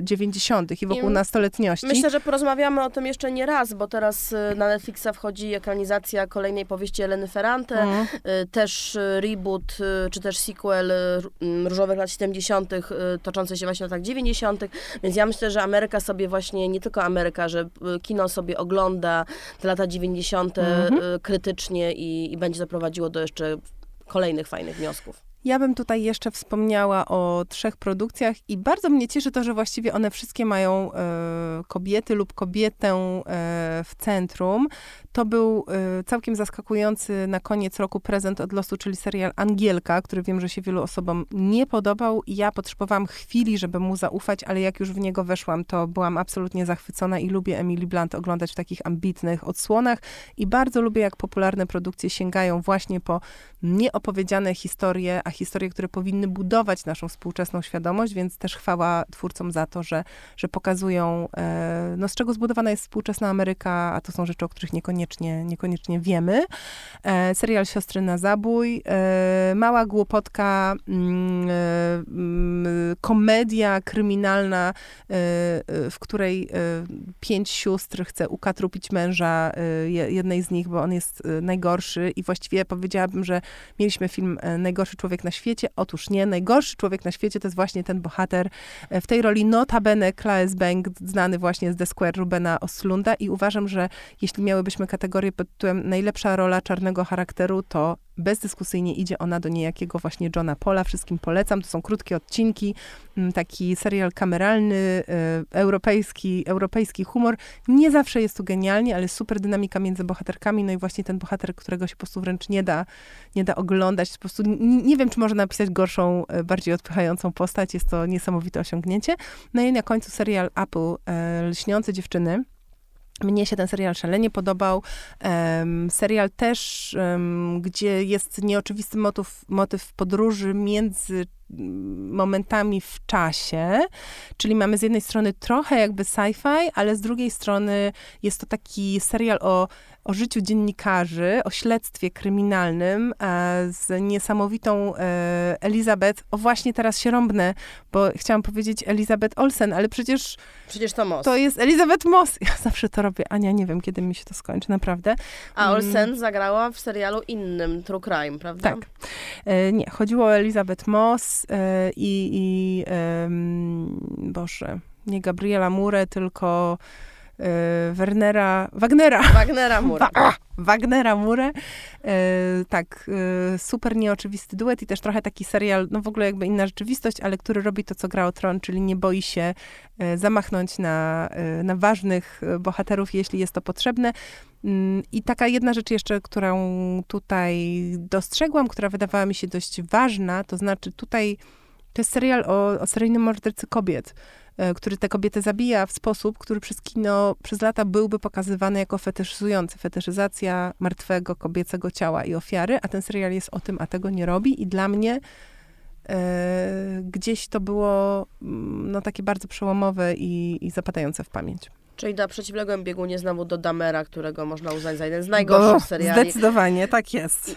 90. 0.02 0.82
i 0.82 0.86
wokół 0.86 1.10
I 1.10 1.12
nastoletniości. 1.12 1.86
Myślę, 1.86 2.10
że 2.10 2.20
porozmawiamy 2.20 2.84
o 2.84 2.90
tym 2.90 3.06
jeszcze 3.06 3.32
nie 3.32 3.46
raz, 3.46 3.74
bo 3.74 3.88
teraz 3.88 4.34
na 4.56 4.68
Netflixa 4.68 5.06
wchodzi 5.14 5.54
ekranizacja 5.54 6.26
kolejnej 6.26 6.66
powieści 6.66 7.02
Eleny 7.02 7.28
Ferrante, 7.28 7.80
mm. 7.80 8.06
też 8.50 8.98
reboot, 9.20 9.76
czy 10.10 10.20
też 10.20 10.38
sequel 10.38 10.92
Różowych 11.64 11.98
lat 11.98 12.10
70., 12.10 12.70
toczący 13.22 13.56
się 13.56 13.66
właśnie 13.66 13.88
w 13.88 13.90
latach 13.90 14.02
90., 14.02 14.64
więc 15.02 15.16
ja 15.16 15.26
myślę, 15.26 15.50
że 15.50 15.62
Ameryka 15.62 16.00
sobie 16.00 16.28
właśnie, 16.28 16.68
nie 16.68 16.80
tylko 16.80 17.02
Ameryka, 17.02 17.25
Ameryka, 17.26 17.48
że 17.48 17.68
y, 17.96 18.00
kino 18.00 18.28
sobie 18.28 18.58
ogląda 18.58 19.24
te 19.60 19.68
lata 19.68 19.86
90. 19.86 20.58
Mhm. 20.58 21.02
Y, 21.02 21.20
krytycznie 21.20 21.92
i, 21.92 22.32
i 22.32 22.36
będzie 22.36 22.58
zaprowadziło 22.58 23.10
do 23.10 23.20
jeszcze 23.20 23.56
kolejnych 24.06 24.48
fajnych 24.48 24.76
wniosków. 24.76 25.25
Ja 25.46 25.58
bym 25.58 25.74
tutaj 25.74 26.02
jeszcze 26.02 26.30
wspomniała 26.30 27.04
o 27.04 27.44
trzech 27.48 27.76
produkcjach 27.76 28.36
i 28.48 28.56
bardzo 28.56 28.88
mnie 28.88 29.08
cieszy 29.08 29.30
to, 29.30 29.44
że 29.44 29.54
właściwie 29.54 29.92
one 29.92 30.10
wszystkie 30.10 30.44
mają 30.44 30.92
e, 30.92 31.62
kobiety 31.68 32.14
lub 32.14 32.32
kobietę 32.32 32.88
e, 32.88 33.22
w 33.84 33.94
centrum. 33.98 34.66
To 35.12 35.24
był 35.24 35.64
e, 35.68 36.04
całkiem 36.04 36.36
zaskakujący 36.36 37.26
na 37.26 37.40
koniec 37.40 37.78
roku 37.78 38.00
prezent 38.00 38.40
od 38.40 38.52
losu, 38.52 38.76
czyli 38.76 38.96
serial 38.96 39.32
Angielka, 39.36 40.02
który 40.02 40.22
wiem, 40.22 40.40
że 40.40 40.48
się 40.48 40.62
wielu 40.62 40.82
osobom 40.82 41.26
nie 41.30 41.66
podobał. 41.66 42.22
Ja 42.26 42.52
potrzebowałam 42.52 43.06
chwili, 43.06 43.58
żeby 43.58 43.78
mu 43.78 43.96
zaufać, 43.96 44.44
ale 44.44 44.60
jak 44.60 44.80
już 44.80 44.92
w 44.92 44.98
niego 44.98 45.24
weszłam, 45.24 45.64
to 45.64 45.86
byłam 45.86 46.18
absolutnie 46.18 46.66
zachwycona 46.66 47.18
i 47.18 47.28
lubię 47.28 47.58
Emily 47.58 47.86
Blunt 47.86 48.14
oglądać 48.14 48.52
w 48.52 48.54
takich 48.54 48.86
ambitnych 48.86 49.48
odsłonach 49.48 49.98
i 50.36 50.46
bardzo 50.46 50.80
lubię, 50.82 51.02
jak 51.02 51.16
popularne 51.16 51.66
produkcje 51.66 52.10
sięgają 52.10 52.60
właśnie 52.60 53.00
po 53.00 53.20
nieopowiedziane 53.62 54.54
historie, 54.54 55.20
a 55.24 55.35
historie, 55.36 55.70
które 55.70 55.88
powinny 55.88 56.28
budować 56.28 56.84
naszą 56.84 57.08
współczesną 57.08 57.62
świadomość, 57.62 58.14
więc 58.14 58.38
też 58.38 58.56
chwała 58.56 59.04
twórcom 59.10 59.52
za 59.52 59.66
to, 59.66 59.82
że, 59.82 60.04
że 60.36 60.48
pokazują, 60.48 61.28
e, 61.36 61.94
no, 61.98 62.08
z 62.08 62.14
czego 62.14 62.32
zbudowana 62.32 62.70
jest 62.70 62.82
współczesna 62.82 63.28
Ameryka, 63.28 63.70
a 63.70 64.00
to 64.00 64.12
są 64.12 64.26
rzeczy, 64.26 64.44
o 64.44 64.48
których 64.48 64.72
niekoniecznie, 64.72 65.44
niekoniecznie 65.44 66.00
wiemy. 66.00 66.44
E, 67.02 67.34
serial 67.34 67.66
Siostry 67.66 68.00
na 68.00 68.18
zabój, 68.18 68.82
e, 68.86 69.52
mała 69.56 69.86
głupotka, 69.86 70.74
mm, 70.88 71.50
mm, 72.08 72.96
komedia 73.00 73.80
kryminalna, 73.80 74.74
w 75.90 75.96
której 76.00 76.48
pięć 77.20 77.50
sióstr 77.50 78.04
chce 78.04 78.28
ukatrupić 78.28 78.90
męża 78.90 79.52
jednej 80.08 80.42
z 80.42 80.50
nich, 80.50 80.68
bo 80.68 80.82
on 80.82 80.92
jest 80.92 81.22
najgorszy 81.42 82.12
i 82.16 82.22
właściwie 82.22 82.64
powiedziałabym, 82.64 83.24
że 83.24 83.40
mieliśmy 83.78 84.08
film 84.08 84.38
Najgorszy 84.58 84.96
człowiek 84.96 85.24
na 85.26 85.30
świecie. 85.30 85.68
Otóż 85.76 86.10
nie, 86.10 86.26
najgorszy 86.26 86.76
człowiek 86.76 87.04
na 87.04 87.12
świecie 87.12 87.40
to 87.40 87.48
jest 87.48 87.56
właśnie 87.56 87.84
ten 87.84 88.00
bohater. 88.00 88.48
E, 88.90 89.00
w 89.00 89.06
tej 89.06 89.22
roli 89.22 89.44
notabene 89.44 90.12
Claes 90.12 90.54
Bang, 90.54 90.88
znany 91.00 91.38
właśnie 91.38 91.72
z 91.72 91.76
The 91.76 91.86
Square 91.86 92.16
Rubena 92.16 92.60
Oslunda 92.60 93.14
i 93.14 93.30
uważam, 93.30 93.68
że 93.68 93.88
jeśli 94.22 94.42
miałybyśmy 94.42 94.86
kategorię 94.86 95.32
pod 95.32 95.48
tytułem 95.50 95.88
najlepsza 95.88 96.36
rola 96.36 96.62
czarnego 96.62 97.04
charakteru, 97.04 97.62
to 97.62 97.96
bezdyskusyjnie 98.18 98.94
idzie 98.94 99.18
ona 99.18 99.40
do 99.40 99.48
niejakiego 99.48 99.98
właśnie 99.98 100.30
Johna 100.36 100.56
Pola. 100.56 100.84
Wszystkim 100.84 101.18
polecam. 101.18 101.62
To 101.62 101.68
są 101.68 101.82
krótkie 101.82 102.16
odcinki, 102.16 102.74
mm, 103.16 103.32
taki 103.32 103.76
serial 103.76 104.12
kameralny, 104.12 104.74
y, 104.74 105.04
europejski, 105.50 106.44
europejski 106.46 107.04
humor. 107.04 107.36
Nie 107.68 107.90
zawsze 107.90 108.22
jest 108.22 108.36
tu 108.36 108.44
genialnie, 108.44 108.96
ale 108.96 109.08
super 109.08 109.40
dynamika 109.40 109.80
między 109.80 110.04
bohaterkami. 110.04 110.64
No 110.64 110.72
i 110.72 110.76
właśnie 110.76 111.04
ten 111.04 111.18
bohater, 111.18 111.54
którego 111.54 111.86
się 111.86 111.96
po 111.96 112.00
prostu 112.00 112.20
wręcz 112.20 112.48
nie 112.48 112.62
da, 112.62 112.86
nie 113.36 113.44
da 113.44 113.54
oglądać. 113.54 114.12
Po 114.12 114.18
prostu 114.18 114.42
nie, 114.42 114.82
nie 114.82 114.96
wiem, 114.96 115.08
czy 115.08 115.20
można 115.20 115.36
napisać 115.36 115.70
gorszą, 115.70 116.24
y, 116.40 116.44
bardziej 116.44 116.74
odpychającą 116.74 117.32
postać. 117.32 117.74
Jest 117.74 117.90
to 117.90 118.06
niesamowite 118.06 118.60
osiągnięcie. 118.60 119.14
No 119.54 119.62
i 119.62 119.72
na 119.72 119.82
końcu 119.82 120.10
serial 120.10 120.50
Apple, 120.54 120.94
y, 121.42 121.50
Lśniące 121.50 121.92
dziewczyny. 121.92 122.44
Mnie 123.24 123.46
się 123.46 123.56
ten 123.56 123.68
serial 123.68 123.94
szalenie 123.94 124.30
podobał. 124.30 124.82
Um, 125.24 125.90
serial 125.90 126.30
też, 126.30 126.94
um, 126.98 127.60
gdzie 127.62 128.04
jest 128.04 128.42
nieoczywisty 128.42 128.98
motyw, 128.98 129.44
motyw 129.48 129.92
podróży 129.92 130.54
między 130.54 131.26
momentami 132.10 132.80
w 132.80 132.98
czasie, 133.06 133.80
czyli 134.36 134.54
mamy 134.54 134.78
z 134.78 134.82
jednej 134.82 135.00
strony 135.00 135.32
trochę 135.32 135.78
jakby 135.78 136.02
sci-fi, 136.02 136.70
ale 136.74 136.96
z 136.96 137.00
drugiej 137.00 137.30
strony 137.30 137.92
jest 138.22 138.40
to 138.40 138.46
taki 138.46 139.00
serial 139.00 139.38
o, 139.40 139.68
o 140.04 140.14
życiu 140.14 140.40
dziennikarzy, 140.40 141.40
o 141.44 141.50
śledztwie 141.50 142.10
kryminalnym 142.10 143.14
e, 143.22 143.66
z 143.70 144.02
niesamowitą 144.02 144.96
e, 144.96 145.56
Elizabeth. 145.60 146.24
O 146.30 146.36
właśnie 146.36 146.74
teraz 146.74 146.98
się 146.98 147.10
rąbnę, 147.10 147.54
bo 147.92 148.08
chciałam 148.16 148.42
powiedzieć 148.42 148.84
Elizabeth 148.86 149.38
Olsen, 149.38 149.72
ale 149.72 149.88
przecież... 149.88 150.36
Przecież 150.68 150.92
to 150.92 151.04
Moss. 151.04 151.24
To 151.24 151.36
jest 151.36 151.58
Elizabeth 151.58 152.04
Moss. 152.04 152.38
Ja 152.40 152.56
zawsze 152.62 152.88
to 152.88 153.02
robię. 153.02 153.24
Ania, 153.30 153.52
nie 153.52 153.66
wiem, 153.66 153.80
kiedy 153.80 154.02
mi 154.02 154.14
się 154.14 154.24
to 154.24 154.34
skończy, 154.34 154.70
naprawdę. 154.70 155.14
A 155.54 155.62
mm. 155.62 155.74
Olsen 155.74 156.08
mm. 156.08 156.18
zagrała 156.18 156.70
w 156.70 156.80
serialu 156.80 157.20
innym, 157.28 157.82
True 157.82 158.00
Crime, 158.00 158.38
prawda? 158.38 158.70
Tak. 158.70 158.78
E, 159.44 159.72
nie, 159.72 159.90
chodziło 159.90 160.24
o 160.24 160.34
Elizabeth 160.36 160.86
Moss, 160.86 161.35
E, 161.50 161.90
i, 161.96 162.30
i 162.32 162.84
Boże, 164.18 164.80
nie 165.06 165.20
Gabriela 165.20 165.70
Murę, 165.70 166.06
tylko 166.06 166.78
Wernera, 167.92 168.68
Wagnera. 168.72 169.22
Wagnera 169.22 169.82
Murę. 169.82 170.06
Wagnera 170.58 171.16
Murę. 171.16 171.50
E, 172.04 172.12
tak, 172.68 173.10
super 173.58 173.96
nieoczywisty 173.96 174.56
duet 174.56 174.82
i 174.82 174.86
też 174.86 175.00
trochę 175.00 175.22
taki 175.22 175.44
serial, 175.44 175.88
no 175.90 176.00
w 176.00 176.08
ogóle 176.08 176.26
jakby 176.26 176.46
inna 176.46 176.66
rzeczywistość, 176.66 177.20
ale 177.20 177.38
który 177.38 177.62
robi 177.62 177.84
to, 177.84 177.94
co 177.94 178.08
gra 178.08 178.26
o 178.26 178.32
tron, 178.32 178.60
czyli 178.60 178.80
nie 178.80 178.96
boi 178.96 179.22
się 179.22 179.54
zamachnąć 180.16 180.78
na, 180.78 181.28
na 181.64 181.76
ważnych 181.76 182.40
bohaterów, 182.60 183.14
jeśli 183.14 183.38
jest 183.38 183.52
to 183.52 183.60
potrzebne. 183.60 184.12
Mm, 184.64 185.02
I 185.12 185.22
taka 185.22 185.46
jedna 185.46 185.72
rzecz 185.72 185.90
jeszcze, 185.90 186.20
którą 186.20 186.56
tutaj 187.06 187.80
dostrzegłam, 187.98 188.68
która 188.68 188.88
wydawała 188.88 189.26
mi 189.26 189.34
się 189.34 189.46
dość 189.46 189.82
ważna, 189.82 190.44
to 190.44 190.56
znaczy 190.56 190.92
tutaj 190.92 191.36
to 191.92 192.00
jest 192.00 192.12
serial 192.12 192.44
o, 192.46 192.80
o 192.80 192.86
seryjnym 192.86 193.22
mordercy 193.22 193.66
kobiet, 193.66 194.14
e, 194.14 194.45
który 194.74 194.96
te 194.96 195.08
kobiety 195.08 195.42
zabija 195.42 195.86
w 195.86 195.92
sposób, 195.92 196.38
który 196.38 196.60
przez 196.60 196.80
kino 196.80 197.34
przez 197.42 197.62
lata 197.62 197.84
byłby 197.84 198.18
pokazywany 198.18 198.78
jako 198.78 198.98
fetyszyzujący. 198.98 199.78
Fetyszyzacja 199.78 200.72
martwego 200.78 201.36
kobiecego 201.36 201.90
ciała 201.90 202.24
i 202.24 202.34
ofiary, 202.34 202.78
a 202.82 202.88
ten 202.88 203.02
serial 203.02 203.32
jest 203.32 203.48
o 203.52 203.60
tym, 203.60 203.76
a 203.80 203.86
tego 203.86 204.10
nie 204.10 204.26
robi. 204.26 204.62
I 204.62 204.66
dla 204.66 204.88
mnie 204.88 205.20
e, 206.08 207.02
gdzieś 207.02 207.48
to 207.48 207.60
było 207.60 208.26
mm, 208.42 208.92
no, 208.92 209.00
takie 209.00 209.22
bardzo 209.22 209.48
przełomowe 209.48 210.14
i, 210.14 210.58
i 210.66 210.70
zapadające 210.70 211.24
w 211.24 211.28
pamięć. 211.28 211.70
Czyli 211.96 212.14
na 212.14 212.28
przeciwległym 212.28 212.84
biegunie 212.84 213.18
znowu 213.18 213.44
do 213.44 213.58
Damera, 213.58 214.04
którego 214.04 214.46
można 214.46 214.72
uznać 214.72 214.98
za 214.98 215.04
jeden 215.04 215.22
z 215.22 215.28
najgorszych 215.28 215.72
Bo, 215.72 215.80
seriali. 215.80 216.20
Zdecydowanie, 216.20 216.88
tak 216.88 217.14
jest. 217.14 217.56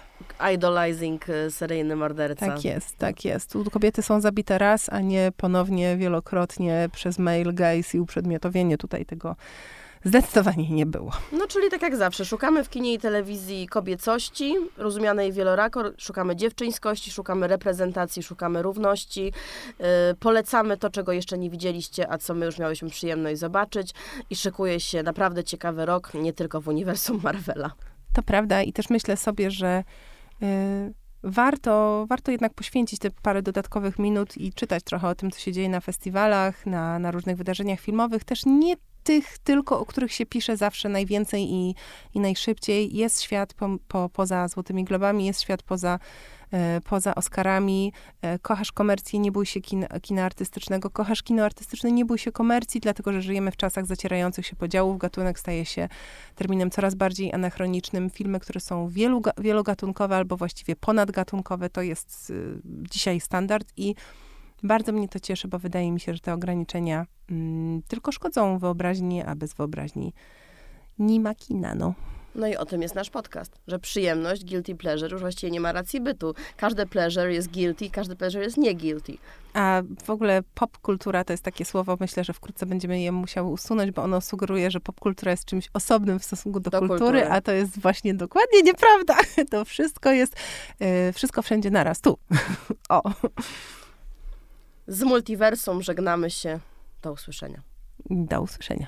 Idolizing 0.53 1.29
y, 1.29 1.51
seryjny 1.51 1.95
morderca. 1.95 2.47
Tak 2.47 2.65
jest, 2.65 2.97
tak 2.97 3.25
jest. 3.25 3.51
Tu 3.51 3.71
kobiety 3.71 4.01
są 4.01 4.21
zabite 4.21 4.57
raz, 4.57 4.89
a 4.89 4.99
nie 4.99 5.31
ponownie, 5.37 5.97
wielokrotnie 5.97 6.89
przez 6.93 7.19
mail, 7.19 7.53
gaze 7.53 7.97
i 7.97 7.99
uprzedmiotowienie 7.99 8.77
tutaj 8.77 9.05
tego 9.05 9.35
zdecydowanie 10.03 10.69
nie 10.69 10.85
było. 10.85 11.11
No, 11.31 11.47
czyli 11.47 11.69
tak 11.69 11.81
jak 11.81 11.95
zawsze, 11.95 12.25
szukamy 12.25 12.63
w 12.63 12.69
kinie 12.69 12.93
i 12.93 12.99
telewizji 12.99 13.67
kobiecości, 13.67 14.55
rozumianej 14.77 15.33
wielorako, 15.33 15.83
szukamy 15.97 16.35
dziewczyńskości, 16.35 17.11
szukamy 17.11 17.47
reprezentacji, 17.47 18.23
szukamy 18.23 18.61
równości, 18.61 19.33
yy, 19.79 19.85
polecamy 20.19 20.77
to, 20.77 20.89
czego 20.89 21.11
jeszcze 21.11 21.37
nie 21.37 21.49
widzieliście, 21.49 22.11
a 22.11 22.17
co 22.17 22.33
my 22.33 22.45
już 22.45 22.57
miałyśmy 22.59 22.89
przyjemność 22.89 23.39
zobaczyć 23.39 23.93
i 24.29 24.35
szykuje 24.35 24.79
się 24.79 25.03
naprawdę 25.03 25.43
ciekawy 25.43 25.85
rok, 25.85 26.13
nie 26.13 26.33
tylko 26.33 26.61
w 26.61 26.67
uniwersum 26.67 27.19
Marvela. 27.23 27.71
To 28.13 28.23
prawda 28.23 28.61
i 28.61 28.73
też 28.73 28.89
myślę 28.89 29.17
sobie, 29.17 29.51
że 29.51 29.83
warto, 31.23 32.05
warto 32.09 32.31
jednak 32.31 32.53
poświęcić 32.53 32.99
te 32.99 33.11
parę 33.11 33.41
dodatkowych 33.41 33.99
minut 33.99 34.37
i 34.37 34.53
czytać 34.53 34.83
trochę 34.83 35.07
o 35.07 35.15
tym, 35.15 35.31
co 35.31 35.39
się 35.39 35.51
dzieje 35.51 35.69
na 35.69 35.79
festiwalach, 35.79 36.65
na, 36.65 36.99
na 36.99 37.11
różnych 37.11 37.37
wydarzeniach 37.37 37.79
filmowych. 37.79 38.23
Też 38.23 38.45
nie 38.45 38.75
tych 39.09 39.37
tylko, 39.37 39.79
o 39.79 39.85
których 39.85 40.13
się 40.13 40.25
pisze 40.25 40.57
zawsze 40.57 40.89
najwięcej 40.89 41.43
i, 41.51 41.75
i 42.13 42.19
najszybciej. 42.19 42.95
Jest 42.95 43.21
świat 43.21 43.53
po, 43.53 43.69
po, 43.87 44.09
poza 44.09 44.47
Złotymi 44.47 44.83
Globami, 44.83 45.25
jest 45.25 45.41
świat 45.41 45.63
poza, 45.63 45.99
e, 46.51 46.81
poza 46.81 47.15
Oscarami. 47.15 47.93
E, 48.21 48.39
kochasz 48.39 48.71
komercję, 48.71 49.19
nie 49.19 49.31
bój 49.31 49.45
się 49.45 49.61
kin, 49.61 49.85
kina 50.01 50.25
artystycznego. 50.25 50.89
Kochasz 50.89 51.23
kino 51.23 51.45
artystyczne, 51.45 51.91
nie 51.91 52.05
bój 52.05 52.17
się 52.17 52.31
komercji, 52.31 52.81
dlatego 52.81 53.13
że 53.13 53.21
żyjemy 53.21 53.51
w 53.51 53.57
czasach 53.57 53.85
zacierających 53.85 54.45
się 54.45 54.55
podziałów. 54.55 54.97
Gatunek 54.97 55.39
staje 55.39 55.65
się 55.65 55.89
terminem 56.35 56.71
coraz 56.71 56.95
bardziej 56.95 57.33
anachronicznym. 57.33 58.09
Filmy, 58.09 58.39
które 58.39 58.59
są 58.59 58.89
wielu, 58.89 59.21
wielogatunkowe 59.37 60.15
albo 60.15 60.37
właściwie 60.37 60.75
ponadgatunkowe, 60.75 61.69
to 61.69 61.81
jest 61.81 62.29
y, 62.29 62.61
dzisiaj 62.65 63.19
standard 63.19 63.73
i 63.77 63.95
bardzo 64.63 64.91
mnie 64.91 65.09
to 65.09 65.19
cieszy, 65.19 65.47
bo 65.47 65.59
wydaje 65.59 65.91
mi 65.91 65.99
się, 65.99 66.13
że 66.13 66.19
te 66.19 66.33
ograniczenia 66.33 67.05
mm, 67.29 67.81
tylko 67.87 68.11
szkodzą 68.11 68.59
wyobraźni, 68.59 69.23
a 69.23 69.35
bez 69.35 69.53
wyobraźni 69.53 70.13
nie 70.99 71.19
ma 71.19 71.35
kina, 71.35 71.75
no. 71.75 71.93
No 72.35 72.47
i 72.47 72.55
o 72.55 72.65
tym 72.65 72.81
jest 72.81 72.95
nasz 72.95 73.09
podcast, 73.09 73.51
że 73.67 73.79
przyjemność, 73.79 74.45
guilty 74.45 74.75
pleasure 74.75 75.11
już 75.11 75.21
właściwie 75.21 75.51
nie 75.51 75.59
ma 75.59 75.71
racji 75.71 76.01
bytu. 76.01 76.33
Każde 76.57 76.85
pleasure 76.85 77.33
jest 77.33 77.51
guilty, 77.51 77.89
każdy 77.89 78.15
pleasure 78.15 78.43
jest 78.43 78.57
nie 78.57 78.75
guilty. 78.75 79.17
A 79.53 79.81
w 80.03 80.09
ogóle 80.09 80.43
popkultura 80.53 81.23
to 81.23 81.33
jest 81.33 81.43
takie 81.43 81.65
słowo, 81.65 81.97
myślę, 81.99 82.23
że 82.23 82.33
wkrótce 82.33 82.65
będziemy 82.65 83.01
je 83.01 83.11
musiały 83.11 83.49
usunąć, 83.49 83.91
bo 83.91 84.03
ono 84.03 84.21
sugeruje, 84.21 84.71
że 84.71 84.79
popkultura 84.79 85.31
jest 85.31 85.45
czymś 85.45 85.69
osobnym 85.73 86.19
w 86.19 86.23
stosunku 86.23 86.59
do, 86.59 86.69
do 86.69 86.79
kultury, 86.79 86.99
kultury, 86.99 87.29
a 87.29 87.41
to 87.41 87.51
jest 87.51 87.79
właśnie 87.79 88.13
dokładnie 88.13 88.61
nieprawda. 88.61 89.15
To 89.51 89.65
wszystko 89.65 90.11
jest, 90.11 90.35
yy, 90.79 91.13
wszystko 91.13 91.41
wszędzie 91.41 91.71
naraz, 91.71 92.01
tu. 92.01 92.17
o. 92.89 93.01
Z 94.89 95.03
multiversum 95.03 95.81
żegnamy 95.81 96.29
się. 96.29 96.59
Do 97.01 97.11
usłyszenia. 97.11 97.61
Do 98.09 98.41
usłyszenia. 98.41 98.87